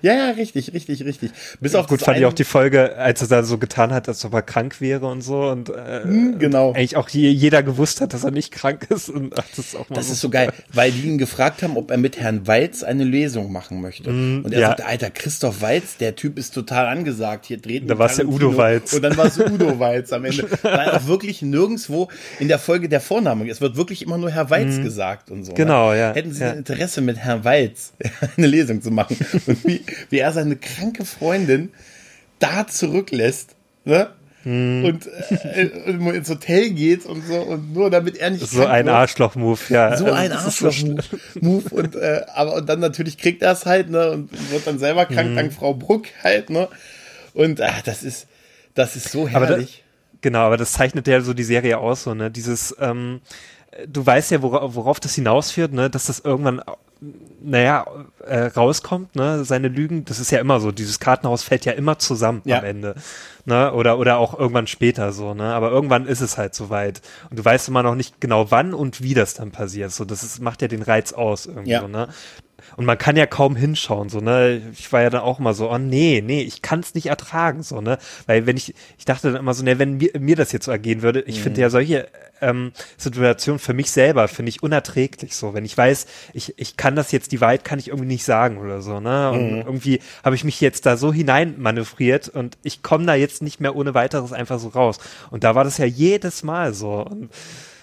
[0.00, 1.32] ja, ja, richtig, richtig, richtig.
[1.60, 4.24] Bis auf Gut, fand ich auch die Folge, als er da so getan hat, als
[4.24, 6.70] ob er krank wäre und so und äh, hm, genau.
[6.70, 9.10] eigentlich auch je, jeder gewusst hat, dass er nicht krank ist.
[9.10, 11.62] Und, ach, das ist, auch mal das so ist so geil, weil die ihn gefragt
[11.62, 14.10] haben, ob er mit Herrn Walz eine Lesung machen möchte.
[14.10, 14.68] Mm, und er ja.
[14.68, 17.44] sagte, Alter, Christoph Walz, der Typ ist total angesagt.
[17.44, 20.48] Hier dreht Da war es der Udo Walz dann war es Udo Walz am Ende.
[20.62, 22.08] Weil auch wirklich nirgendwo
[22.38, 24.84] in der Folge der Vorname, es wird wirklich immer nur Herr Walz mhm.
[24.84, 25.52] gesagt und so.
[25.54, 25.98] Genau, ne?
[25.98, 26.14] ja.
[26.14, 26.52] Hätten Sie ja.
[26.52, 27.92] Interesse mit Herrn Walz
[28.36, 31.70] eine Lesung zu machen und wie, wie er seine kranke Freundin
[32.38, 33.54] da zurücklässt,
[33.84, 34.08] ne?
[34.42, 34.86] Hm.
[34.86, 35.06] Und,
[35.54, 39.94] äh, ins Hotel geht und so und nur damit er nicht so ein Arschloch-Move ja
[39.98, 44.30] so ein Arschloch-Move und äh, aber und dann natürlich kriegt er es halt ne und
[44.50, 45.36] wird dann selber krank hm.
[45.36, 46.68] dank Frau Bruck halt ne
[47.34, 48.28] und ach, das ist
[48.74, 49.84] das ist so herrlich.
[49.84, 52.30] Da, genau, aber das zeichnet ja so die Serie aus, so, ne?
[52.30, 53.20] Dieses, ähm,
[53.86, 55.90] du weißt ja, worauf, worauf das hinausführt, ne?
[55.90, 56.62] Dass das irgendwann,
[57.42, 57.86] naja,
[58.26, 59.44] äh, rauskommt, ne?
[59.44, 62.58] Seine Lügen, das ist ja immer so, dieses Kartenhaus fällt ja immer zusammen ja.
[62.58, 62.94] am Ende.
[63.46, 63.72] Ne?
[63.72, 65.54] Oder, oder auch irgendwann später so, ne?
[65.54, 67.00] Aber irgendwann ist es halt soweit.
[67.30, 69.92] Und du weißt immer noch nicht genau wann und wie das dann passiert.
[69.92, 71.88] So, das ist, macht ja den Reiz aus irgendwie, ja.
[71.88, 72.08] ne?
[72.76, 74.62] Und man kann ja kaum hinschauen, so, ne?
[74.72, 77.62] Ich war ja dann auch mal so, oh nee, nee, ich kann es nicht ertragen,
[77.62, 77.98] so, ne?
[78.26, 80.70] Weil wenn ich, ich dachte dann immer so, ne, wenn mir, mir das jetzt so
[80.70, 81.42] ergehen würde, ich mhm.
[81.42, 82.08] finde ja solche
[82.40, 85.54] ähm, Situationen für mich selber, finde ich unerträglich, so.
[85.54, 88.58] Wenn ich weiß, ich, ich kann das jetzt, die Wahrheit kann ich irgendwie nicht sagen
[88.58, 89.30] oder so, ne?
[89.30, 89.58] Und mhm.
[89.58, 93.60] irgendwie habe ich mich jetzt da so hinein manövriert und ich komme da jetzt nicht
[93.60, 94.98] mehr ohne weiteres einfach so raus.
[95.30, 97.04] Und da war das ja jedes Mal so.
[97.04, 97.30] Und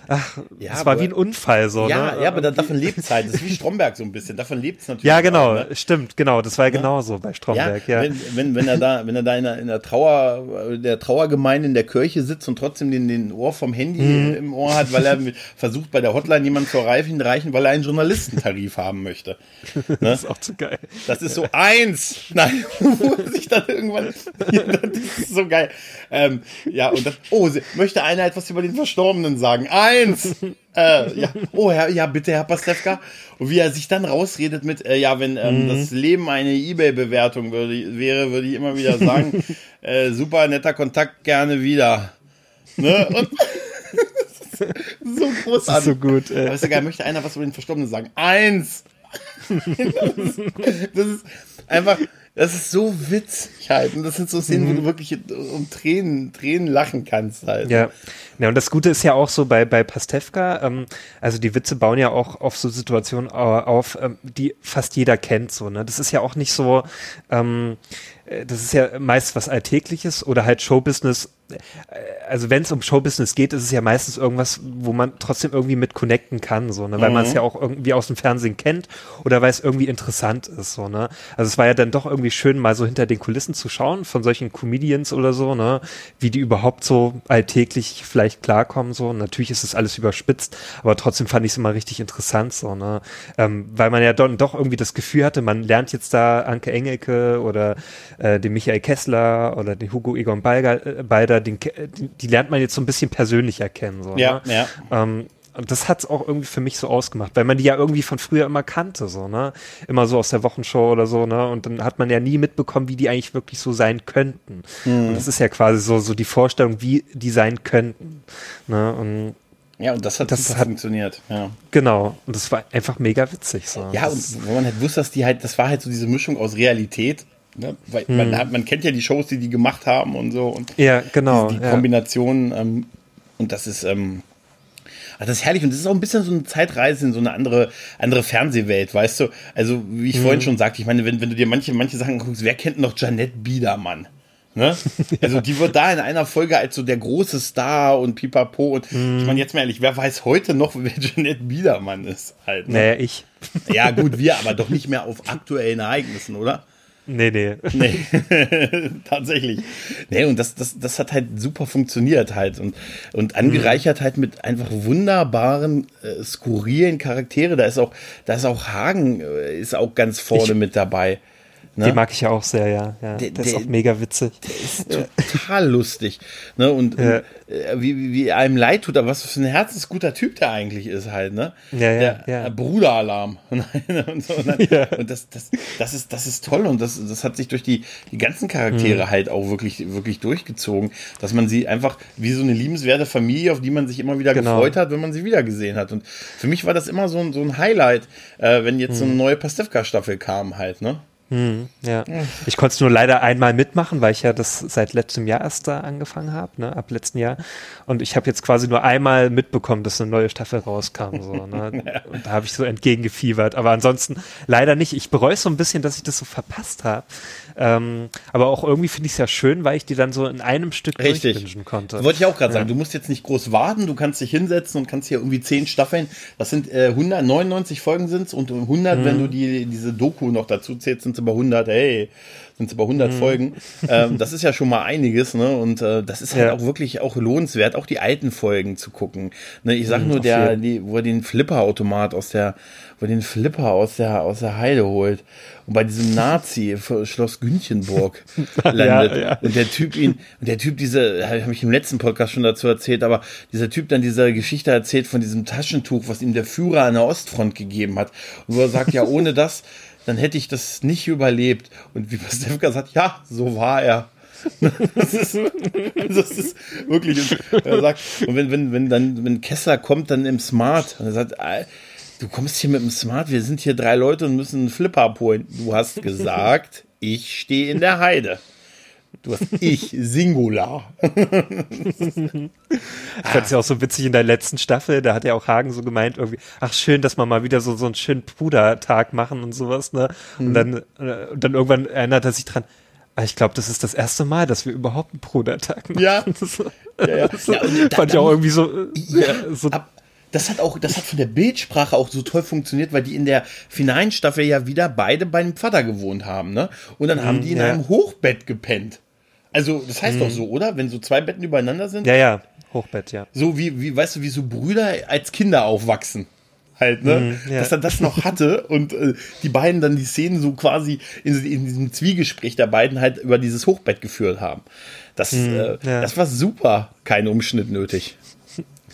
[0.08, 1.88] Ach, ja, es war wie ein Unfall so.
[1.89, 2.24] Ja, ne?
[2.24, 3.28] ja, aber davon lebt es halt.
[3.28, 4.38] Das ist wie Stromberg so ein bisschen.
[4.38, 5.05] Davon lebt es natürlich.
[5.05, 5.76] Ja, genau, auch, ne?
[5.76, 6.41] stimmt, genau.
[6.41, 7.88] Das war ja genauso bei Stromberg.
[7.88, 8.10] Ja, ja.
[8.10, 11.68] Wenn, wenn, wenn er da, wenn er da in der, in der Trauer, der Trauergemeinde
[11.68, 14.36] in der Kirche sitzt und trotzdem den, den Ohr vom Handy mhm.
[14.36, 15.18] im Ohr hat, weil er
[15.55, 19.38] versucht bei der Hotline jemanden zu erreichen, reichen, weil er einen Journalistentarif haben möchte.
[19.88, 19.97] Ne?
[20.01, 20.80] Das ist auch zu geil.
[21.08, 22.26] Das ist so eins.
[22.34, 24.14] Nein, wo sich dann irgendwann.
[24.38, 25.70] das ist so geil.
[26.12, 29.68] Ähm, ja, und das, oh, möchte einer etwas über den Verstorbenen sagen?
[29.70, 29.96] Eins!
[30.75, 32.99] Äh, ja, oh, Herr, ja, bitte, Herr Pastewka.
[33.39, 35.69] Und wie er sich dann rausredet mit, äh, ja, wenn ähm, mhm.
[35.69, 39.43] das Leben eine Ebay-Bewertung wäre, würde ich immer wieder sagen,
[39.81, 42.13] äh, super netter Kontakt, gerne wieder.
[42.75, 43.07] Ne?
[43.07, 43.29] Und
[45.17, 45.85] so großartig.
[45.85, 46.31] So gut.
[46.31, 46.45] Äh.
[46.45, 48.09] Aber ist egal, möchte einer was über den Verstorbenen sagen?
[48.15, 48.83] Eins!
[49.49, 50.41] das, ist,
[50.93, 51.25] das ist
[51.67, 51.97] einfach,
[52.38, 53.95] das ist so witzig halt.
[53.95, 54.69] Und das sind so Szenen, mhm.
[54.69, 57.71] wo du wirklich um Tränen, Tränen lachen kannst halt.
[57.71, 57.89] Ja.
[58.38, 60.85] Ja, und das Gute ist ja auch so bei, bei Pastewka, ähm,
[61.19, 65.51] also die Witze bauen ja auch auf so Situationen auf, ähm, die fast jeder kennt,
[65.51, 65.83] so, ne?
[65.83, 66.83] Das ist ja auch nicht so,
[67.31, 67.77] ähm,
[68.27, 71.29] äh, das ist ja meist was Alltägliches oder halt Showbusiness.
[71.51, 71.57] Äh,
[72.29, 75.75] also wenn es um Showbusiness geht, ist es ja meistens irgendwas, wo man trotzdem irgendwie
[75.75, 76.99] mit connecten kann, so, ne?
[76.99, 77.15] Weil mhm.
[77.15, 78.87] man es ja auch irgendwie aus dem Fernsehen kennt
[79.23, 81.09] oder weil es irgendwie interessant ist, so, ne?
[81.35, 84.05] Also es war ja dann doch irgendwie schön, mal so hinter den Kulissen zu schauen
[84.05, 85.81] von solchen Comedians oder so, ne,
[86.19, 89.09] wie die überhaupt so alltäglich vielleicht klarkommen, so.
[89.09, 92.75] Und natürlich ist es alles überspitzt, aber trotzdem fand ich es immer richtig interessant, so,
[92.75, 93.01] ne,
[93.37, 96.71] ähm, weil man ja dann doch irgendwie das Gefühl hatte, man lernt jetzt da Anke
[96.71, 97.75] Engelke oder
[98.17, 101.03] äh, den Michael Kessler oder den Hugo Egon äh,
[101.39, 104.53] Balder, den, die, lernt man jetzt so ein bisschen persönlicher kennen, so, Ja, ne?
[104.53, 104.67] ja.
[105.03, 108.03] Ähm, und das hat's auch irgendwie für mich so ausgemacht, weil man die ja irgendwie
[108.03, 109.53] von früher immer kannte, so, ne?
[109.88, 111.49] Immer so aus der Wochenshow oder so, ne?
[111.49, 114.61] Und dann hat man ja nie mitbekommen, wie die eigentlich wirklich so sein könnten.
[114.85, 118.21] Und das ist ja quasi so, so die Vorstellung, wie die sein könnten.
[118.67, 118.93] Ne?
[118.93, 119.35] Und
[119.79, 121.23] Ja, und das hat Das hat- funktioniert.
[121.27, 121.49] Ja.
[121.71, 122.15] genau.
[122.27, 123.67] Und das war einfach mega witzig.
[123.67, 123.89] So.
[123.93, 126.05] Ja, das, und wo man halt wusste, dass die halt, das war halt so diese
[126.05, 127.25] Mischung aus Realität.
[127.58, 127.76] Ne?
[127.88, 130.47] Weil man, hat, man kennt ja die Shows, die die gemacht haben und so.
[130.49, 131.49] Und ja, genau.
[131.49, 131.72] die, die ja.
[131.72, 132.53] Kombination.
[132.55, 132.86] Ähm,
[133.39, 134.22] und das ist, ähm,
[135.20, 135.64] ach, das ist herrlich.
[135.64, 138.93] Und das ist auch ein bisschen so eine Zeitreise in so eine andere, andere Fernsehwelt,
[138.93, 139.30] weißt du?
[139.55, 140.22] Also, wie ich Mhm.
[140.22, 142.80] vorhin schon sagte, ich meine, wenn, wenn du dir manche, manche Sachen guckst, wer kennt
[142.80, 144.08] noch Janette Biedermann?
[144.55, 144.76] Ne?
[145.22, 148.91] Also die wird da in einer Folge als so der große Star und pipapo und
[148.91, 149.20] Mhm.
[149.20, 152.68] ich meine jetzt mal ehrlich, wer weiß heute noch, wer Janette Biedermann ist halt.
[152.68, 152.74] Ne?
[152.76, 153.24] Naja, ich.
[153.72, 156.64] Ja gut, wir, aber doch nicht mehr auf aktuellen Ereignissen, oder?
[157.08, 157.55] Nee, nee.
[157.74, 157.95] Nee,
[159.05, 159.62] tatsächlich.
[160.10, 162.76] Nee, und das, das, das hat halt super funktioniert halt und,
[163.14, 167.55] und angereichert halt mit einfach wunderbaren, äh, skurrilen Charaktere.
[167.55, 167.93] Da ist auch,
[168.26, 171.20] da ist auch Hagen, äh, ist auch ganz vorne Ich- mit dabei.
[171.78, 171.86] Ne?
[171.86, 172.95] Den mag ich ja auch sehr, ja.
[173.01, 173.17] ja.
[173.17, 174.32] Der- Der, ist der- auch mega witzig.
[174.63, 174.88] ist
[175.32, 176.19] total lustig.
[176.57, 176.71] Ne?
[176.71, 177.17] Und, Ja.
[177.17, 177.23] äh,
[177.75, 181.34] wie, wie, einem leid tut, aber was für ein herzensguter Typ der eigentlich ist halt,
[181.34, 181.53] ne?
[181.71, 182.49] Ja, ja, der ja.
[182.49, 183.38] Bruderalarm.
[183.51, 183.63] und
[184.23, 184.88] so, und, dann, Ja.
[184.97, 187.84] und das, das, das, ist, das ist toll und das, das hat sich durch die,
[188.11, 189.09] die ganzen Charaktere Mhm.
[189.11, 193.61] halt auch wirklich, wirklich durchgezogen, dass man sie einfach wie so eine liebenswerte Familie, auf
[193.61, 194.55] die man sich immer wieder Genau.
[194.55, 195.91] gefreut hat, wenn man sie wieder gesehen hat.
[195.91, 198.07] Und für mich war das immer so ein, so ein Highlight,
[198.39, 199.11] äh, wenn jetzt so Mhm.
[199.11, 200.99] eine neue Pastewka-Staffel kam halt, ne?
[201.82, 202.05] Ja.
[202.45, 205.67] Ich konnte es nur leider einmal mitmachen, weil ich ja das seit letztem Jahr erst
[205.67, 207.38] da angefangen habe, ne, ab letzten Jahr.
[207.86, 211.21] Und ich habe jetzt quasi nur einmal mitbekommen, dass eine neue Staffel rauskam.
[211.21, 212.03] So, ne?
[212.11, 213.55] Und da habe ich so entgegengefiebert.
[213.55, 214.93] Aber ansonsten leider nicht.
[214.93, 217.03] Ich bereue es so ein bisschen, dass ich das so verpasst habe.
[217.58, 220.41] Ähm, aber auch irgendwie finde ich es ja schön, weil ich die dann so in
[220.41, 221.34] einem Stück Richtig.
[221.34, 222.03] durchbingen konnte.
[222.03, 224.82] Wollte ich auch gerade sagen, du musst jetzt nicht groß warten, du kannst dich hinsetzen
[224.82, 229.18] und kannst hier irgendwie zehn Staffeln, das sind äh, 199 Folgen sind's und 100, wenn
[229.20, 232.10] du die, diese Doku noch dazu zählst, sind es über 100, hey,
[232.58, 233.53] sind es über 100 Folgen.
[233.88, 235.55] Ähm, das ist ja schon mal einiges, ne?
[235.58, 236.53] Und äh, das ist halt Ja.
[236.53, 239.32] auch wirklich auch lohnenswert, auch die alten Folgen zu gucken.
[239.64, 239.76] Ne?
[239.76, 242.55] Ich sag Mhm, nur, der, die, wo er den Flipperautomat aus der,
[242.99, 245.24] wo er den Flipper aus der, aus der Heide holt
[245.68, 248.24] und bei diesem Nazi Schloss Günchenburg
[248.64, 249.38] landet ja.
[249.41, 252.68] und der Typ ihn, und der Typ diese, habe ich im letzten Podcast schon dazu
[252.68, 253.22] erzählt, aber
[253.53, 257.03] dieser Typ dann diese Geschichte erzählt von diesem Taschentuch, was ihm der Führer an der
[257.03, 258.12] Ostfront gegeben hat.
[258.47, 259.64] Und wo er sagt, ja, ohne das,
[260.08, 261.70] dann hätte ich das nicht überlebt.
[261.93, 264.10] Und wie Pastewka sagt, ja, so war er.
[264.95, 265.36] Das ist,
[266.10, 266.55] das ist
[266.88, 271.08] wirklich, er sagt, und wenn, wenn, wenn dann, wenn Kessler kommt dann im Smart, und
[271.08, 271.66] er sagt, "Ah,
[272.20, 275.01] du kommst hier mit dem Smart, wir sind hier drei Leute und müssen einen Flipper
[275.01, 275.47] abholen.
[275.49, 278.39] Du hast gesagt, ich stehe in der Heide.
[279.22, 280.93] Du hast ich, Singular.
[281.01, 281.12] Ich
[283.24, 285.72] fand es ja auch so witzig in der letzten Staffel, da hat ja auch Hagen
[285.72, 289.43] so gemeint, irgendwie, ach schön, dass wir mal wieder so, so einen schönen Pudertag machen
[289.43, 290.10] und sowas, ne?
[290.39, 290.47] Mhm.
[290.47, 292.64] Und dann, äh, dann irgendwann erinnert er sich dran,
[293.16, 295.99] ah, ich glaube, das ist das erste Mal, dass wir überhaupt einen Pudertag machen.
[296.01, 296.24] Ja.
[296.99, 297.30] Ja, ja.
[297.47, 299.89] Ja, fand ich auch irgendwie so, Ja, so ab,
[300.38, 303.25] das hat auch, das hat von der Bildsprache auch so toll funktioniert, weil die in
[303.25, 306.69] der finalen Staffel ja wieder beide beim Vater gewohnt haben, ne?
[306.99, 307.65] Und dann haben die in ja.
[307.65, 308.99] einem Hochbett gepennt.
[309.51, 310.77] Also, das heißt doch so, oder?
[310.77, 313.25] Wenn so zwei Betten übereinander sind, ja, ja, Hochbett, ja.
[313.33, 316.27] so wie, wie, weißt du, wie so Brüder als Kinder aufwachsen.
[316.79, 317.39] Halt, ne?
[317.49, 317.61] ja.
[317.61, 321.43] Dass er das noch hatte und äh, die beiden dann die Szenen so quasi in,
[321.43, 324.61] in diesem Zwiegespräch der beiden halt über dieses Hochbett geführt haben.
[325.15, 326.01] Das, äh, ja.
[326.01, 326.89] das war super.
[327.03, 328.15] Kein Umschnitt nötig.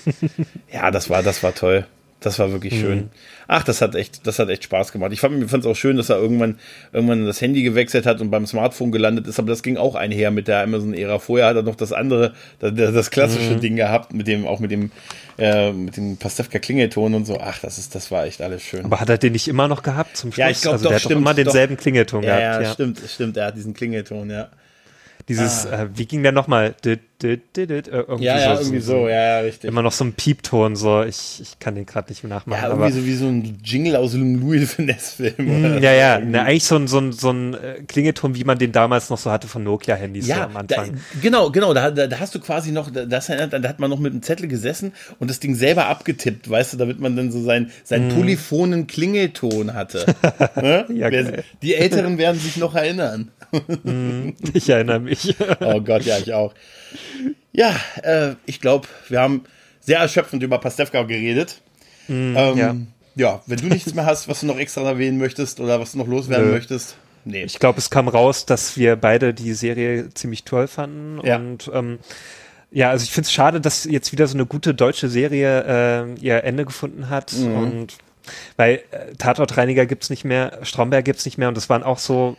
[0.71, 1.85] ja, das war, das war toll.
[2.23, 3.09] Das war wirklich schön.
[3.49, 5.11] Ach, das hat echt, das hat echt Spaß gemacht.
[5.11, 6.57] Ich fand es auch schön, dass er irgendwann,
[6.93, 10.31] irgendwann das Handy gewechselt hat und beim Smartphone gelandet ist, aber das ging auch einher
[10.31, 11.19] mit der Amazon-Ära.
[11.19, 14.71] Vorher hat er noch das andere, das, das klassische Ding gehabt, mit dem, auch mit
[14.71, 14.91] dem,
[15.37, 17.41] äh, mit dem Pastewka Klingelton und so.
[17.41, 18.85] Ach, das ist, das war echt alles schön.
[18.85, 20.37] Aber hat er den nicht immer noch gehabt zum Schluss?
[20.37, 21.43] Ja, ich glaub, also doch, der hat stimmt, doch immer doch.
[21.43, 22.73] denselben Klingelton ja, gehabt, ja, ja.
[22.73, 23.35] stimmt, stimmt.
[23.35, 24.47] Er hat diesen Klingelton, ja.
[25.27, 25.83] Dieses, Ah.
[25.83, 26.75] äh, wie ging der nochmal?
[27.24, 29.69] Dit, dit, dit, irgendwie Ja, so, ja, irgendwie so, ja, ja, richtig.
[29.69, 31.03] Immer noch so ein Piepton, so.
[31.03, 32.61] Ich, ich kann den gerade nicht mehr nachmachen.
[32.61, 35.78] ja, aber, irgendwie so wie so ein Jingle aus einem Louis de Finesse-Film.
[35.78, 37.57] Mm, ja, ja, ne, eigentlich so ein, so ein, so ein äh,
[37.88, 40.99] Klingelton, wie man den damals noch so hatte von Nokia-Handys so Ja, am da, Anfang.
[41.21, 41.74] genau, genau.
[41.74, 44.11] Da, da, da hast du quasi noch, da, das, erinnert- da hat man noch mit
[44.11, 47.71] einem Zettel gesessen und das Ding selber abgetippt, weißt du, damit man dann so seinen,
[47.86, 50.05] seinen polyphonen Klingelton hatte.
[50.61, 50.86] Ne?
[50.93, 53.31] Ja, Wer- die Älteren werden sich noch erinnern.
[54.53, 55.35] ich erinnere mich.
[55.61, 56.53] Oh Gott, ja, ich auch.
[57.52, 59.44] Ja, äh, ich glaube, wir haben
[59.80, 61.61] sehr erschöpfend über Pastewka geredet.
[62.10, 62.76] ähm, ja.
[63.15, 63.41] ja.
[63.45, 66.07] wenn du nichts mehr hast, was du noch extra erwähnen möchtest oder was du noch
[66.07, 66.53] loswerden Nö.
[66.53, 66.95] möchtest.
[67.26, 67.44] Nee.
[67.44, 71.26] Ich glaube, es kam raus, dass wir beide die Serie ziemlich toll fanden.
[71.26, 71.38] Ja.
[71.38, 71.99] Und ähm,
[72.72, 76.20] ja, also ich finde es schade, dass jetzt wieder so eine gute deutsche Serie äh,
[76.20, 77.34] ihr Ende gefunden hat.
[77.34, 77.56] Mhm.
[77.56, 77.98] Und
[78.57, 82.37] weil äh, Tatortreiniger gibt's nicht mehr, Stromberg gibt's nicht mehr und das waren auch so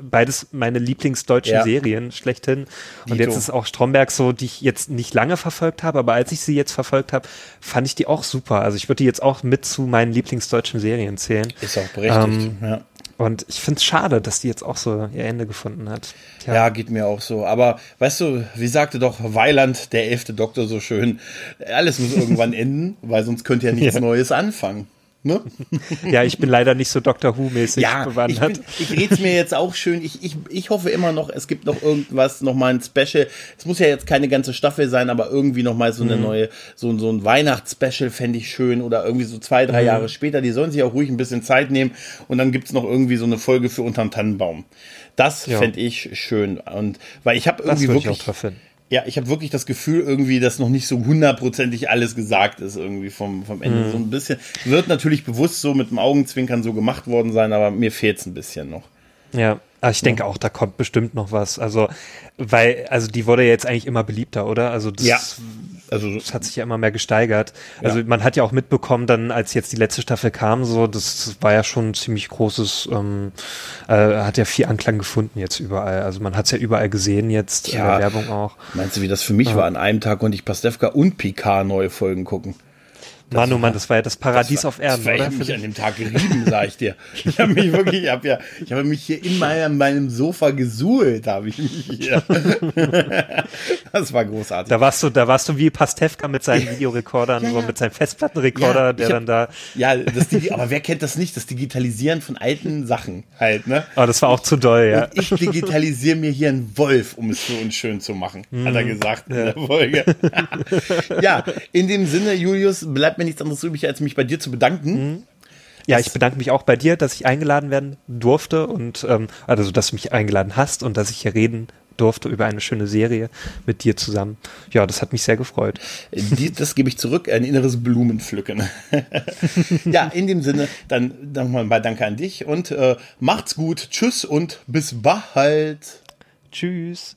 [0.00, 1.64] beides meine Lieblingsdeutschen Ja.
[1.64, 2.66] Serien schlechthin.
[3.08, 3.22] Und Dito.
[3.22, 6.40] jetzt ist auch Stromberg so, die ich jetzt nicht lange verfolgt habe, aber als ich
[6.40, 7.28] sie jetzt verfolgt habe,
[7.60, 8.62] fand ich die auch super.
[8.62, 11.52] Also ich würde die jetzt auch mit zu meinen Lieblingsdeutschen Serien zählen.
[11.60, 12.50] Ist auch berechtigt.
[12.50, 12.80] Ähm, ja.
[13.18, 16.14] Und ich finde es schade, dass die jetzt auch so ihr Ende gefunden hat.
[16.42, 16.54] Tja.
[16.54, 17.46] Ja, geht mir auch so.
[17.46, 21.20] Aber weißt du, wie sagte doch Weiland, der elfte Doktor, so schön,
[21.72, 24.00] alles muss irgendwann enden, weil sonst könnte ja nichts Ja.
[24.00, 24.88] Neues anfangen.
[25.24, 25.40] Ne?
[26.10, 28.54] Ja, ich bin leider nicht so Doctor Who-mäßig Ja, ich, bewandert.
[28.54, 30.04] bin, ich red's mir jetzt auch schön.
[30.04, 33.28] Ich, ich, ich hoffe immer noch, es gibt noch irgendwas, noch mal ein Special.
[33.56, 36.48] Es muss ja jetzt keine ganze Staffel sein, aber irgendwie noch mal so eine neue,
[36.74, 40.40] so, so ein Weihnachtsspecial fände ich schön oder irgendwie so zwei, drei Jahre später.
[40.40, 41.92] Die sollen sich auch ruhig ein bisschen Zeit nehmen
[42.26, 44.64] und dann gibt's noch irgendwie so eine Folge für unterm Tannenbaum.
[45.14, 45.58] Das Ja.
[45.58, 48.56] fände ich schön und weil ich habe das irgendwie ich auch wirklich drauf hin.
[48.92, 52.76] Ja, ich habe wirklich das Gefühl irgendwie, dass noch nicht so hundertprozentig alles gesagt ist
[52.76, 53.90] irgendwie vom, vom Ende.
[53.90, 57.70] So ein bisschen wird natürlich bewusst so mit dem Augenzwinkern so gemacht worden sein, aber
[57.70, 58.82] mir fehlt's ein bisschen noch.
[59.32, 61.58] Ja, aber ich denke auch, da kommt bestimmt noch was.
[61.58, 61.88] Also,
[62.36, 64.72] weil, also die wurde ja jetzt eigentlich immer beliebter, oder?
[64.72, 65.18] Also das, Ja.
[65.92, 67.52] Also das hat sich ja immer mehr gesteigert.
[67.82, 71.36] Also man hat ja auch mitbekommen, dann als jetzt die letzte Staffel kam, so das
[71.40, 73.32] war ja schon ein ziemlich großes, ähm,
[73.88, 76.02] äh, hat ja viel Anklang gefunden jetzt überall.
[76.02, 77.98] Also man hat es ja überall gesehen jetzt in Ja.
[77.98, 78.56] der Werbung auch.
[78.74, 79.64] meinst du, wie das für mich war?
[79.64, 82.54] An einem Tag konnte ich Pastewka und Picard neue Folgen gucken.
[83.32, 85.26] Mann, oh Mann, das war ja das Paradies auf Erden, Das war, ich oder?
[85.26, 86.94] habe mich an dem Tag gerieben, sag ich dir.
[87.24, 90.50] Ich habe mich wirklich, ich habe ja, ich habe mich hier in meinem, meinem Sofa
[90.50, 92.22] gesuhlt, habe ich mich hier.
[93.92, 94.70] Das war großartig.
[94.70, 97.66] Da warst du, da warst du wie Pastewka mit seinen Videorekordern, Ja, ja.
[97.66, 99.48] mit seinem Festplattenrekorder, Ja, der ich hab- dann da.
[99.74, 101.36] Ja, das aber wer kennt das nicht?
[101.36, 103.84] Das Digitalisieren von alten Sachen halt, ne?
[103.96, 105.04] Oh, das war auch zu doll, ja.
[105.04, 108.74] Und ich digitalisiere mir hier einen Wolf, um es für uns schön zu machen, hat
[108.74, 110.04] er gesagt in der Folge.
[111.20, 114.50] ja, in dem Sinne, Julius, bleibt mir nichts anderes übrig, als mich bei dir zu
[114.50, 115.26] bedanken.
[115.86, 119.70] Ja, ich bedanke mich auch bei dir, dass ich eingeladen werden durfte und ähm, also
[119.70, 123.30] dass du mich eingeladen hast und dass ich hier reden durfte über eine schöne Serie
[123.66, 124.36] mit dir zusammen.
[124.70, 125.78] Ja, das hat mich sehr gefreut.
[126.12, 128.62] Die, das gebe ich zurück, ein inneres Blumenpflücken.
[129.84, 133.88] ja, in dem Sinne, dann nochmal mal Danke an dich und äh, macht's gut.
[133.90, 136.00] Tschüss und bis bald.
[136.50, 137.16] Tschüss.